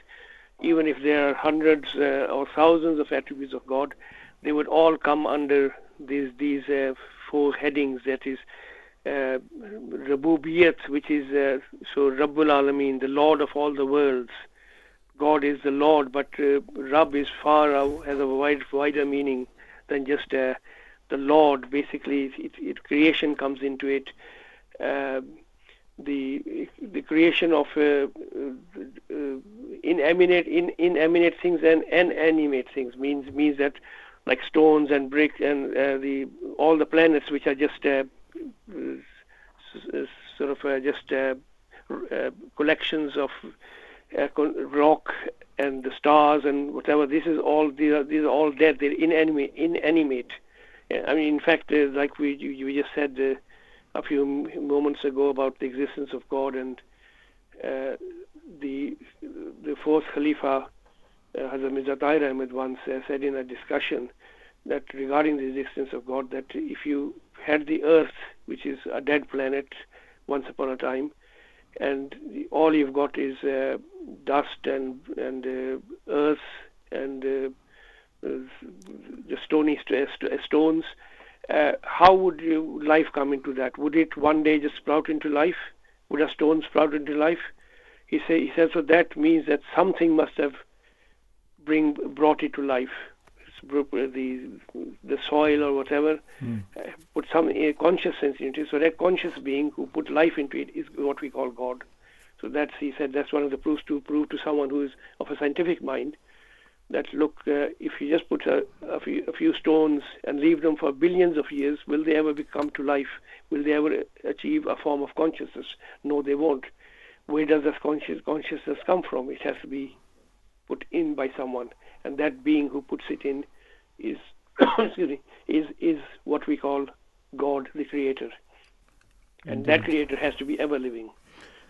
[0.63, 3.95] even if there are hundreds uh, or thousands of attributes of God,
[4.43, 6.95] they would all come under these these uh,
[7.31, 8.01] four headings.
[8.07, 8.39] That is
[9.07, 9.39] uh,
[10.09, 11.59] Rabubiyat, which is uh,
[11.95, 14.31] so Rabbul Alameen, the Lord of all the worlds.
[15.19, 19.47] God is the Lord, but uh, Rab is far out, has a wide, wider meaning
[19.89, 20.55] than just uh,
[21.09, 21.71] the Lord.
[21.71, 24.09] Basically, it, it, creation comes into it.
[24.79, 25.21] Uh,
[25.99, 28.07] the the creation of uh,
[29.11, 29.37] uh,
[29.83, 33.75] inanimate in, inanimate things and and animate things means means that
[34.27, 36.27] like stones and brick and uh, the
[36.59, 38.05] all the planets which are just uh,
[40.39, 41.35] sort of uh, just uh,
[42.15, 43.31] uh, collections of
[44.73, 45.13] rock
[45.59, 47.07] and the stars and whatever.
[47.07, 48.79] This is all these are, these are all dead.
[48.81, 49.53] They're inanimate.
[49.55, 50.33] Inanimate.
[51.07, 54.25] I mean, in fact, uh, like we you, you just said uh, a few
[54.61, 56.81] moments ago about the existence of God and
[57.63, 57.97] uh,
[58.61, 60.67] the the fourth Khalifa,
[61.37, 64.11] Hazrat Mirza Tahir Ahmed once said in a discussion
[64.67, 67.15] that regarding the existence of God, that if you
[67.45, 68.13] had the Earth,
[68.47, 69.69] which is a dead planet,
[70.27, 71.11] once upon a time,
[71.79, 72.15] and
[72.51, 73.79] all you've got is uh,
[74.25, 76.47] dust and and uh, earth
[76.91, 77.49] and uh,
[78.23, 80.85] the stony st- st- stones.
[81.49, 83.77] Uh, how would you, life come into that?
[83.79, 85.57] Would it one day just sprout into life?
[86.09, 87.39] Would a stone sprout into life?
[88.07, 88.83] He say he says so.
[88.83, 90.55] That means that something must have
[91.65, 92.97] bring brought it to life.
[93.63, 94.51] The
[95.05, 96.63] the soil or whatever Mm.
[96.77, 98.69] uh, put some uh, consciousness into it.
[98.71, 101.85] So that conscious being who put life into it is what we call God.
[102.41, 104.93] So that's he said that's one of the proofs to prove to someone who is
[105.21, 106.17] of a scientific mind
[106.89, 110.63] that look uh, if you just put a, a, few, a few stones and leave
[110.63, 113.21] them for billions of years, will they ever become to life?
[113.51, 115.67] Will they ever achieve a form of consciousness?
[116.03, 116.65] No, they won't.
[117.27, 119.31] Where does this conscious, consciousness come from?
[119.31, 119.97] It has to be
[120.67, 121.69] put in by someone,
[122.05, 123.45] and that being who puts it in
[123.99, 124.17] is
[124.79, 126.87] excuse me is is what we call
[127.37, 128.31] God, the Creator,
[129.47, 131.11] and that Creator has to be ever living.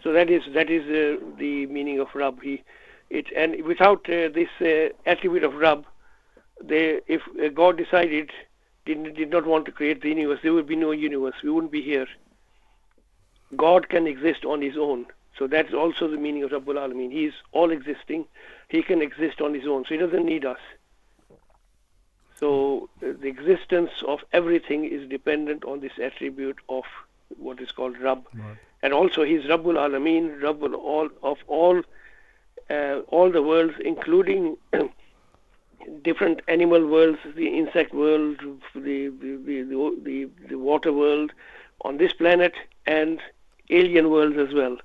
[0.02, 2.42] So that is that is uh, the meaning of Rab.
[2.42, 2.62] He
[3.10, 5.84] it and without uh, this uh, attribute of Rab,
[6.62, 8.30] they if uh, God decided
[8.86, 11.34] did did not want to create the universe, there would be no universe.
[11.42, 12.06] We wouldn't be here.
[13.56, 15.06] God can exist on His own.
[15.38, 17.12] So that's also the meaning of Rabbul Alameen.
[17.12, 18.26] He is all existing.
[18.70, 19.84] He can exist on his own.
[19.84, 20.60] So he doesn't need us.
[22.36, 26.84] So uh, the existence of everything is dependent on this attribute of
[27.36, 28.26] what is called Rabb.
[28.32, 28.56] Right.
[28.82, 31.82] And also he's Rabbul Alameen, Rabbul all of all
[32.70, 34.56] uh, all the worlds, including
[36.02, 38.38] different animal worlds, the insect world,
[38.74, 41.32] the the, the, the, the, the water world
[41.82, 42.54] on this planet,
[42.86, 43.20] and
[43.68, 44.78] alien worlds as well.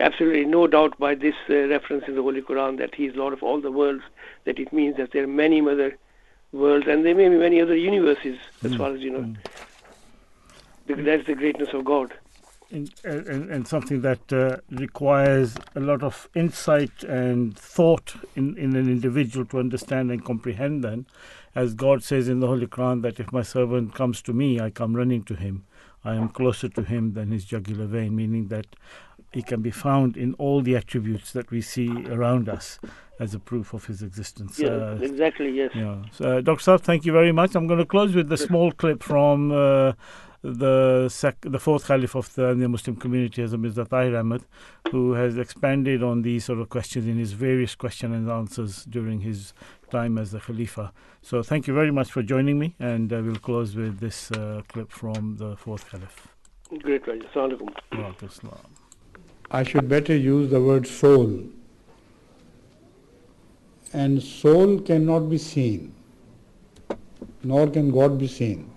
[0.00, 3.32] Absolutely no doubt by this uh, reference in the Holy Quran that He is Lord
[3.32, 4.02] of all the worlds,
[4.44, 5.96] that it means that there are many other
[6.52, 9.34] worlds and there may be many other universes as far as you know.
[10.86, 12.12] Because That's the greatness of God.
[12.70, 18.74] and, and, and something that uh, requires a lot of insight and thought in, in
[18.74, 21.06] an individual to understand and comprehend then
[21.54, 24.70] as god says in the holy quran that if my servant comes to me i
[24.70, 25.64] come running to him
[26.04, 28.66] i am closer to him than his jugular vein meaning that
[29.34, 32.78] he can be found in all the attributes that we see around us
[33.20, 35.70] as a proof of his existence Yeah, Uh, exactly, yes.
[35.74, 35.96] yeah.
[36.12, 36.62] So, uh, Dr.
[36.66, 37.54] Saab, thank you very much.
[37.54, 39.92] I'm going to close with a small clip from uh,
[40.42, 44.42] the sec- the fourth caliph of the, the Muslim community, Mirza Tahir Ahmad,
[44.92, 49.20] who has expanded on these sort of questions in his various question and answers during
[49.20, 49.52] his
[49.90, 50.92] time as the Khalifa.
[51.22, 54.62] So, thank you very much for joining me, and uh, we'll close with this uh,
[54.68, 56.28] clip from the fourth caliph.
[56.82, 57.28] Great pleasure.
[57.32, 58.83] Assalamu alaikum.
[59.50, 61.44] I should better use the word soul.
[63.92, 65.94] And soul cannot be seen,
[67.42, 68.70] nor can God be seen.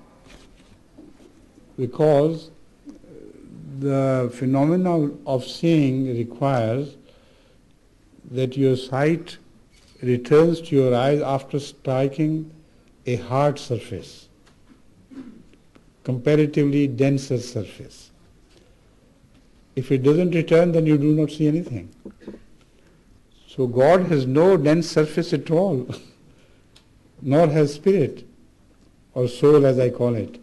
[1.77, 2.51] Because
[3.79, 6.95] the phenomena of seeing requires
[8.31, 9.37] that your sight
[10.01, 12.51] returns to your eyes after striking
[13.05, 14.27] a hard surface,
[16.03, 18.06] comparatively denser surface.
[19.77, 21.93] If it doesn't return, then you do not see anything.
[23.47, 25.87] So God has no dense surface at all,
[27.21, 28.25] nor has spirit,
[29.13, 30.39] or soul as I call it.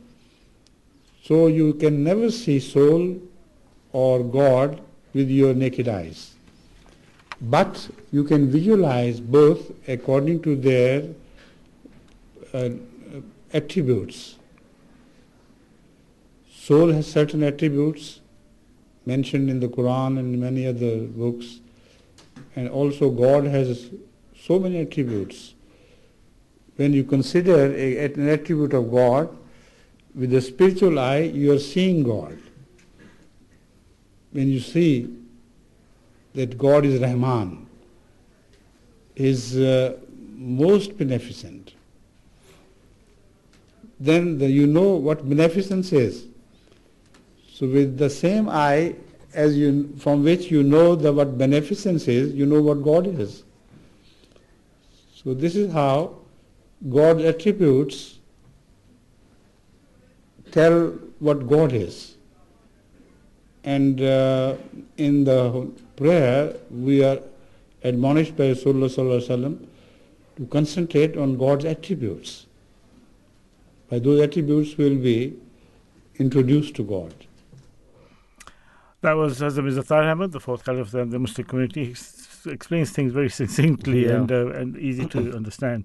[1.25, 3.21] So you can never see soul
[3.93, 4.81] or God
[5.13, 6.35] with your naked eyes.
[7.41, 11.09] But you can visualize both according to their
[12.53, 12.69] uh,
[13.53, 14.37] attributes.
[16.53, 18.21] Soul has certain attributes
[19.07, 21.61] mentioned in the Quran and many other books.
[22.57, 23.91] And also God has
[24.41, 25.55] so many attributes.
[26.77, 29.37] When you consider a, an attribute of God,
[30.15, 32.39] with the spiritual eye, you are seeing God.
[34.31, 35.17] When you see
[36.35, 37.67] that God is Rahman,
[39.17, 39.97] is uh,
[40.35, 41.75] most beneficent,
[44.01, 46.27] then the, you know what beneficence is.
[47.55, 48.97] So with the same eye
[49.33, 53.45] as you from which you know the what beneficence is, you know what God is.
[55.15, 56.17] So this is how
[56.89, 58.19] God's attributes
[60.51, 60.87] tell
[61.21, 62.17] what God is.
[63.63, 64.57] And uh,
[64.97, 67.21] in the prayer we are
[67.85, 69.59] admonished by Rasulullah
[70.39, 72.47] to concentrate on God's attributes.
[73.89, 75.37] By those attributes we will be
[76.19, 77.15] introduced to God.
[79.05, 81.95] That was Mirza Tahir Ahmad, the fourth caliph of the Muslim community.
[82.45, 84.17] He s- explains things very succinctly Yeah.
[84.17, 85.85] and uh, and easy to understand.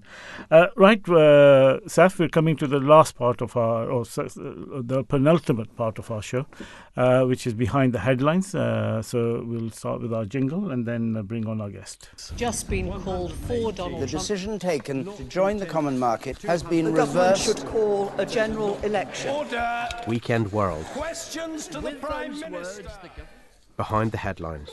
[0.50, 4.24] Uh, right, uh, Saf, we're coming to the last part of our, or uh,
[4.82, 6.46] the penultimate part of our show,
[6.96, 8.54] uh, which is behind the headlines.
[8.54, 12.08] Uh, so we'll start with our jingle and then uh, bring on our guest.
[12.36, 14.22] just been called for Donald The Trump.
[14.22, 17.44] decision taken to join the common market has been The government reversed.
[17.46, 19.34] should call a general election.
[20.06, 20.84] Weekend World.
[20.86, 22.84] Questions to the Prime Minister.
[23.76, 24.68] Behind the headlines.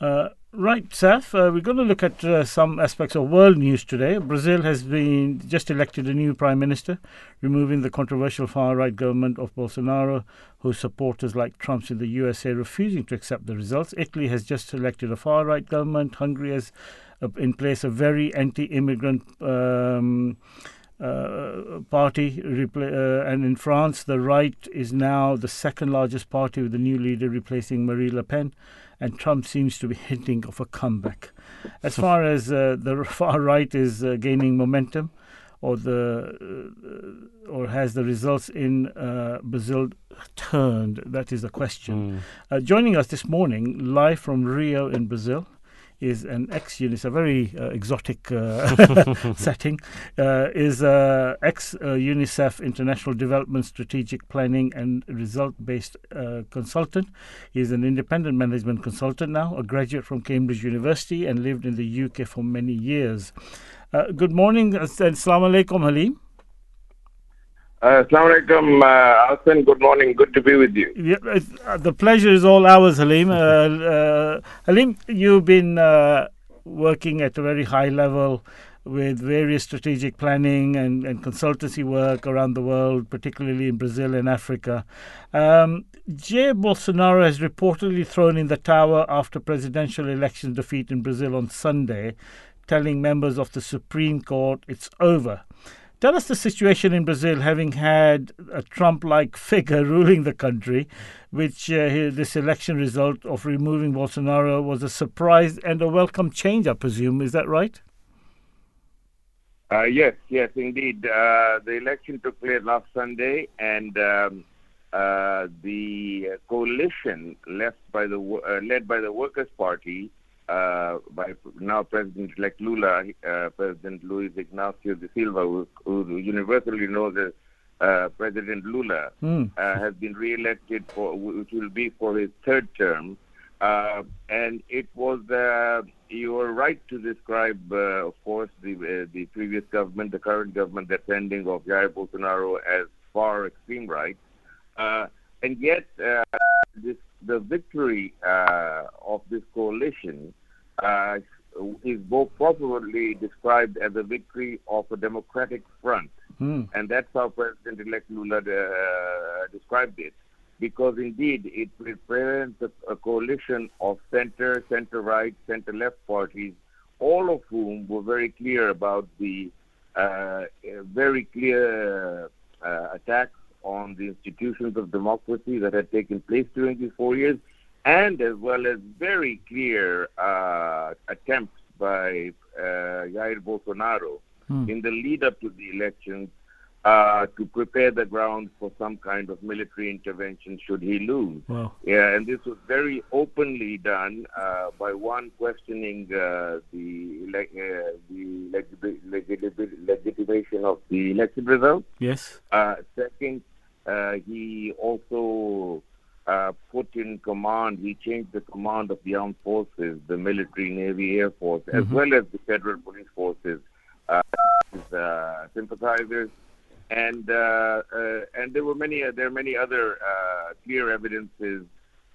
[0.00, 3.84] Uh, Right, Saf, uh, we're going to look at uh, some aspects of world news
[3.84, 4.16] today.
[4.16, 6.98] Brazil has been just elected a new prime minister,
[7.42, 10.24] removing the controversial far right government of Bolsonaro,
[10.60, 13.92] whose supporters like Trump's in the USA refusing to accept the results.
[13.98, 16.14] Italy has just elected a far right government.
[16.14, 16.72] Hungary has
[17.20, 19.24] uh, in place a very anti immigrant.
[19.42, 20.38] Um,
[20.98, 22.92] uh, party, repla-
[23.24, 26.98] uh, and in France, the right is now the second largest party with the new
[26.98, 28.54] leader replacing Marie Le Pen,
[28.98, 31.32] and Trump seems to be hinting of a comeback.
[31.82, 35.10] As far as uh, the far right is uh, gaining momentum,
[35.60, 36.72] or the
[37.48, 39.88] uh, or has the results in uh, Brazil
[40.34, 41.02] turned?
[41.04, 42.22] That is the question.
[42.62, 45.46] joining us this morning, live from Rio in Brazil,
[46.00, 49.78] is an ex UNICEF, a very uh, exotic uh, setting,
[50.18, 57.08] uh, is uh, ex UNICEF International Development Strategic Planning and Result Based uh, Consultant.
[57.50, 62.04] He's an independent management consultant now, a graduate from Cambridge University, and lived in the
[62.04, 63.32] UK for many years.
[63.92, 66.20] Uh, good morning, and Assalamu alaikum, Halim.
[67.82, 69.62] Uh, Assalamu alaikum, uh, Hassan.
[69.62, 70.14] Good morning.
[70.14, 70.92] Good to be with you.
[70.96, 71.16] Yeah,
[71.66, 73.30] uh, the pleasure is all ours, Halim.
[73.30, 76.28] Uh, uh, Halim, you've been uh,
[76.64, 78.42] working at a very high level
[78.84, 84.26] with various strategic planning and, and consultancy work around the world, particularly in Brazil and
[84.26, 84.86] Africa.
[85.34, 91.36] Um, Jair Bolsonaro has reportedly thrown in the tower after presidential election defeat in Brazil
[91.36, 92.14] on Sunday,
[92.66, 95.42] telling members of the Supreme Court it's over.
[95.98, 100.88] Tell us the situation in Brazil, having had a Trump like figure ruling the country,
[101.30, 106.66] which uh, this election result of removing Bolsonaro was a surprise and a welcome change,
[106.66, 107.22] I presume.
[107.22, 107.80] Is that right?
[109.72, 111.06] Uh, yes, yes, indeed.
[111.06, 114.44] Uh, the election took place last Sunday, and um,
[114.92, 117.36] uh, the coalition
[117.90, 120.10] by the uh, led by the Workers' Party
[120.48, 127.18] uh, by now President-elect Lula, uh, President Luiz Ignacio da Silva, who, who universally known
[127.18, 127.32] as
[127.80, 129.50] uh, President Lula, Mm.
[129.56, 133.16] has been re-elected for which will be for his third term.
[133.60, 139.06] Uh, and it was uh, you are right to describe, uh, of course, the uh,
[139.14, 144.16] the previous government, the current government the pending of Jair Bolsonaro as far extreme right,
[144.76, 145.06] uh,
[145.42, 146.22] and yet uh,
[146.76, 150.34] this the victory uh, of this coalition
[150.82, 151.18] uh,
[151.84, 156.10] is both probably described as a victory of a democratic front,
[156.40, 156.68] Mm.
[156.74, 160.12] and that's how President-elect Lula uh, described it.
[160.60, 166.52] Because indeed, it represents a, a coalition of center, center-right, center-left parties,
[166.98, 169.50] all of whom were very clear about the
[169.94, 170.44] uh,
[170.94, 172.30] very clear
[172.62, 177.38] uh, attacks on the institutions of democracy that had taken place during these four years,
[177.84, 178.78] and as well as
[179.08, 184.14] very clear uh, attempts by uh, Jair Bolsonaro
[184.48, 184.70] Hmm.
[184.70, 186.28] in the lead up to the elections
[186.84, 191.42] uh, to prepare the ground for some kind of military intervention should he lose.
[191.48, 191.72] Wow.
[191.84, 196.86] Yeah, and this was very openly done uh, by one questioning uh, the
[197.24, 198.22] ele- uh, the
[198.54, 201.88] legit- legit- legitimation of the election results.
[201.98, 202.38] Yes.
[202.52, 203.42] Uh, second,
[204.26, 205.82] he also
[206.26, 211.20] uh, put in command, he changed the command of the armed forces, the military, navy,
[211.20, 211.92] air force, as Mhm.
[211.92, 213.60] well as the federal police forces,
[214.08, 214.22] uh,
[214.72, 216.30] his uh, sympathizers.
[216.90, 221.64] And uh, uh, and there were many there are many other uh, clear evidences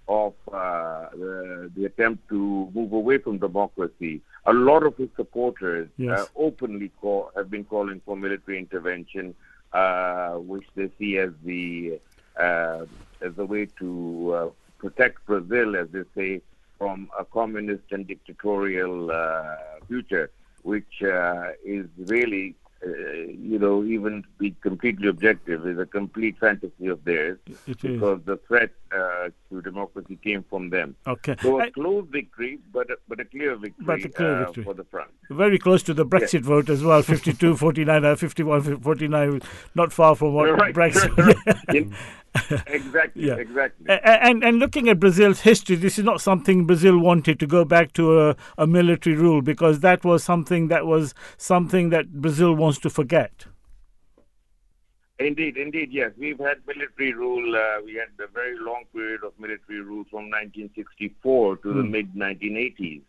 [0.08, 4.22] of uh, the, the attempt to move away from democracy.
[4.46, 6.20] A lot of his supporters Yes.
[6.20, 9.36] uh, openly call, have been calling for military intervention,
[9.74, 12.00] uh, which they see as the
[12.40, 12.86] uh,
[13.22, 16.42] as a way to uh, protect Brazil, as they say,
[16.78, 19.56] from a communist and dictatorial uh,
[19.88, 20.32] future,
[20.64, 22.56] which uh, is really,
[22.86, 22.90] uh,
[23.28, 27.38] you know, even to be completely objective, is a complete fantasy of theirs
[27.82, 30.96] because the threat uh, to democracy came from them.
[31.06, 31.36] Okay.
[31.42, 34.46] So a I- close victory, but a, but a clear victory, But a clear uh,
[34.46, 34.64] victory.
[34.64, 35.12] for the front.
[35.30, 39.42] Very close to the Brexit vote as well 52 49, uh, 51 49,
[39.76, 41.94] not far from what Right, Brexit.
[42.68, 43.36] exactly, Yeah.
[43.36, 43.86] exactly.
[43.90, 47.92] And and looking at Brazil's history, this is not something Brazil wanted to go back
[47.94, 52.80] to a, a military rule because that was something that was something that Brazil wants
[52.80, 53.46] to forget.
[55.20, 56.12] Indeed, indeed, yes.
[56.18, 57.56] We've had military rule.
[57.56, 61.92] Uh, we had a very long period of military rule from 1964 to the Hmm.
[61.92, 63.02] mid 1980s,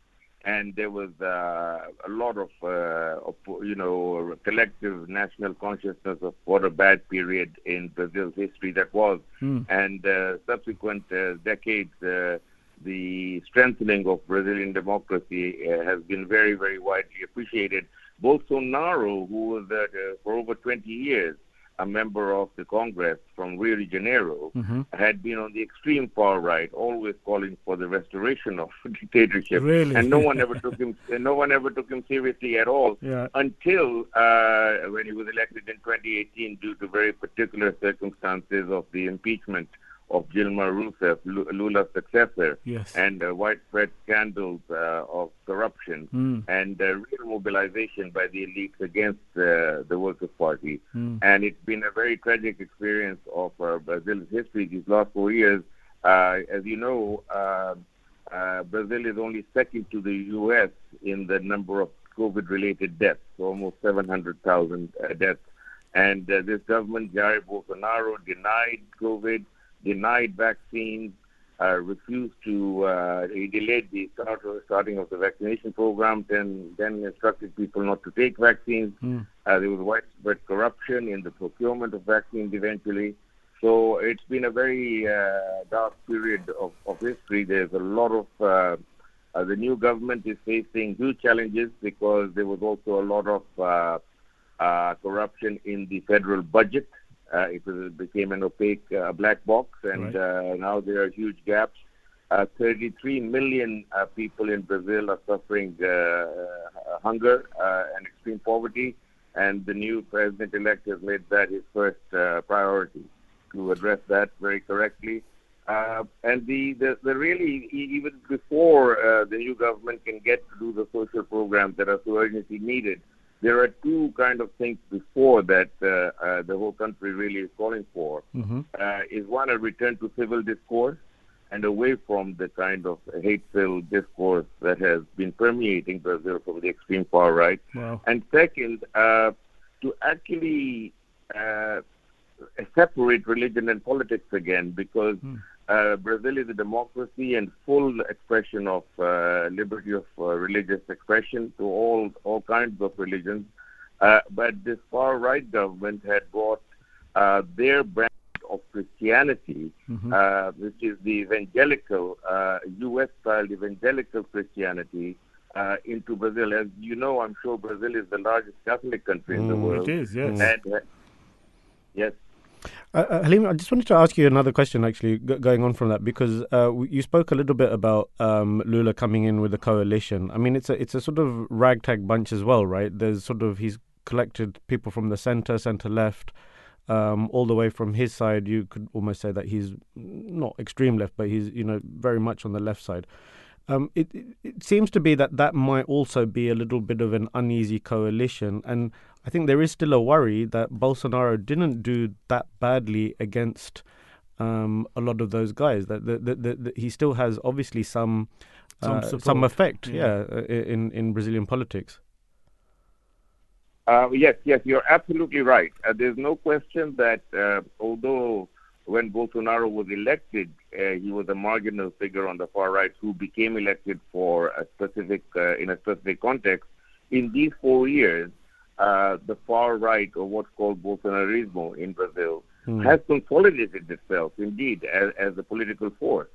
[0.44, 6.34] and there was uh, a lot of, uh, of, you know, collective national consciousness of
[6.44, 9.60] what a bad period in Brazil's history that was, Hmm.
[9.68, 11.94] and uh, subsequent uh, decades.
[12.02, 12.38] Uh,
[12.84, 17.86] the strengthening of Brazilian democracy uh, has been very, very widely appreciated.
[18.20, 19.86] Bolsonaro, who was uh,
[20.24, 21.36] for over 20 years
[21.82, 24.86] a member of the Congress from Rio de Janeiro, Mhm.
[25.04, 29.60] had been on the extreme far right, always calling for the restoration of dictatorship.
[29.62, 29.94] Really?
[29.96, 30.90] And no one ever took him.
[31.30, 33.26] No one ever took him seriously at all Yeah.
[33.42, 39.06] until uh, when he was elected in 2018 due to very particular circumstances of the
[39.06, 39.68] impeachment
[40.12, 42.94] of Dilma Rousseff, Lula's successor, Yes.
[42.94, 46.38] and uh, widespread scandals uh, of corruption Mm.
[46.58, 50.74] and uh, real mobilization by the elites against uh, the Workers' Party.
[50.94, 51.18] Mm.
[51.22, 55.62] And it's been a very tragic experience of uh, Brazil's history these last four years.
[56.04, 57.74] Uh, as you know, uh,
[58.30, 60.70] uh, Brazil is only second to the U.S.
[61.02, 65.40] in the number of COVID-related deaths, almost 700,000 uh, deaths.
[65.94, 69.44] And uh, this government, Jair Bolsonaro, denied COVID,
[69.84, 71.12] denied vaccines,
[71.60, 77.04] uh, refused to, uh, he delayed the start, starting of the vaccination program, then, then
[77.04, 78.92] instructed people not to take vaccines.
[79.02, 79.26] Mm.
[79.46, 83.14] Uh, there was widespread corruption in the procurement of vaccines eventually.
[83.60, 87.44] So it's been a very uh, dark period of, of history.
[87.44, 88.76] There's a lot of, uh,
[89.34, 93.42] uh, the new government is facing huge challenges because there was also a lot of
[93.58, 93.98] uh,
[94.58, 96.88] uh, corruption in the federal budget.
[97.32, 101.38] Uh, it, was, became an opaque uh, black box, and uh, now there are huge
[101.46, 101.78] gaps.
[102.30, 106.26] Uh, 33 million uh, people in Brazil are suffering uh,
[107.02, 108.94] hunger uh, and extreme poverty,
[109.34, 113.04] and the new president-elect has made that his first uh, priority
[113.52, 115.22] to address that very correctly.
[115.68, 120.58] Uh, and the, the, the really, even before uh, the new government can get to
[120.58, 123.00] do the social programs that are so urgently needed,
[123.42, 127.50] there are two kind of things before that uh, uh, the whole country really is
[127.58, 128.22] calling for.
[128.34, 128.64] Mhm.
[128.78, 130.96] Uh, is one a return to civil discourse
[131.50, 136.68] and away from the kind of hate-filled discourse that has been permeating Brazil from the
[136.68, 137.60] extreme far right.
[137.74, 138.00] Wow.
[138.06, 139.32] And second, uh,
[139.82, 140.94] to actually
[141.34, 141.80] uh,
[142.74, 145.18] separate religion and politics again, because
[145.74, 151.42] uh, Brazil is a democracy and full expression of uh, liberty of uh, religious expression
[151.58, 153.44] to all all kinds of religions.
[154.06, 156.62] Uh, but this far right government had brought
[157.22, 158.10] uh, their brand
[158.54, 159.62] of Christianity,
[159.94, 160.10] Mhm.
[160.20, 162.04] uh, which is the evangelical,
[162.34, 162.58] uh,
[162.88, 163.10] U.S.
[163.20, 165.08] style evangelical Christianity,
[165.60, 166.50] uh, into Brazil.
[166.62, 169.64] As you know, I'm sure Brazil is the largest Catholic country in the Mm.
[169.68, 169.88] world.
[169.88, 170.40] It is, yes.
[170.48, 170.80] And,
[172.02, 172.12] yes.
[172.94, 175.72] Uh, uh, Halim, I just wanted to ask you another question, actually, g- going on
[175.72, 179.40] from that, because uh, w- you spoke a little bit about um, Lula coming in
[179.40, 180.30] with a coalition.
[180.30, 182.96] I mean, it's a it's a sort of ragtag bunch as well, right?
[182.96, 186.32] There's sort of he's collected people from the center, center left,
[186.88, 188.46] um, all the way from his side.
[188.46, 192.44] You could almost say that he's not extreme left, but he's you know very much
[192.44, 193.06] on the left side.
[193.68, 197.00] Um, it, it it seems to be that that might also be a little bit
[197.00, 198.90] of an uneasy coalition, and
[199.24, 203.82] I think there is still a worry that Bolsonaro didn't do that badly against
[204.38, 205.86] um, a lot of those guys.
[205.86, 208.28] That, that, that, that, that he still has obviously some
[208.82, 209.22] Some uh, support.
[209.24, 210.24] some effect, Yeah.
[210.28, 210.42] yeah, uh,
[210.74, 212.00] in in Brazilian politics.
[213.86, 215.72] Uh, yes, yes, you're absolutely right.
[215.86, 218.48] Uh, there's no question that uh, although
[218.84, 223.12] when Bolsonaro was elected, uh, he was a marginal figure on the far right who
[223.12, 226.68] became elected for a specific uh, in a specific context.
[227.10, 228.30] In these four years,
[228.78, 232.80] uh, the far right, or what's called Bolsonarismo in Brazil, Hmm.
[232.82, 236.28] has consolidated itself indeed as, as a political force.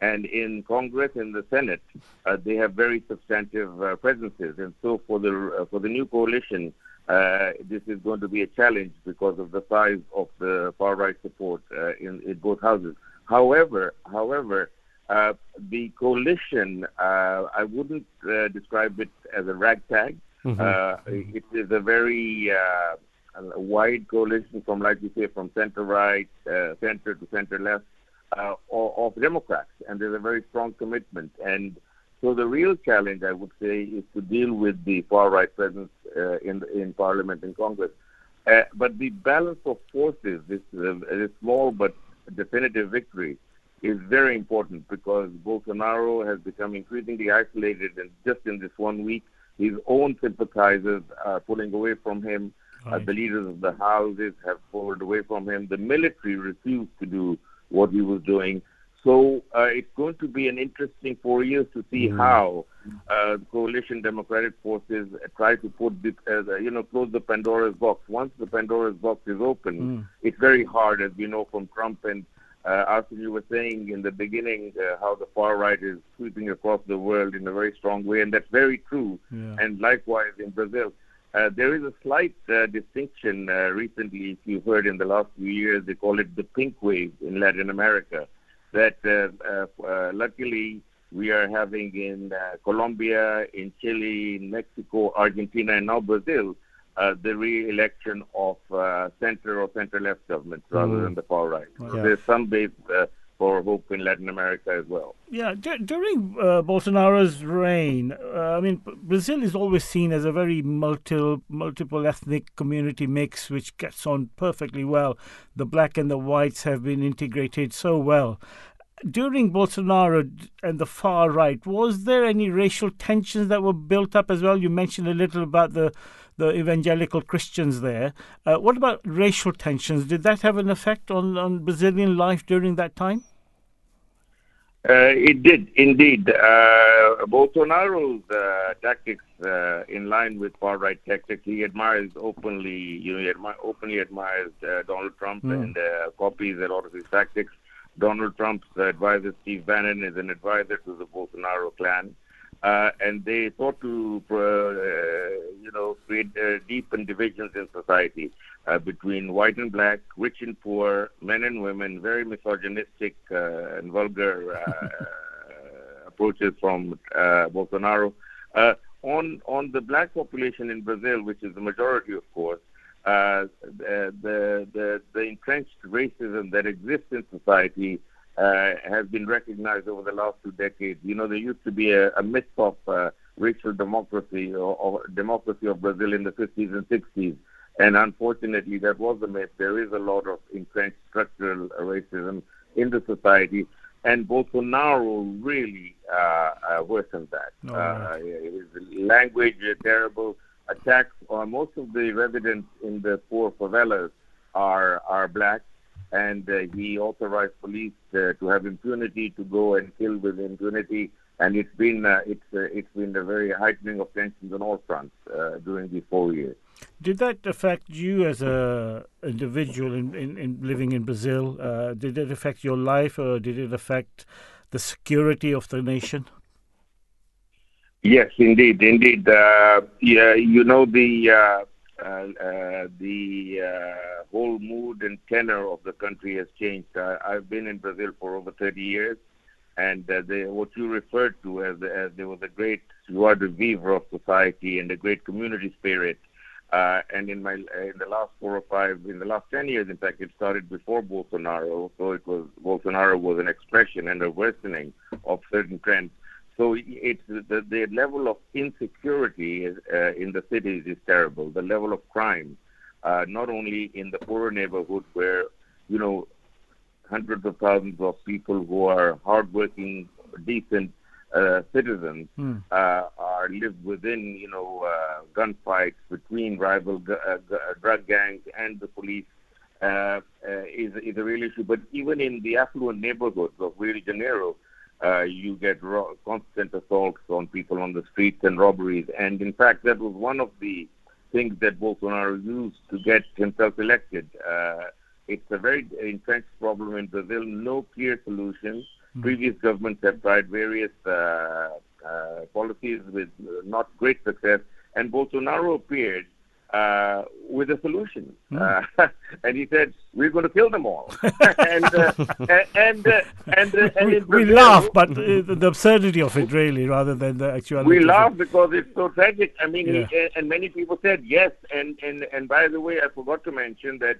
[0.00, 1.82] And in Congress and the Senate,
[2.24, 4.58] uh, they have very substantive uh, presences.
[4.58, 6.72] And so for the uh, for the new coalition,
[7.08, 10.96] uh, this is going to be a challenge because of the size of the far
[10.96, 12.96] right support uh, in, in both houses.
[13.26, 14.70] However, however,
[15.08, 15.34] uh,
[15.70, 20.16] the coalition, uh, I wouldn't uh, describe it as a ragtag.
[20.44, 20.60] Mhm.
[20.60, 22.96] Uh, it is a very uh,
[23.34, 27.84] a wide coalition from, like you say, from center right, uh, center to center left,
[28.36, 31.30] uh, of, of Democrats, and there's a very strong commitment.
[31.44, 31.76] And
[32.20, 35.90] so the real challenge, I would say, is to deal with the far right presence
[36.16, 37.90] uh, in in Parliament and Congress.
[38.46, 41.94] Uh, but the balance of forces, this, uh, this small but
[42.30, 43.36] definitive victory,
[43.82, 49.22] is very important because Bolsonaro has become increasingly isolated, and just in this one week,
[49.58, 52.52] his own sympathizers are pulling away from him.
[52.86, 55.66] Uh, the leaders of the houses have pulled away from him.
[55.68, 57.38] The military refused to do
[57.70, 58.60] what he was doing.
[59.04, 62.64] So uh, it's going to be an interesting four years to see how
[63.10, 68.00] uh, coalition democratic forces try to put the, uh, you know, close the Pandora's box.
[68.08, 70.08] Once the Pandora's box is open, Mm.
[70.22, 72.24] it's very hard, as we know from Trump and
[72.64, 76.48] uh, Arthur, you were saying in the beginning uh, how the far right is sweeping
[76.48, 79.18] across the world in a very strong way, and that's very true.
[79.30, 79.56] Yeah.
[79.60, 80.92] And likewise in Brazil.
[81.34, 85.28] Uh, there is a slight uh, distinction uh, recently, if you've heard in the last
[85.36, 88.26] few years, they call it the pink wave in Latin America.
[88.78, 90.82] That uh, uh, uh, luckily
[91.12, 96.56] we are having in uh, Colombia, in Chile, in Mexico, Argentina, and now Brazil,
[96.96, 101.04] uh, the re-election of uh, center or center-left governments rather Mm.
[101.04, 101.70] than the far right.
[101.78, 102.02] So Yeah.
[102.04, 103.06] There's some base uh,
[103.38, 105.16] for hope in Latin America as well.
[105.30, 110.32] Yeah, d- during uh, Bolsonaro's reign, uh, I mean, Brazil is always seen as a
[110.32, 115.18] very multi- multiple ethnic community mix, which gets on perfectly well.
[115.56, 118.40] The black and the whites have been integrated so well.
[119.10, 120.30] During Bolsonaro
[120.62, 124.56] and the far right, was there any racial tensions that were built up as well?
[124.56, 125.92] You mentioned a little about the
[126.36, 128.12] the evangelical Christians there.
[128.44, 130.04] Uh, what about racial tensions?
[130.06, 133.24] Did that have an effect on, on Brazilian life during that time?
[134.86, 136.28] Uh, it did indeed.
[136.28, 142.76] Uh, Bolsonaro's uh, tactics, uh, in line with far-right tactics, he admires openly.
[142.76, 145.52] You know, he admi- openly admires uh, Donald Trump Hmm.
[145.52, 147.52] and uh, copies a lot of his tactics.
[147.98, 152.14] Donald Trump's advisor Steve Bannon is an advisor to the Bolsonaro clan,
[152.64, 154.34] uh, and they sought to, uh,
[155.62, 158.30] you know, create uh, deepen divisions in society
[158.66, 163.92] uh, between white and black, rich and poor, men and women, very misogynistic uh, and
[163.92, 164.88] vulgar uh,
[166.06, 168.12] approaches from uh, Bolsonaro.
[168.54, 172.60] Uh, on on the black population in Brazil, which is the majority, of course,
[173.04, 178.00] uh, the, the the the entrenched racism that exists in society
[178.36, 181.00] uh, has been recognized over the last two decades.
[181.04, 185.06] You know, there used to be a, a myth of uh, racial democracy or, or
[185.14, 187.36] democracy of Brazil in the 50s and 60s.
[187.78, 189.50] And unfortunately, that was a myth.
[189.58, 192.42] There is a lot of entrenched structural racism
[192.76, 193.66] in the society.
[194.04, 197.52] And Bolsonaro really uh, uh, worsened that.
[197.68, 198.64] Oh, Uh, his
[198.96, 200.36] language is terrible.
[200.68, 204.10] Attacks on most of the residents in the poor favelas
[204.54, 205.62] are are black,
[206.14, 211.10] and uh, he authorized police uh, to have impunity to go and kill with impunity.
[211.40, 214.80] And it's been uh, it's uh, it's been a very heightening of tensions on all
[214.86, 216.56] fronts uh, during these four years.
[217.02, 221.58] Did that affect you as a individual in, in, in living in Brazil?
[221.60, 224.24] Uh, did it affect your life, or did it affect
[224.70, 226.26] the security of the nation?
[228.02, 229.28] Yes, indeed, indeed.
[229.28, 231.66] Uh, yeah, you know the
[232.04, 236.96] uh, uh, uh, the uh, whole mood and tenor of the country has changed.
[236.96, 239.16] Uh, I've been in Brazil for over 30 years,
[239.76, 243.94] and uh, what you referred to as, as there was a great joie de vivre
[243.94, 246.18] of society and a great community spirit.
[246.72, 249.88] Uh, and in my in the last four or five, in the last 10 years,
[249.88, 251.90] in fact, it started before Bolsonaro.
[251.96, 254.92] So it was Bolsonaro was an expression and a worsening
[255.24, 256.10] of certain trends.
[256.56, 261.50] So it's the, the level of insecurity uh, in the cities is terrible.
[261.50, 262.56] The level of crime,
[263.02, 265.44] uh, not only in the poorer neighborhoods where,
[265.88, 266.26] you know,
[267.08, 270.08] hundreds of thousands of people who are hardworking,
[270.44, 270.92] decent
[271.34, 272.58] uh, citizens Hmm.
[272.70, 278.06] uh, are live within, you know, uh, gunfights between rival gu- uh, gu- uh, drug
[278.06, 279.24] gangs and the police.
[279.82, 283.92] Uh, uh, is is a real issue, but even in the affluent neighborhoods of Rio
[283.92, 284.56] de Janeiro,
[285.04, 289.08] uh, you get ro- constant assaults on people on the streets and robberies.
[289.18, 290.88] And in fact, that was one of the
[291.32, 294.30] things that Bolsonaro used to get himself elected.
[294.48, 294.84] Uh,
[295.28, 298.84] it's a very entrenched problem in Brazil, no clear solution.
[299.20, 301.70] Previous governments have tried various uh,
[302.04, 303.28] uh, policies with
[303.64, 304.60] not great success,
[304.96, 306.26] and Bolsonaro appeared
[306.72, 308.34] uh, with a solution.
[308.56, 308.82] Uh,
[309.44, 311.12] and he said, "We're going to kill them all."
[311.58, 312.12] and uh,
[312.74, 313.20] and uh,
[313.56, 317.14] and, uh, and we, in we laugh, but uh, the absurdity of it, really, rather
[317.14, 317.88] than the actuality.
[317.88, 318.04] we it.
[318.06, 319.54] laugh because it's so tragic.
[319.60, 320.06] I mean, Yeah.
[320.06, 321.52] he, and many people said yes.
[321.72, 324.18] And, and, and by the way, I forgot to mention that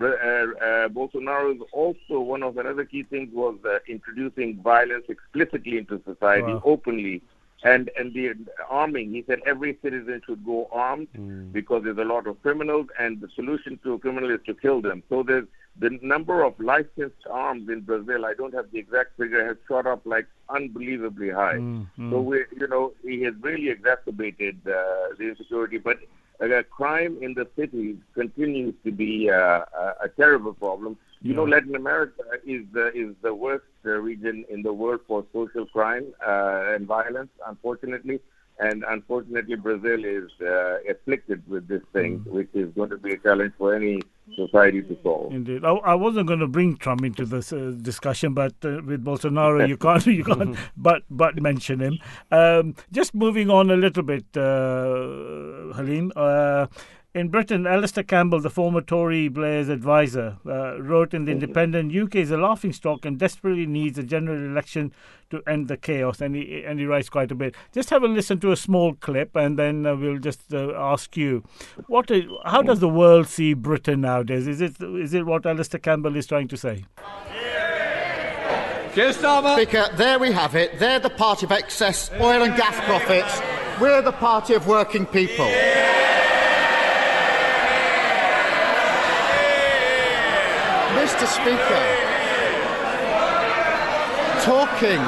[0.00, 5.78] uh, uh, Bolsonaro is also one of another key things was uh, introducing violence explicitly
[5.78, 6.62] into society, Wow.
[6.64, 7.22] openly.
[7.62, 8.34] And and the
[8.70, 11.08] arming, he said every citizen should go armed
[11.52, 14.80] because there's a lot of criminals, and the solution to a criminal is to kill
[14.80, 15.02] them.
[15.10, 15.46] So there's
[15.78, 18.24] the number of licensed arms in Brazil.
[18.24, 21.54] I don't have the exact figure has shot up like unbelievably high.
[21.54, 22.10] Mm, mm.
[22.10, 25.78] So we, you know, he has really exacerbated uh, the insecurity.
[25.78, 25.98] But
[26.40, 30.96] uh, crime in the cities continues to be uh, a, a terrible problem.
[31.22, 35.26] You know, Latin America is the is the worst uh, region in the world for
[35.34, 38.20] social crime uh, and violence, unfortunately.
[38.58, 43.18] And unfortunately, Brazil is uh, afflicted with this thing, which is going to be a
[43.18, 44.00] challenge for any
[44.36, 45.32] society to solve.
[45.32, 49.04] Indeed, I, I wasn't going to bring Trump into this uh, discussion, but uh, with
[49.04, 51.98] Bolsonaro, you can't you can't but but mention him.
[52.30, 56.12] Um, just moving on a little bit, uh, Halim.
[57.12, 62.14] In Britain, Alastair Campbell, the former Tony Blair's advisor, uh, wrote in The Independent UK
[62.14, 64.92] is a laughing stock and desperately needs a general election
[65.30, 66.20] to end the chaos.
[66.20, 67.56] And he, and he writes quite a bit.
[67.72, 71.16] Just have a listen to a small clip and then uh, we'll just uh, ask
[71.16, 71.42] you
[71.88, 74.46] what is, how does the world see Britain nowadays?
[74.46, 76.84] Is it, is it what Alastair Campbell is trying to say?
[79.56, 80.78] Speaker, there we have it.
[80.78, 83.40] They're the party of excess oil and gas profits.
[83.80, 85.50] We're the party of working people.
[91.20, 91.28] Mr.
[91.42, 91.84] Speaker,
[94.40, 95.02] talking,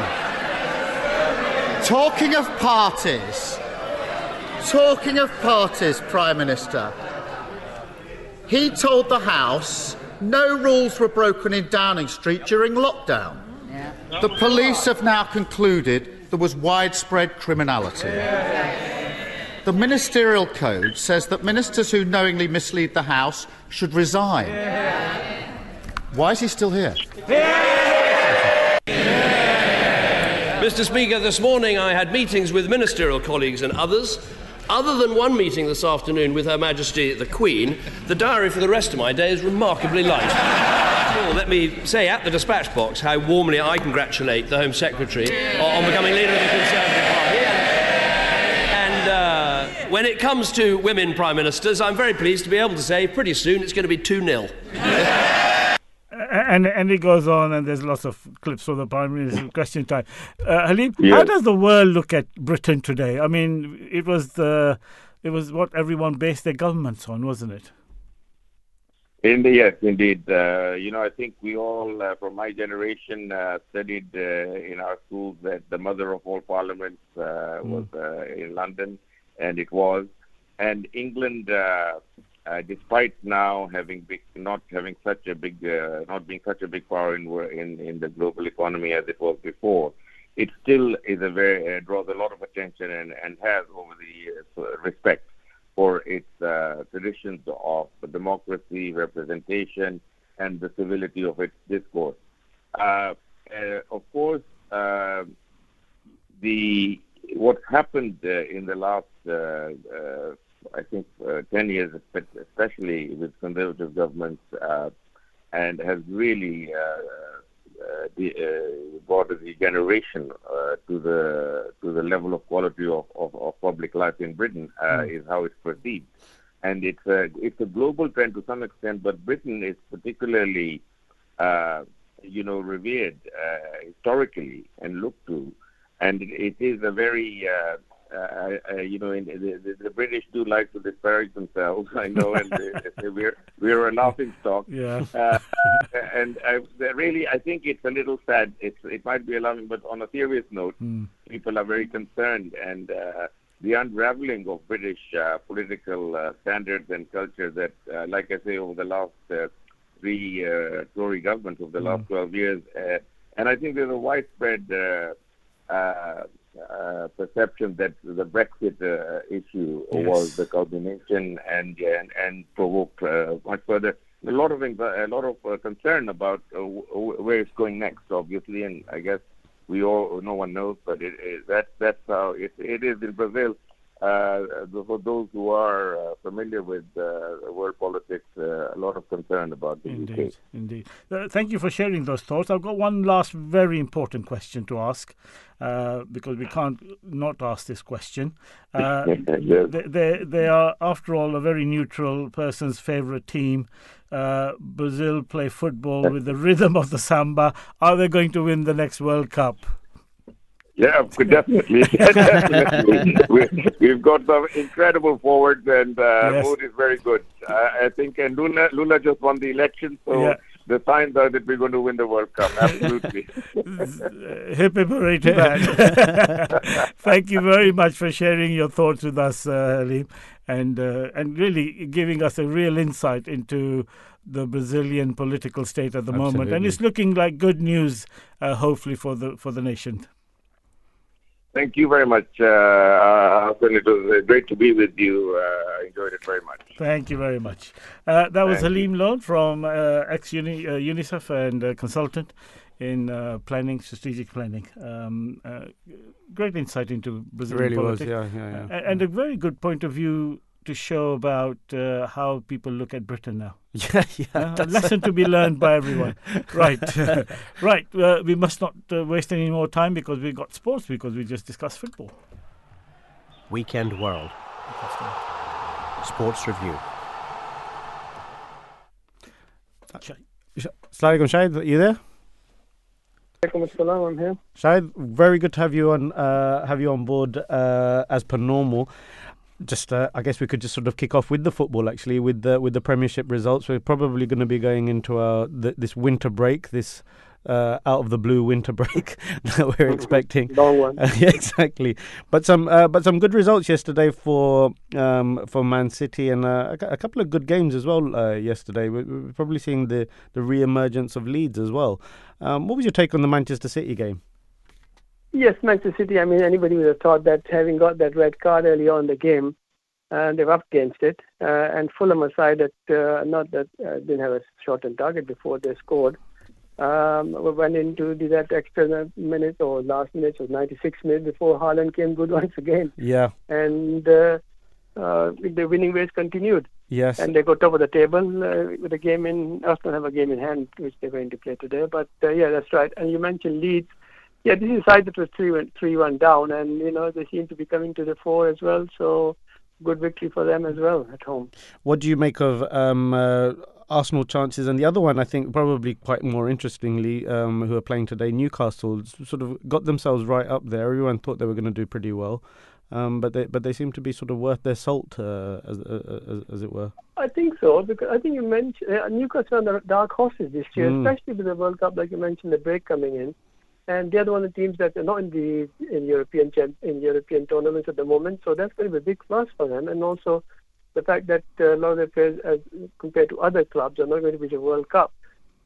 [1.87, 3.59] talking of parties,
[4.69, 6.93] talking of parties, Prime Minister,
[8.47, 13.39] he told the House no rules were broken in Downing Street during lockdown.
[14.21, 18.11] The police have now concluded there was widespread criminality.
[19.65, 24.51] The ministerial code says that ministers who knowingly mislead the House should resign.
[26.15, 26.95] Why is he still here?
[30.61, 30.85] Mr.
[30.85, 34.19] Speaker, this morning I had meetings with ministerial colleagues and others.
[34.69, 37.79] Other than one meeting this afternoon with Her Majesty the Queen,
[38.09, 40.29] the diary for the rest of my day is remarkably light.
[41.17, 45.25] well, let me say at the dispatch box how warmly I congratulate the Home Secretary
[45.59, 47.39] on becoming leader of the Conservative Party.
[48.75, 52.75] And uh, when it comes to women prime ministers, I'm very pleased to be able
[52.77, 54.49] to say pretty soon it's going to be 2 0
[56.53, 59.85] and and it goes on, and there's lots of clips for the Prime Minister's question
[59.85, 60.05] time.
[60.47, 63.19] Uh, Halim, how does the world look at Britain today?
[63.19, 64.79] I mean, it was the
[65.23, 67.73] it was what everyone based their governments on, wasn't it?
[69.23, 70.29] In the, yes, indeed.
[70.29, 74.81] Uh, you know, I think we all, uh, from my generation, uh, studied uh, in
[74.81, 78.99] our schools that the mother of all parliaments uh, was uh, in London,
[79.39, 80.07] and it was.
[80.59, 81.51] And England,
[82.67, 86.89] despite now having big, not having such a big, uh, not being such a big
[86.89, 89.93] power in, in in the global economy as it was before,
[90.37, 93.95] it still is a very uh, draws a lot of attention and, and has over
[94.01, 95.25] the years uh, respect
[95.75, 100.01] for its uh, traditions of democracy, representation,
[100.39, 102.17] and the civility of its discourse.
[102.79, 103.15] Uh,
[103.55, 105.25] uh, of course, uh,
[106.41, 107.01] the
[107.35, 110.35] what happened uh, in the last, uh, uh,
[110.75, 114.91] I think, uh, 10 years, espe- especially with conservative governments, uh,
[115.53, 122.03] and has really uh, uh, de- uh, brought a degeneration uh, to the to the
[122.03, 126.07] level of quality of, of, of public life in Britain uh, is how it's perceived,
[126.63, 130.83] and it's a it's a global trend to some extent, but Britain is particularly
[131.39, 131.83] uh,
[132.23, 135.53] you know revered uh, historically and looked to,
[136.01, 137.77] and it, it is a very uh,
[138.15, 141.89] uh, uh, you know, in, the, the, British do like to disparage themselves.
[141.97, 144.67] I know, and they, they say we're we're a laughing stock.
[144.69, 145.05] Yeah.
[145.15, 145.39] Uh,
[146.15, 146.61] and I,
[146.95, 148.53] really, I think it's a little sad.
[148.61, 151.05] It's it might be alarming, but on a serious note, Hmm.
[151.29, 153.29] people are very concerned, and uh,
[153.61, 158.59] the unraveling of British uh, political uh, standards and culture that, uh, like I say,
[158.59, 159.47] over the last uh,
[160.01, 162.99] three uh, Tory governments of the last 12 years, uh,
[163.37, 164.67] and I think there's a widespread
[165.69, 166.25] uh,
[166.71, 170.07] uh, perception that the Brexit uh, issue Yes.
[170.07, 173.97] was the culmination and and, and provoked uh, much further.
[174.27, 178.63] A lot of a lot of uh, concern about uh, where it's going next, obviously,
[178.63, 179.21] and I guess
[179.67, 183.13] we all no one knows, but it, it, that that's how it, it is in
[183.13, 183.57] Brazil.
[184.03, 189.09] Uh, for those who are uh, familiar with uh, world politics, uh, a lot of
[189.09, 189.97] concern about the UK.
[189.97, 190.87] Indeed, indeed.
[191.09, 192.51] Uh, thank you for sharing those thoughts.
[192.51, 195.15] I've got one last very important question to ask
[195.61, 198.35] uh, because we can't not ask this question.
[198.75, 199.07] Uh,
[199.41, 199.67] Yes.
[199.69, 203.69] they, they, they are, after all, a very neutral person's favourite team.
[204.11, 207.55] Uh, Brazil play football with the rhythm of the samba.
[207.81, 209.59] Are they going to win the next World Cup?
[210.75, 211.83] Yeah, definitely.
[211.93, 213.17] definitely.
[213.29, 216.45] we, we've got some incredible forwards, and uh, Yes.
[216.45, 217.25] mood is very good.
[217.47, 220.37] Uh, I think, and Lula, Lula just won the election, so Yeah.
[220.67, 222.51] the signs are that we're going to win the World Cup.
[222.61, 223.27] Absolutely.
[224.55, 226.93] Hip hip hooray to that.
[226.97, 230.09] Thank you very much for sharing your thoughts with us, uh, Halim,
[230.49, 233.87] and uh, and really giving us a real insight into
[234.27, 236.53] the Brazilian political state at the moment.
[236.53, 238.07] And it's looking like good news,
[238.41, 240.07] uh, hopefully for the for the nation.
[241.55, 245.39] Thank you very much, uh, uh, It was uh, great to be with you.
[245.39, 246.63] Uh, I enjoyed it very much.
[246.79, 247.73] Thank you very much.
[248.07, 252.33] Uh, that was Thank Halim Lone from uh, ex uh, UNICEF and uh, consultant
[252.81, 254.67] in uh, planning, strategic planning.
[254.81, 255.67] Um, uh,
[256.35, 258.11] great insight into Brazilian really was, politics.
[258.11, 258.79] yeah, yeah, yeah.
[258.79, 262.95] A- And a very good point of view to show about uh, how people look
[262.95, 263.57] at Britain now.
[263.75, 266.17] Yeah, yeah, Uh, a lesson to be learned by everyone.
[266.55, 266.97] right,
[267.63, 267.87] right.
[267.95, 271.25] Uh, we must not uh, waste any more time because we've got sports because we
[271.25, 272.11] just discussed football.
[273.51, 274.31] Weekend World.
[276.05, 276.77] Sports Review.
[279.95, 280.17] Assalamu
[280.93, 281.57] alaikum, Shahid.
[281.57, 281.99] Are you there?
[283.43, 284.37] Alaikum assalam, I'm here.
[284.57, 286.13] Shahid, very good to have you on.
[286.13, 288.89] Uh, have you on board uh, as per normal.
[289.67, 291.89] Just, uh, I guess we could just sort of kick off with the football.
[291.89, 295.49] Actually, with the with the Premiership results, we're probably going to be going into our
[295.49, 297.03] th- this winter break, this
[297.47, 300.49] uh, out of the blue winter break that we're expecting.
[300.55, 300.99] Long one.
[300.99, 301.97] Uh, yeah, exactly.
[302.31, 306.77] But some, uh, but some good results yesterday for um, for Man City, and uh,
[306.81, 308.89] a a couple of good games as well uh, yesterday.
[308.89, 312.01] We're, we're probably seeing the the re-emergence of Leeds as well.
[312.41, 314.23] Um, what was your take on the Manchester City game?
[315.33, 316.19] Yes, Manchester City.
[316.19, 319.07] I mean, anybody would have thought that having got that red card early on in
[319.07, 319.57] the game,
[320.11, 321.21] uh, they were up against it.
[321.41, 325.27] Uh, and Fulham aside, that uh, not that uh, didn't have a shot on target
[325.27, 326.19] before they scored.
[326.79, 331.95] Um, went into the, that extra minute or last minute, was 96 minutes before Haaland
[331.95, 332.93] came good once again.
[332.97, 333.31] Yeah.
[333.49, 334.39] And uh,
[334.97, 336.69] uh, the winning ways continued.
[336.89, 337.19] Yes.
[337.19, 339.65] And they go top of the table uh, with a game in.
[339.65, 341.87] Arsenal have a game in hand, which they're going to play today.
[341.91, 342.93] But uh, yeah, that's right.
[342.99, 343.89] And you mentioned Leeds.
[344.45, 347.11] Yeah, this is a side that was three one, three one down, and you know
[347.11, 348.87] they seem to be coming to the fore as well.
[348.99, 349.37] So
[349.85, 351.51] good victory for them as well at home.
[351.83, 353.53] What do you make of um, uh,
[353.91, 354.67] Arsenal chances?
[354.69, 358.31] And the other one, I think, probably quite more interestingly, um, who are playing today,
[358.33, 360.85] Newcastle, sort of got themselves right up there.
[360.87, 362.43] Everyone thought they were going to do pretty well,
[362.91, 365.79] um, but they but they seem to be sort of worth their salt, uh, as,
[365.81, 366.91] uh, as as it were.
[367.17, 370.67] I think so because I think you mentioned uh, Newcastle are the dark horses this
[370.75, 371.07] year, Mm.
[371.07, 373.35] especially with the World Cup, like you mentioned, the break coming in,
[373.89, 376.77] and they're the one of the teams that are not in the in European champ,
[376.83, 378.41] in European tournaments at the moment.
[378.45, 380.43] So that's going to be a big plus for them, and also
[380.95, 382.59] the fact that uh, a lot of their players, as
[382.99, 385.13] compared to other clubs, are not going to be the World Cup.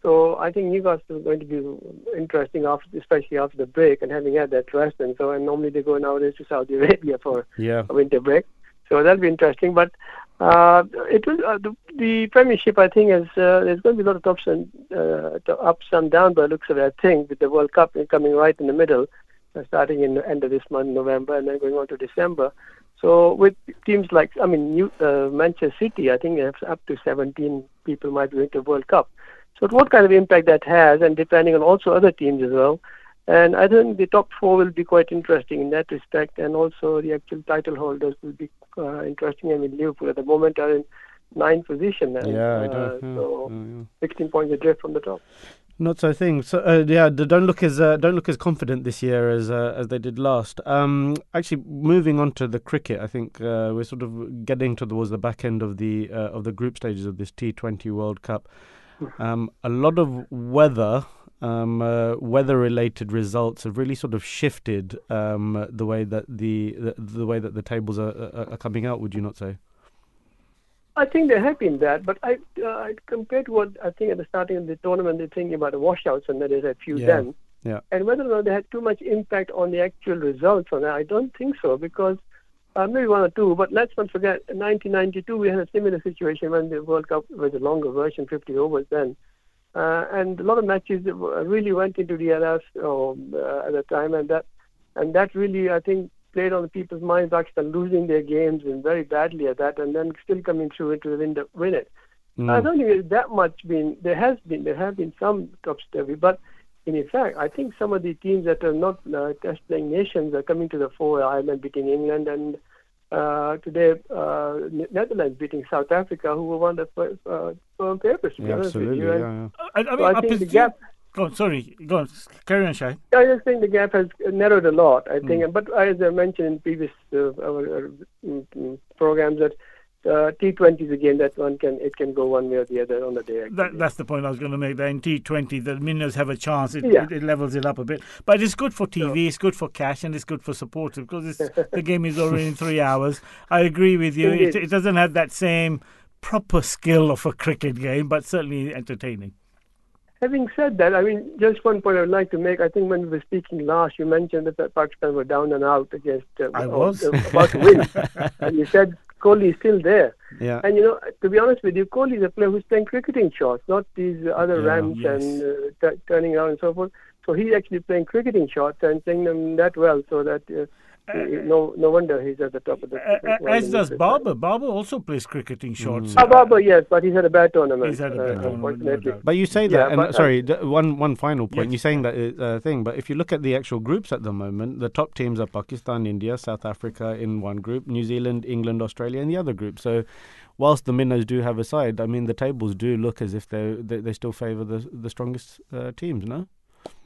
[0.02, 4.12] So I think Newcastle is going to be interesting after, especially after the break and
[4.12, 4.96] having had that rest.
[5.00, 7.82] And so, and normally they go nowadays to Saudi Arabia for Yeah.
[7.90, 8.44] a winter break.
[8.88, 9.74] So that'll be interesting.
[9.74, 9.90] But
[10.38, 12.78] uh, it will uh, the, the Premiership.
[12.78, 15.86] I think is uh, there's going to be a lot of ups and uh, ups
[15.92, 16.94] and downs by looks of it.
[16.98, 19.06] I think with the World Cup coming right in the middle,
[19.54, 22.52] uh, starting in the end of this month, November, and then going on to December.
[23.00, 23.54] So with
[23.86, 27.64] teams like I mean New, uh, Manchester City, I think they have up to 17
[27.84, 29.10] people might be going to the World Cup.
[29.58, 32.78] So what kind of impact that has, and depending on also other teams as well.
[33.28, 37.00] And I think the top four will be quite interesting in that respect, and also
[37.00, 39.52] the actual title holders will be uh, interesting.
[39.52, 40.84] I mean, Liverpool at the moment are in
[41.34, 43.06] ninth position, and, Yeah, I uh, do.
[43.06, 43.84] Yeah, so yeah, yeah.
[44.00, 45.20] 16 points adrift from the top.
[45.78, 46.40] Not so thing.
[46.40, 49.74] So uh, yeah, don't look as uh, don't look as confident this year as uh,
[49.76, 50.58] as they did last.
[50.64, 55.10] Um, actually, moving on to the cricket, I think uh, we're sort of getting towards
[55.10, 58.48] the back end of the uh, of the group stages of this T20 World Cup.
[59.18, 61.04] Um, a lot of weather.
[61.42, 66.94] Um, uh, weather-related results have really sort of shifted um, the way that the, the
[66.96, 69.00] the way that the tables are, are, are coming out.
[69.00, 69.58] Would you not say?
[70.96, 74.16] I think they're happy in that, but I, uh, compared to what I think at
[74.16, 76.96] the starting of the tournament, they're thinking about the washouts and there is a few
[76.96, 77.06] Yeah.
[77.06, 77.34] then.
[77.64, 77.80] Yeah.
[77.92, 80.94] And whether or not they had too much impact on the actual results on that,
[80.94, 82.16] I don't think so because
[82.76, 83.54] uh, maybe one or two.
[83.56, 87.24] But let's not forget, in 1992 we had a similar situation when the World Cup
[87.30, 89.16] was a longer version, 50 overs then,
[89.76, 93.84] uh, and a lot of matches really went into the LS um, uh, at the
[93.90, 94.46] time, and that
[94.94, 97.30] and that really I think played on the people's minds.
[97.30, 101.10] Pakistan losing their games and very badly at that, and then still coming through into
[101.10, 101.90] the win, the, win it.
[102.38, 102.50] Mm.
[102.50, 103.98] I don't think there's that much been.
[104.00, 106.40] There has been there have been some topsy but
[106.86, 110.32] in effect, I think some of the teams that are not uh, test playing nations
[110.34, 111.22] are coming to the fore.
[111.22, 112.56] Ireland beating England and
[113.12, 114.58] uh, today uh,
[114.90, 118.36] Netherlands beating South Africa, who were one of the first, uh, firm favorites.
[118.36, 119.12] To be Yeah, honest with absolutely, you.
[119.12, 120.76] And yeah, I, I mean, I I think the presume- gap.
[121.14, 122.08] Go on, sorry, go on,
[122.44, 122.94] carry on, Shai.
[123.16, 125.10] I just think the gap has narrowed a lot.
[125.10, 125.26] I Hmm.
[125.28, 127.88] think, but as I mentioned in previous uh, our, uh,
[128.26, 129.54] mm, mm, programs, that
[130.06, 132.80] uh, T20 is a game that one can it can go one way or the
[132.80, 133.48] other on the day.
[133.50, 134.76] That, that's the point I was going to make.
[134.76, 136.74] That in T20, the minnows have a chance.
[136.74, 137.04] It, Yeah.
[137.04, 138.00] it, it levels it up a bit.
[138.24, 141.36] But it's good for TV, it's good for cash, and it's good for supporters because
[141.72, 143.20] the game is already in three hours.
[143.50, 144.30] I agree with you.
[144.30, 145.80] It, it doesn't have that same
[146.20, 149.32] proper skill of a cricket game, but certainly entertaining.
[150.22, 152.60] having said that, I mean, just one point I would like to make.
[152.60, 155.88] I think when we were speaking last, you mentioned that Pakistan were down and out
[155.92, 156.26] against.
[156.40, 157.88] Uh, I was uh, about to win,
[158.40, 160.14] and you said Kohli is still there.
[160.40, 160.60] Yeah.
[160.64, 163.30] And you know, to be honest with you, Kohli is a player who's playing cricketing
[163.36, 165.22] shots, not these other Yeah, ramps yes.
[165.22, 166.92] and uh, t- turning around and so forth.
[167.24, 170.66] So he's actually playing cricketing shots and playing them that well, so that uh,
[171.14, 172.96] no no wonder he's at the top of the.
[172.96, 174.34] A- a- world As does this Babar.
[174.34, 176.14] Babar also plays cricketing shots.
[176.16, 177.90] Ah, Babar, yes, but he's had a bad tournament.
[177.90, 180.12] He's had a bad uh, tournament, no But you say Yeah, that, and but, uh,
[180.12, 181.66] sorry, d- one one final point.
[181.70, 181.72] Yes.
[181.72, 184.32] You're saying that uh, thing, but if you look at the actual groups at the
[184.32, 188.82] moment, the top teams are Pakistan, India, South Africa in one group, New Zealand, England,
[188.82, 189.78] Australia in the other group.
[189.78, 190.04] So,
[190.58, 193.48] whilst the minnows do have a side, I mean the tables do look as if
[193.48, 196.24] they they, they still favour the the strongest uh, teams.
[196.26, 196.46] No.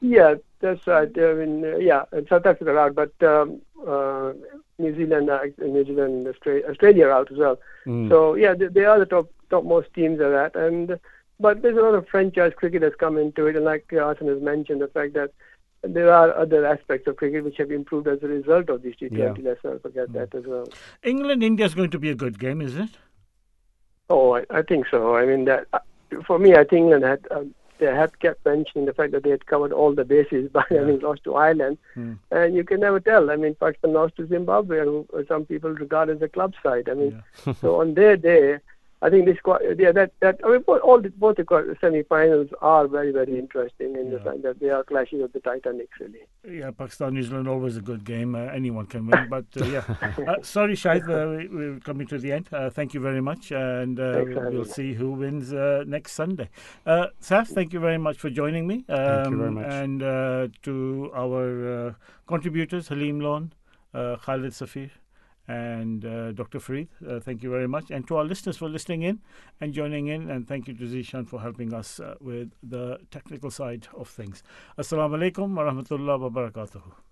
[0.03, 1.09] Yeah, that's right.
[1.17, 4.33] I mean, uh, yeah, and South Africa are out, but um, uh,
[4.79, 7.59] New Zealand, uh, New Zealand, Australia, Australia are out as well.
[7.87, 8.09] Mm.
[8.09, 10.99] So yeah, they, they are the top topmost teams of that, and
[11.39, 14.29] but there's a lot of franchise cricket has come into it, and like uh, Arsene
[14.29, 15.33] has mentioned, the fact that
[15.83, 19.19] there are other aspects of cricket which have improved as a result of these T20.
[19.19, 19.35] Yeah.
[19.43, 20.69] Let's not forget that as well.
[21.03, 22.91] England India is going to be a good game, is it?
[24.11, 25.17] Oh, I, I think so.
[25.17, 25.67] I mean, that
[26.27, 27.45] for me, I think England had uh,
[27.81, 31.01] they had kept mentioning the fact that they had covered all the bases by having
[31.01, 32.13] lost to Ireland, Hmm.
[32.31, 33.31] and you can never tell.
[33.31, 36.89] I mean, Pakistan lost to Zimbabwe, who some people regard as a club side.
[36.89, 37.23] I mean,
[37.61, 38.59] so on their day,
[39.03, 42.49] I think this quite yeah that that I mean both, all the, both the semi-finals
[42.61, 46.21] are very very interesting in the fact that they are clashes of the Titanics really.
[46.49, 48.35] Yeah, Pakistan New Zealand always a good game.
[48.35, 49.85] Uh, anyone can win, but uh, yeah.
[50.31, 52.49] Uh, sorry, Shahid, uh, we, we're coming to the end.
[52.53, 56.49] Uh, thank you very much, and uh, Thanks we'll see who wins uh, next Sunday.
[56.85, 58.85] Uh, Saf, thank you very much for joining me.
[58.89, 59.73] Um, Thank you very much.
[59.73, 61.93] And uh, to our uh,
[62.27, 63.53] contributors, Halim Lone,
[63.95, 64.91] uh, Khalid Safir,
[65.51, 66.61] and uh, Dr.
[66.61, 67.91] Farid, uh, thank you very much.
[67.91, 69.21] And to our listeners for listening in
[69.61, 73.51] and joining in, and thank you to Zishan for helping us uh, with the technical
[73.51, 74.45] side of things.
[74.79, 77.10] Assalamu alaikum wa rahmatullah wa barakatuh.